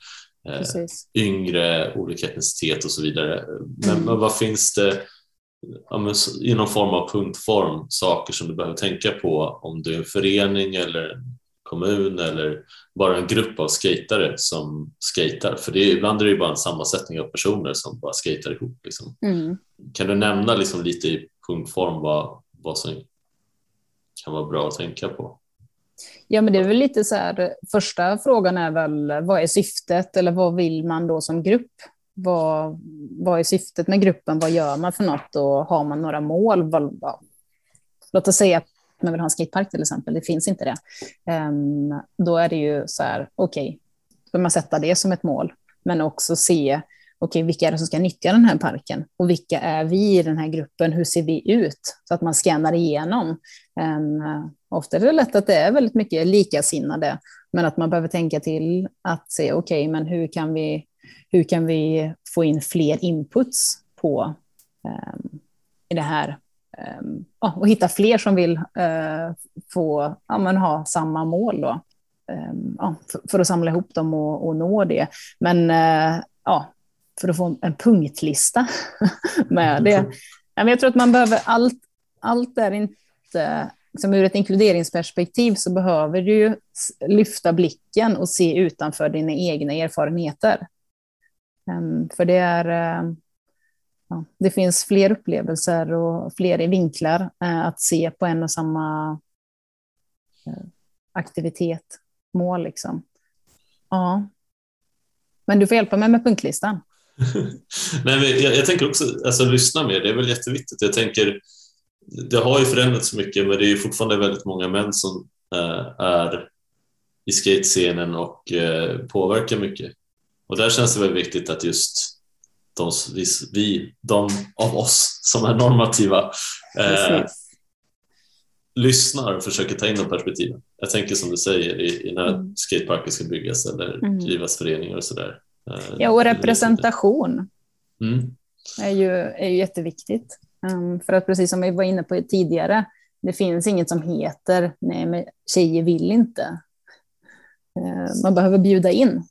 eh, 0.49 0.61
yngre, 1.13 1.93
olika 1.95 2.27
etnicitet 2.27 2.85
och 2.85 2.91
så 2.91 3.01
vidare. 3.01 3.45
Men, 3.77 3.89
mm. 3.89 4.03
men 4.03 4.19
vad 4.19 4.35
finns 4.35 4.73
det 4.73 5.01
ja, 5.89 5.97
men, 5.97 6.13
i 6.41 6.53
någon 6.53 6.67
form 6.67 6.89
av 6.89 7.09
punktform, 7.09 7.85
saker 7.89 8.33
som 8.33 8.47
du 8.47 8.55
behöver 8.55 8.75
tänka 8.75 9.11
på 9.11 9.59
om 9.61 9.81
du 9.81 9.93
är 9.93 9.97
en 9.97 10.03
förening 10.03 10.75
eller 10.75 11.09
en 11.09 11.23
kommun 11.63 12.19
eller 12.19 12.63
bara 12.95 13.17
en 13.17 13.27
grupp 13.27 13.59
av 13.59 13.67
skatare 13.67 14.33
som 14.37 14.93
skatar? 14.99 15.55
För 15.55 15.71
det 15.71 15.79
är, 15.79 15.97
ibland 15.97 16.21
är 16.21 16.25
det 16.25 16.31
ju 16.31 16.37
bara 16.37 16.49
en 16.49 16.57
sammansättning 16.57 17.19
av 17.19 17.27
personer 17.27 17.73
som 17.73 17.99
bara 17.99 18.13
skatar 18.13 18.51
ihop. 18.51 18.79
Liksom. 18.83 19.15
Mm. 19.21 19.57
Kan 19.93 20.07
du 20.07 20.15
nämna 20.15 20.55
liksom 20.55 20.83
lite 20.83 21.07
i 21.07 21.27
punktform 21.47 22.01
vad, 22.01 22.41
vad 22.51 22.77
som 22.77 22.93
kan 24.23 24.33
vara 24.33 24.45
bra 24.45 24.67
att 24.67 24.77
tänka 24.77 25.07
på? 25.07 25.39
Ja, 26.27 26.41
men 26.41 26.53
det 26.53 26.59
är 26.59 26.67
väl 26.67 26.77
lite 26.77 27.03
så 27.03 27.15
här, 27.15 27.55
första 27.71 28.17
frågan 28.17 28.57
är 28.57 28.71
väl 28.71 29.25
vad 29.25 29.41
är 29.41 29.47
syftet 29.47 30.17
eller 30.17 30.31
vad 30.31 30.55
vill 30.55 30.85
man 30.85 31.07
då 31.07 31.21
som 31.21 31.43
grupp? 31.43 31.71
Vad, 32.13 32.79
vad 33.19 33.39
är 33.39 33.43
syftet 33.43 33.87
med 33.87 34.01
gruppen? 34.01 34.39
Vad 34.39 34.51
gör 34.51 34.77
man 34.77 34.93
för 34.93 35.03
något 35.03 35.35
och 35.35 35.65
har 35.65 35.83
man 35.83 36.01
några 36.01 36.21
mål? 36.21 36.69
Vad, 36.71 36.99
låt 38.13 38.27
oss 38.27 38.35
säga 38.35 38.57
att 38.57 38.67
man 39.01 39.13
vill 39.13 39.19
ha 39.19 39.25
en 39.25 39.29
skatepark 39.29 39.69
till 39.69 39.81
exempel, 39.81 40.13
det 40.13 40.21
finns 40.21 40.47
inte 40.47 40.65
det. 40.65 40.75
Um, 41.33 42.01
då 42.17 42.37
är 42.37 42.49
det 42.49 42.55
ju 42.55 42.83
så 42.87 43.03
här, 43.03 43.29
okej, 43.35 43.67
okay, 43.67 43.79
då 44.31 44.39
man 44.39 44.51
sätta 44.51 44.79
det 44.79 44.95
som 44.95 45.11
ett 45.11 45.23
mål, 45.23 45.53
men 45.83 46.01
också 46.01 46.35
se 46.35 46.81
okej, 47.19 47.43
vilka 47.43 47.67
är 47.67 47.71
det 47.71 47.77
som 47.77 47.87
ska 47.87 47.99
nyttja 47.99 48.31
den 48.31 48.45
här 48.45 48.57
parken 48.57 49.05
och 49.17 49.29
vilka 49.29 49.59
är 49.59 49.85
vi 49.85 50.19
i 50.19 50.23
den 50.23 50.37
här 50.37 50.47
gruppen? 50.47 50.91
Hur 50.91 51.03
ser 51.03 51.23
vi 51.23 51.51
ut? 51.51 51.79
Så 52.03 52.13
att 52.13 52.21
man 52.21 52.33
scannar 52.33 52.73
igenom. 52.73 53.39
Um, 53.81 54.51
ofta 54.69 54.97
är 54.97 55.01
det 55.01 55.11
lätt 55.11 55.35
att 55.35 55.47
det 55.47 55.55
är 55.55 55.71
väldigt 55.71 55.95
mycket 55.95 56.27
likasinnade, 56.27 57.19
men 57.53 57.65
att 57.65 57.77
man 57.77 57.89
behöver 57.89 58.07
tänka 58.07 58.39
till 58.39 58.87
att 59.01 59.31
se, 59.31 59.53
okej, 59.53 59.81
okay, 59.81 59.91
men 59.91 60.05
hur 60.05 60.27
kan 60.27 60.53
vi, 60.53 60.85
hur 61.31 61.43
kan 61.43 61.65
vi 61.65 62.13
få 62.35 62.43
in 62.43 62.61
fler 62.61 63.03
inputs 63.03 63.77
på 64.01 64.35
um, 64.83 65.39
i 65.89 65.95
det 65.95 66.01
här 66.01 66.37
um, 66.99 67.25
och 67.39 67.67
hitta 67.67 67.87
fler 67.87 68.17
som 68.17 68.35
vill 68.35 68.57
uh, 68.57 69.33
få 69.73 70.15
ja, 70.27 70.37
men 70.37 70.57
ha 70.57 70.85
samma 70.85 71.25
mål 71.25 71.61
då. 71.61 71.81
Ja, 72.77 72.95
för, 73.11 73.21
för, 73.31 73.39
att 73.39 73.47
samla 73.47 73.71
ihop 73.71 73.93
dem 73.93 74.13
och, 74.13 74.47
och 74.47 74.55
nå 74.55 74.85
det. 74.85 75.07
Men 75.39 75.71
uh, 75.71 76.23
ja, 76.43 76.65
för 77.21 77.29
att 77.29 77.37
få 77.37 77.57
en 77.61 77.75
punktlista 77.75 78.67
med 79.49 79.83
det. 79.83 80.05
Jag 80.55 80.79
tror 80.79 80.89
att 80.89 80.95
man 80.95 81.11
behöver 81.11 81.41
allt, 81.45 81.83
allt 82.19 82.57
är 82.57 82.71
inte, 82.71 83.71
liksom 83.93 84.13
ur 84.13 84.23
ett 84.23 84.35
inkluderingsperspektiv 84.35 85.55
så 85.55 85.73
behöver 85.73 86.21
du 86.21 86.59
lyfta 87.07 87.53
blicken 87.53 88.17
och 88.17 88.29
se 88.29 88.57
utanför 88.57 89.09
dina 89.09 89.31
egna 89.31 89.73
erfarenheter. 89.73 90.67
Ehm, 91.71 92.09
för 92.09 92.25
det 92.25 92.37
är, 92.37 92.65
eh, 92.65 93.13
ja, 94.07 94.23
det 94.37 94.51
finns 94.51 94.85
fler 94.85 95.11
upplevelser 95.11 95.93
och 95.93 96.33
fler 96.33 96.67
vinklar 96.67 97.29
eh, 97.43 97.65
att 97.65 97.81
se 97.81 98.11
på 98.11 98.25
en 98.25 98.43
och 98.43 98.51
samma 98.51 99.19
eh, 100.45 100.63
aktivitet, 101.11 101.99
mål 102.33 102.63
liksom. 102.63 103.03
Ja. 103.89 104.27
Men 105.45 105.59
du 105.59 105.67
får 105.67 105.75
hjälpa 105.75 105.97
mig 105.97 106.09
med 106.09 106.23
punktlistan. 106.23 106.79
Nej, 108.05 108.19
men 108.19 108.43
jag, 108.43 108.55
jag, 108.55 108.65
tänker 108.65 108.89
också, 108.89 109.03
alltså 109.25 109.45
lyssna 109.45 109.87
mer, 109.87 109.99
det 109.99 110.09
är 110.09 110.15
väl 110.15 110.29
jätteviktigt. 110.29 110.81
Jag 110.81 110.93
tänker, 110.93 111.39
det 112.29 112.37
har 112.37 112.59
ju 112.59 112.65
förändrats 112.65 113.13
mycket, 113.13 113.47
men 113.47 113.57
det 113.57 113.71
är 113.71 113.75
fortfarande 113.75 114.17
väldigt 114.17 114.45
många 114.45 114.67
män 114.67 114.93
som 114.93 115.27
äh, 115.55 116.01
är 116.05 116.49
i 117.25 117.31
skatescenen 117.31 118.15
och 118.15 118.51
äh, 118.51 118.97
påverkar 118.97 119.57
mycket. 119.59 119.93
Och 120.47 120.57
där 120.57 120.69
känns 120.69 120.95
det 120.95 120.99
väl 120.99 121.13
viktigt 121.13 121.49
att 121.49 121.63
just 121.63 122.19
de, 122.77 122.91
vi, 123.53 123.93
de 124.01 124.29
av 124.55 124.77
oss 124.77 125.19
som 125.23 125.45
är 125.45 125.55
normativa 125.55 126.31
äh, 126.79 127.25
lyssnar 128.75 129.33
och 129.33 129.43
försöker 129.43 129.75
ta 129.75 129.87
in 129.87 129.95
de 129.95 130.09
perspektiven. 130.09 130.61
Jag 130.77 130.89
tänker 130.89 131.15
som 131.15 131.29
du 131.29 131.37
säger 131.37 131.81
i, 131.81 132.09
i 132.09 132.13
när 132.13 132.27
mm. 132.27 132.55
skateparker 132.55 133.11
ska 133.11 133.23
byggas 133.23 133.65
eller 133.65 133.93
mm. 133.93 134.19
drivas 134.19 134.57
föreningar 134.57 134.97
och 134.97 135.03
sådär. 135.03 135.39
Eh, 135.67 135.95
ja, 135.97 136.09
och 136.09 136.23
representation 136.23 137.49
mm. 138.01 138.35
är, 138.81 138.89
ju, 138.89 139.11
är 139.11 139.49
ju 139.49 139.57
jätteviktigt. 139.57 140.39
Um, 140.71 140.99
för 140.99 141.13
att 141.13 141.25
precis 141.25 141.49
som 141.49 141.61
vi 141.61 141.71
var 141.71 141.83
inne 141.83 142.03
på 142.03 142.21
tidigare, 142.29 142.85
det 143.21 143.33
finns 143.33 143.67
inget 143.67 143.89
som 143.89 144.01
heter 144.01 144.75
nej, 144.79 145.05
men 145.05 145.25
tjejer 145.53 145.83
vill 145.83 146.11
inte. 146.11 146.59
Uh, 147.79 148.21
man 148.23 148.35
behöver 148.35 148.57
bjuda 148.57 148.91
in 148.91 149.23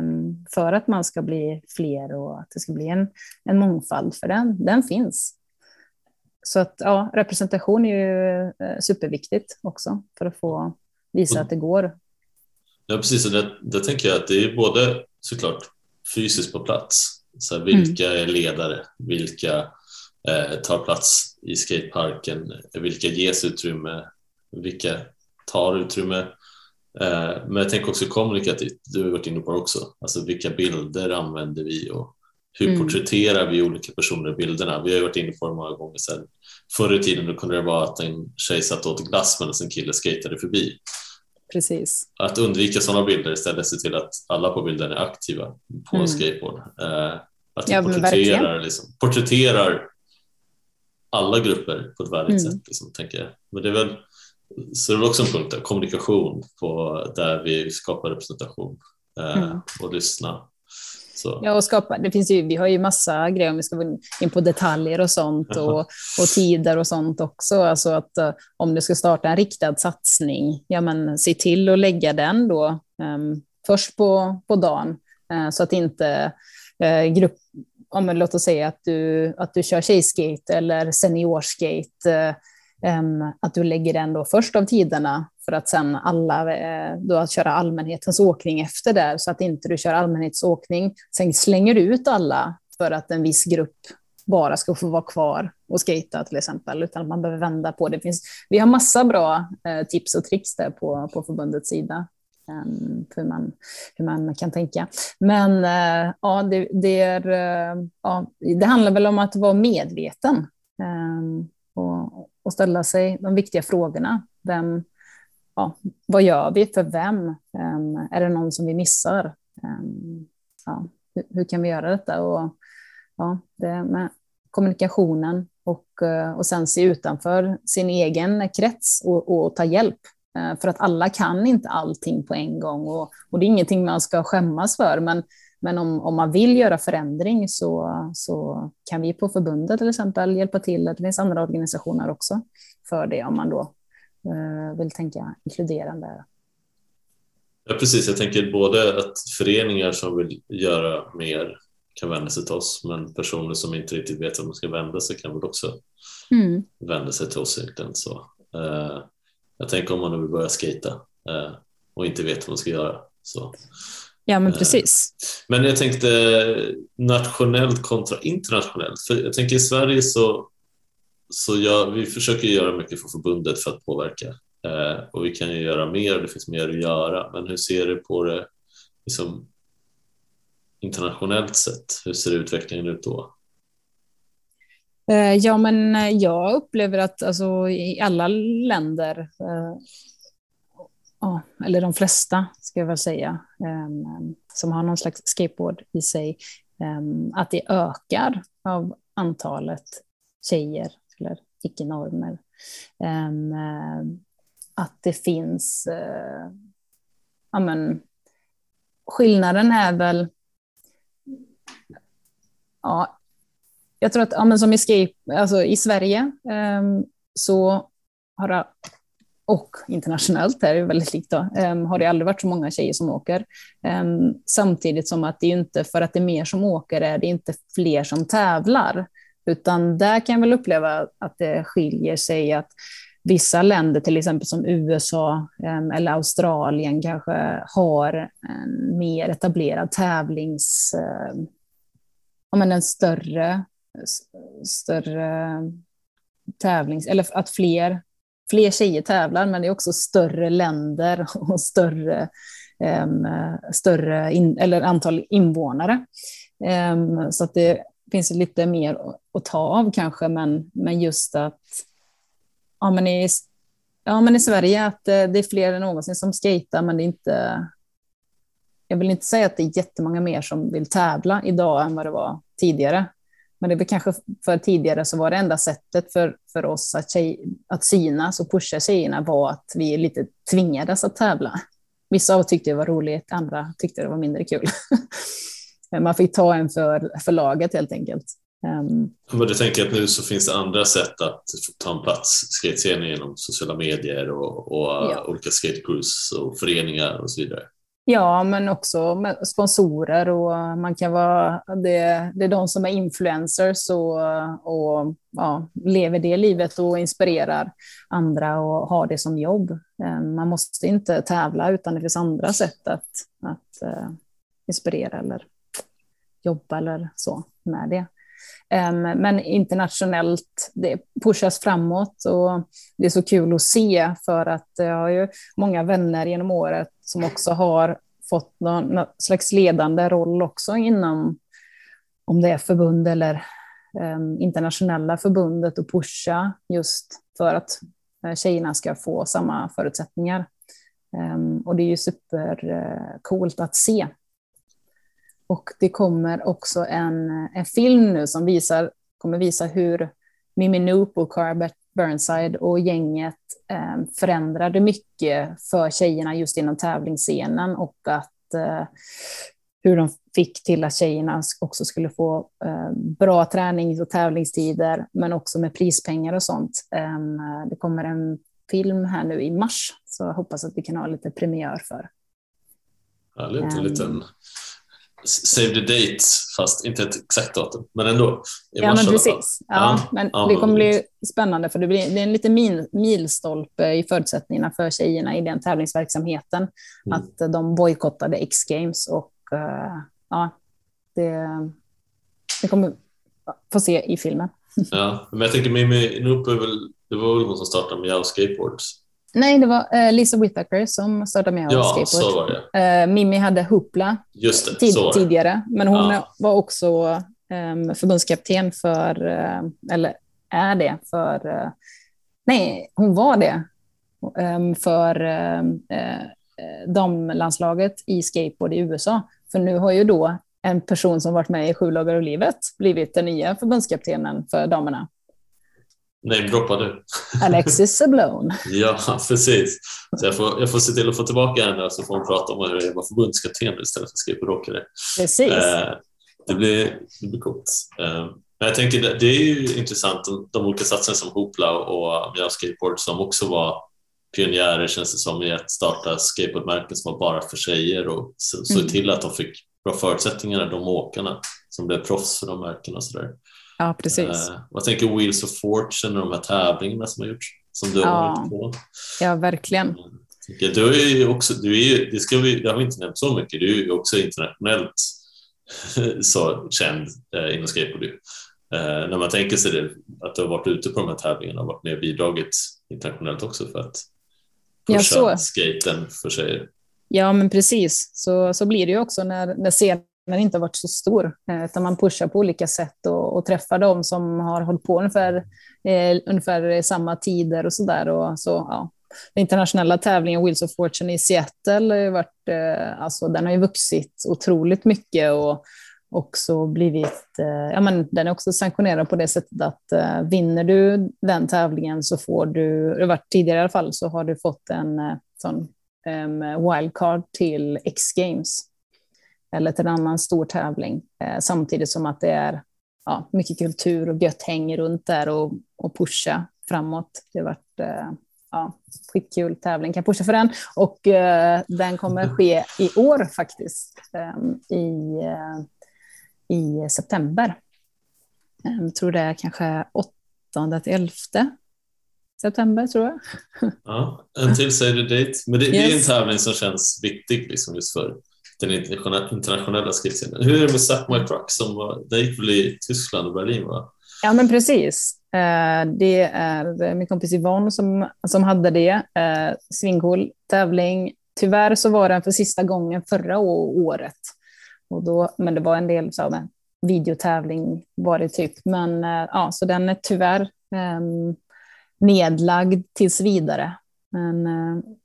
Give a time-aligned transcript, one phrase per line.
[0.00, 3.08] um, för att man ska bli fler och att det ska bli en,
[3.44, 5.34] en mångfald, för den, den finns.
[6.46, 10.76] Så att ja, representation är ju uh, superviktigt också för att få
[11.12, 11.98] visa att det går.
[12.86, 13.26] Ja, precis.
[13.26, 15.64] Och det, det tänker jag att det är både såklart
[16.14, 17.22] fysiskt på plats.
[17.38, 18.22] Så här, vilka mm.
[18.22, 18.86] är ledare?
[18.98, 19.58] Vilka
[20.28, 22.52] eh, tar plats i skateparken?
[22.74, 24.04] Vilka ges utrymme?
[24.56, 25.00] Vilka
[25.52, 26.18] tar utrymme?
[27.00, 29.94] Eh, men jag tänker också kommunikativt, du har varit inne på det också.
[30.00, 32.16] Alltså vilka bilder använder vi och
[32.58, 32.80] hur mm.
[32.80, 34.82] porträtterar vi olika personer i bilderna?
[34.82, 36.26] Vi har varit inne på det många gånger sedan.
[36.76, 39.54] Förr i tiden då kunde det vara att en tjej satt och åt glass medan
[39.62, 40.78] en kille skejtade förbi.
[41.52, 42.04] Precis.
[42.18, 45.54] Att undvika sådana bilder istället se till att alla på bilden är aktiva
[45.90, 46.08] på mm.
[46.08, 46.58] skateboard.
[46.58, 47.20] Eh,
[47.54, 49.88] att ja, porträtterar, liksom, porträtterar
[51.10, 52.52] alla grupper på ett värdigt mm.
[52.52, 53.28] sätt, liksom, tänker jag.
[53.50, 53.96] Men det är väl,
[54.72, 58.78] så det är väl också en punkt, där, kommunikation på, där vi skapar representation
[59.20, 59.60] eh, mm.
[59.82, 60.48] och lyssna
[61.22, 61.40] så.
[61.42, 63.98] Ja, och skapa, det finns ju, vi har ju massa grejer om vi ska gå
[64.20, 65.78] in på detaljer och sånt och,
[66.20, 67.62] och tider och sånt också.
[67.62, 71.78] Alltså att uh, om du ska starta en riktad satsning, ja men se till att
[71.78, 74.96] lägga den då um, först på, på dagen
[75.32, 76.32] uh, så att inte
[76.84, 77.36] uh, grupp,
[77.88, 82.36] om, låt oss säga att du, att du kör tjejskate eller seniorskate,
[82.82, 87.16] Ehm, att du lägger den då först av tiderna för att sen alla, eh, då
[87.16, 91.80] att köra allmänhetens åkning efter där, så att inte du kör allmänhetsåkning, sen slänger du
[91.80, 93.76] ut alla för att en viss grupp
[94.26, 98.00] bara ska få vara kvar och skata till exempel, utan man behöver vända på det.
[98.00, 102.08] Finns, vi har massa bra eh, tips och tricks där på, på förbundets sida.
[102.48, 103.52] Ehm, hur, man,
[103.96, 104.86] hur man kan tänka.
[105.18, 107.26] Men eh, ja, det, det, är,
[108.02, 108.26] ja,
[108.58, 110.46] det handlar väl om att vara medveten
[110.82, 114.26] ehm, och, och ställa sig de viktiga frågorna.
[114.42, 114.84] Vem,
[115.54, 115.76] ja,
[116.06, 117.28] vad gör vi för vem?
[117.52, 119.34] Um, är det någon som vi missar?
[119.62, 120.28] Um,
[120.66, 122.22] ja, hur, hur, kan vi göra detta?
[122.22, 122.56] Och,
[123.16, 124.08] ja, det med
[124.50, 130.00] kommunikationen och, eh, och sen se utanför sin egen krets och, och ta hjälp.
[130.38, 133.84] Eh, för att alla kan inte allting på en gång och, och det är ingenting
[133.84, 135.00] man ska skämmas för.
[135.00, 135.22] Men,
[135.62, 140.36] men om, om man vill göra förändring så, så kan vi på förbundet till exempel
[140.36, 140.84] hjälpa till.
[140.84, 142.40] Det finns andra organisationer också
[142.88, 143.74] för det om man då
[144.26, 146.24] uh, vill tänka inkluderande.
[147.64, 148.08] Ja, precis.
[148.08, 151.58] Jag tänker både att föreningar som vill göra mer
[151.94, 155.00] kan vända sig till oss, men personer som inte riktigt vet vart man ska vända
[155.00, 155.80] sig kan väl också
[156.30, 156.62] mm.
[156.78, 157.94] vända sig till oss egentligen.
[157.94, 159.04] Så, uh,
[159.56, 160.88] jag tänker om man nu vill börja skata
[161.30, 161.52] uh,
[161.94, 163.00] och inte vet vad man ska göra.
[163.22, 163.54] Så,
[164.24, 165.14] Ja, men precis.
[165.48, 169.00] Men jag tänkte nationellt kontra internationellt.
[169.06, 170.48] För jag tänker i Sverige så,
[171.28, 174.26] så gör, vi försöker göra mycket för förbundet för att påverka
[174.66, 177.32] eh, och vi kan ju göra mer och det finns mer att göra.
[177.32, 178.46] Men hur ser du på det
[179.06, 179.48] liksom,
[180.80, 181.84] internationellt sett?
[182.04, 183.34] Hur ser utvecklingen ut då?
[185.10, 188.28] Eh, ja, men jag upplever att alltså, i alla
[188.68, 189.28] länder
[191.22, 196.02] oh, eller de flesta ska jag väl säga, um, som har någon slags skateboard i
[196.02, 196.38] sig,
[196.98, 199.84] um, att det ökar av antalet
[200.50, 202.38] tjejer eller icke-normer.
[202.98, 204.24] Um,
[204.74, 206.52] att det finns, uh,
[207.52, 208.02] ja men,
[209.06, 210.28] skillnaden är väl,
[212.82, 213.18] ja,
[213.98, 216.32] jag tror att, ja, men som i, skate, alltså i Sverige
[217.34, 217.90] så
[218.36, 218.66] har det
[219.44, 222.92] och internationellt är det väldigt likt, då, um, har det aldrig varit så många tjejer
[222.92, 223.44] som åker.
[224.02, 227.26] Um, samtidigt som att det inte, för att det är mer som åker, är det
[227.26, 229.06] inte fler som tävlar.
[229.46, 232.68] Utan där kan jag väl uppleva att det skiljer sig att
[233.24, 239.90] vissa länder, till exempel som USA um, ehm, eller Australien, kanske har en mer etablerad
[239.90, 240.94] tävlings...
[242.50, 243.64] ja, men en större,
[244.64, 245.48] större
[246.58, 247.06] tävlings...
[247.06, 248.02] Eller att fler
[248.52, 252.28] fler tjejer tävlar, men det är också större länder och större,
[253.04, 253.26] um,
[253.72, 256.06] större in, eller antal invånare.
[256.92, 257.82] Um, så att det
[258.12, 258.98] finns lite mer
[259.34, 261.60] att ta av kanske, men, men just att
[262.80, 263.28] ja, men i,
[264.04, 267.02] ja, men i Sverige att eh, det är fler än någonsin som skejtar, men det
[267.02, 267.66] är inte...
[268.88, 272.06] Jag vill inte säga att det är jättemånga mer som vill tävla idag än vad
[272.06, 273.06] det var tidigare.
[273.62, 274.12] Men det är kanske
[274.44, 278.50] för tidigare så var det enda sättet för, för oss att, tjej, att synas och
[278.50, 281.60] pusha tjejerna var att vi lite tvingades att tävla.
[282.10, 284.66] Vissa av oss tyckte det var roligt, andra tyckte det var mindre kul.
[286.00, 288.24] Man fick ta en för, för laget helt enkelt.
[288.66, 291.44] Um, Men du tänker att nu så finns det andra sätt att
[291.84, 295.24] ta en plats i skatescenen genom sociala medier och, och ja.
[295.28, 297.62] olika skatecrews och föreningar och så vidare?
[298.04, 302.88] Ja, men också med sponsorer och man kan vara, det, det är de som är
[302.88, 304.16] influencers och,
[304.72, 307.72] och ja, lever det livet och inspirerar
[308.08, 309.70] andra och har det som jobb.
[310.04, 313.08] Eh, man måste inte tävla utan det finns andra sätt att,
[313.42, 314.10] att uh,
[314.66, 315.46] inspirera eller
[316.42, 318.06] jobba eller så med det.
[318.74, 324.70] Um, men internationellt, det pushas framåt och det är så kul att se för att
[324.76, 327.98] jag har ju många vänner genom året som också har
[328.30, 331.38] fått någon, slags ledande roll också inom,
[332.24, 333.44] om det är förbund eller
[334.00, 337.06] ehm, internationella förbundet och pusha just
[337.38, 337.80] för att
[338.26, 340.46] eh, tjejerna ska få samma förutsättningar.
[341.16, 344.06] Ehm, och det är ju supercoolt eh, att se.
[345.46, 350.08] Och det kommer också en, en film nu som visar, kommer visa hur
[350.56, 353.34] Mimi Noop och Carbet Burnside och gänget
[353.68, 358.86] eh, förändrade mycket för tjejerna just inom tävlingsscenen och att eh,
[359.82, 365.32] hur de fick till att tjejerna också skulle få eh, bra tränings och tävlingstider, men
[365.32, 366.88] också med prispengar och sånt.
[366.90, 367.38] Ehm,
[367.70, 368.38] det kommer en
[368.70, 372.08] film här nu i mars, så jag hoppas att vi kan ha lite premiär för.
[373.36, 374.22] Härligt, en liten ehm
[375.24, 376.18] save the date,
[376.56, 378.42] fast inte ett exakt datum, men ändå.
[378.70, 379.58] ja, men precis.
[379.68, 381.02] Ja, ja, men ja, det kommer bli
[381.32, 385.40] spännande, för det, blir, det är en liten mil, milstolpe i förutsättningarna för tjejerna i
[385.40, 386.68] den tävlingsverksamheten.
[387.06, 387.18] Mm.
[387.18, 390.50] Att de bojkottade X-games och uh, ja,
[391.14, 391.48] det,
[392.62, 392.92] det kommer
[393.72, 394.48] få se i filmen.
[394.90, 396.46] Ja, men jag tänker Mimmi Noop
[397.10, 399.01] det var väl hon som startade Meow Skateboards
[399.34, 402.32] Nej, det var uh, Lisa Whittaker som startade med ja, skateboard.
[402.32, 403.04] Så var det.
[403.04, 406.34] Uh, Mimmi hade Hoopla det, tid, tidigare, men hon ja.
[406.38, 406.88] var också
[407.50, 410.14] um, förbundskapten för, uh, eller
[410.50, 411.70] är det för,
[412.44, 413.62] nej, hon var det
[414.56, 415.42] um, för
[416.86, 419.22] damlandslaget i skateboard i USA.
[419.52, 422.58] För nu har ju då en person som varit med i Sju lagar och livet
[422.78, 425.08] blivit den nya förbundskaptenen för damerna.
[426.24, 427.04] Namedroppar du.
[427.42, 428.50] Alexis Sablon.
[428.70, 428.98] ja,
[429.28, 429.78] precis.
[430.20, 432.52] Så jag, får, jag får se till att få tillbaka henne så får hon prata
[432.52, 434.82] om hur det är att vara förbundskapten istället för skateboardåkare.
[435.18, 435.52] Precis.
[435.52, 435.94] Eh,
[436.46, 437.64] det, blir, det blir coolt.
[437.98, 438.26] Eh,
[438.60, 442.48] men jag tänker det, är ju intressant de, de olika satsningarna som Hoopla och Meow
[442.48, 443.76] Skateboard som också var
[444.36, 448.76] pionjärer känns det som i att starta skateboardmärken som var bara för tjejer och såg
[448.76, 448.88] mm.
[448.88, 449.50] till att de fick
[449.84, 453.28] bra förutsättningar, de åkarna som blev proffs för de märkena och sådär.
[453.78, 454.48] Ja, precis.
[454.48, 457.46] Eh, vad tänker Wheels of Fortune och de här tävlingarna som har gjorts?
[457.72, 458.34] Som du har ja.
[458.36, 458.72] varit på?
[459.20, 459.96] Ja, verkligen.
[460.74, 463.18] Du är ju också, du är ju, det, ska vi, det har vi inte nämnt
[463.18, 464.94] så mycket, du är ju också internationellt
[466.20, 468.04] så känd eh, inom skateboard.
[468.74, 469.90] Eh, när man tänker sig det,
[470.26, 472.56] att du har varit ute på de här tävlingarna och varit med och bidragit
[472.90, 473.96] internationellt också för att
[474.86, 476.68] pusha ja, skaten för sig.
[477.08, 478.10] Ja, men precis.
[478.14, 481.64] Så, så blir det ju också när, när scenen inte har varit så stor, eh,
[481.64, 485.34] utan man pushar på olika sätt och, och träffar dem som har hållit på ungefär,
[485.84, 488.36] eh, ungefär samma tider och så där.
[488.36, 488.90] så, ja.
[489.34, 493.58] Den internationella tävlingen Wheels of Fortune i Seattle har varit, eh, alltså, den har ju
[493.58, 495.64] vuxit otroligt mycket och
[496.10, 500.64] också blivit, eh, ja, men den är också sanktionerad på det sättet att eh, vinner
[500.64, 504.24] du den tävlingen så får du, det har varit tidigare i alla fall, så har
[504.24, 505.68] du fått en eh, sån
[506.06, 508.71] um, wildcard till X-games
[509.52, 512.62] eller till en annan stor tävling, eh, samtidigt som att det är
[513.04, 517.10] ja, mycket kultur och gött häng runt där och, och pusha framåt.
[517.32, 518.12] Det har varit eh,
[518.50, 518.78] ja,
[519.12, 520.52] skitkul tävling, kan pusha för den.
[520.76, 525.20] Och eh, den kommer ske i år faktiskt, eh, i,
[526.48, 527.54] i september.
[528.62, 531.10] Jag tror det är kanske 8 till 11
[532.42, 533.20] september, tror jag.
[533.84, 535.32] Ja, en till säger date.
[535.46, 535.72] Men det, yes.
[535.72, 538.16] det, är en tävling som känns viktig liksom just för
[538.66, 540.48] den internationella skridskoåkningen.
[540.48, 541.50] Hur är det med Suck My Truck?
[541.50, 543.66] Som var, den gick väl i Tyskland och Berlin?
[543.66, 543.92] Va?
[544.22, 545.18] Ja, men precis.
[545.34, 549.02] Eh, det är eh, min kompis Yvonne som, som hade det.
[549.14, 551.12] Eh, svincool tävling.
[551.40, 554.18] Tyvärr så var den för sista gången förra året.
[554.90, 556.48] Och då, men det var en del så här,
[556.86, 558.52] videotävling var det typ.
[558.64, 561.36] Men ja, så den är tyvärr ehm,
[562.00, 563.76] nedlagd tills vidare.
[564.10, 564.46] Men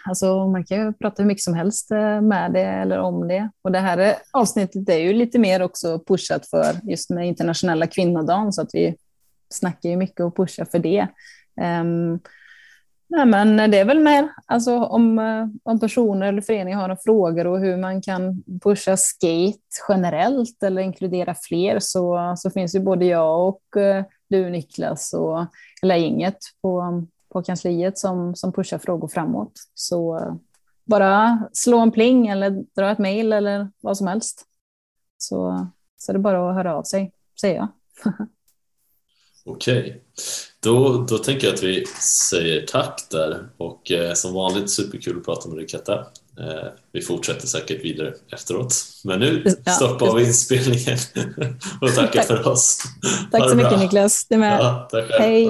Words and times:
Alltså, 0.06 0.48
man 0.48 0.64
kan 0.64 0.86
ju 0.86 0.94
prata 0.94 1.22
hur 1.22 1.28
mycket 1.28 1.44
som 1.44 1.54
helst 1.54 1.92
eh, 1.92 2.22
med 2.22 2.54
det 2.54 2.66
eller 2.66 3.00
om 3.00 3.28
det. 3.28 3.50
Och 3.62 3.72
det 3.72 3.80
här 3.80 3.98
eh, 3.98 4.14
avsnittet 4.32 4.90
är 4.90 4.98
ju 4.98 5.14
lite 5.14 5.40
mer 5.40 5.62
också 5.62 6.00
pushat 6.08 6.50
för 6.50 6.76
just 6.84 7.10
med 7.10 7.28
internationella 7.28 7.88
kvinnodagen, 7.88 8.54
så 8.54 8.62
att 8.62 8.70
vi 8.74 8.96
snackar 9.50 9.90
ju 9.90 9.96
mycket 9.96 10.20
och 10.20 10.36
pushar 10.36 10.66
för 10.66 10.80
det. 10.80 11.08
Um, 11.62 12.20
Nej, 13.14 13.26
men 13.26 13.72
det 13.72 13.80
är 13.80 13.86
väl 13.86 14.00
mer 14.00 14.30
alltså, 14.46 14.80
om, 14.80 15.20
eh, 15.20 15.48
om 15.64 15.80
personer 15.80 16.28
eller 16.28 16.42
föreningar 16.42 16.78
har 16.78 16.88
några 16.88 17.02
frågor 17.04 17.48
och 17.48 17.60
hur 17.60 17.78
man 17.78 18.02
kan 18.02 18.44
pusha 18.64 18.98
skate 18.98 19.60
generellt 19.90 20.64
eller 20.64 20.82
inkludera 20.82 21.36
fler 21.42 21.80
så, 21.80 22.34
så 22.38 22.50
finns 22.50 22.76
ju 22.76 22.80
både 22.80 23.06
jag 23.06 23.48
och 23.48 23.82
eh, 23.82 24.06
du 24.30 24.50
Niklas 24.50 25.14
och 25.14 25.46
hela 25.82 25.98
gänget 25.98 26.38
på, 26.62 27.04
på 27.30 27.44
kansliet 27.44 27.98
som, 27.98 28.36
som 28.36 28.54
pushar 28.54 28.78
frågor 28.78 29.08
framåt. 29.08 29.54
Så 29.74 30.18
eh, 30.18 30.36
bara 30.86 31.40
slå 31.54 31.80
en 31.80 31.92
pling 31.92 32.28
eller 32.28 32.50
dra 32.76 32.92
ett 32.92 33.00
mejl 33.00 33.34
eller 33.34 33.70
vad 33.82 33.98
som 33.98 34.08
helst. 34.08 34.46
Så, 35.18 35.68
så 35.98 36.12
det 36.12 36.18
är 36.18 36.22
bara 36.22 36.50
att 36.50 36.56
höra 36.56 36.76
av 36.76 36.84
sig, 36.84 37.12
säger 37.42 37.56
jag. 37.56 37.68
Okej. 39.46 40.02
Då, 40.64 41.06
då 41.10 41.18
tänker 41.18 41.48
jag 41.48 41.54
att 41.54 41.64
vi 41.64 41.86
säger 42.30 42.66
tack 42.66 43.08
där 43.12 43.50
och 43.58 43.92
eh, 43.92 44.14
som 44.14 44.34
vanligt 44.34 44.70
superkul 44.70 45.18
att 45.18 45.26
prata 45.26 45.50
med 45.50 45.58
dig 45.58 45.68
Katta. 45.68 46.00
Eh, 46.40 46.68
vi 46.92 47.02
fortsätter 47.02 47.48
säkert 47.48 47.84
vidare 47.84 48.14
efteråt. 48.32 48.74
Men 49.04 49.20
nu 49.20 49.44
ja, 49.66 49.72
stoppar 49.72 50.16
vi 50.16 50.26
inspelningen 50.26 50.98
och 51.82 51.96
tackar 51.96 52.24
tack. 52.24 52.28
för 52.28 52.48
oss. 52.48 52.84
Tack 53.32 53.50
så 53.50 53.56
mycket 53.56 53.80
Niklas. 53.80 54.28
Du 54.30 54.38
med. 54.38 54.60
Ja, 54.60 54.88
tack. 54.92 55.06
Hej. 55.10 55.50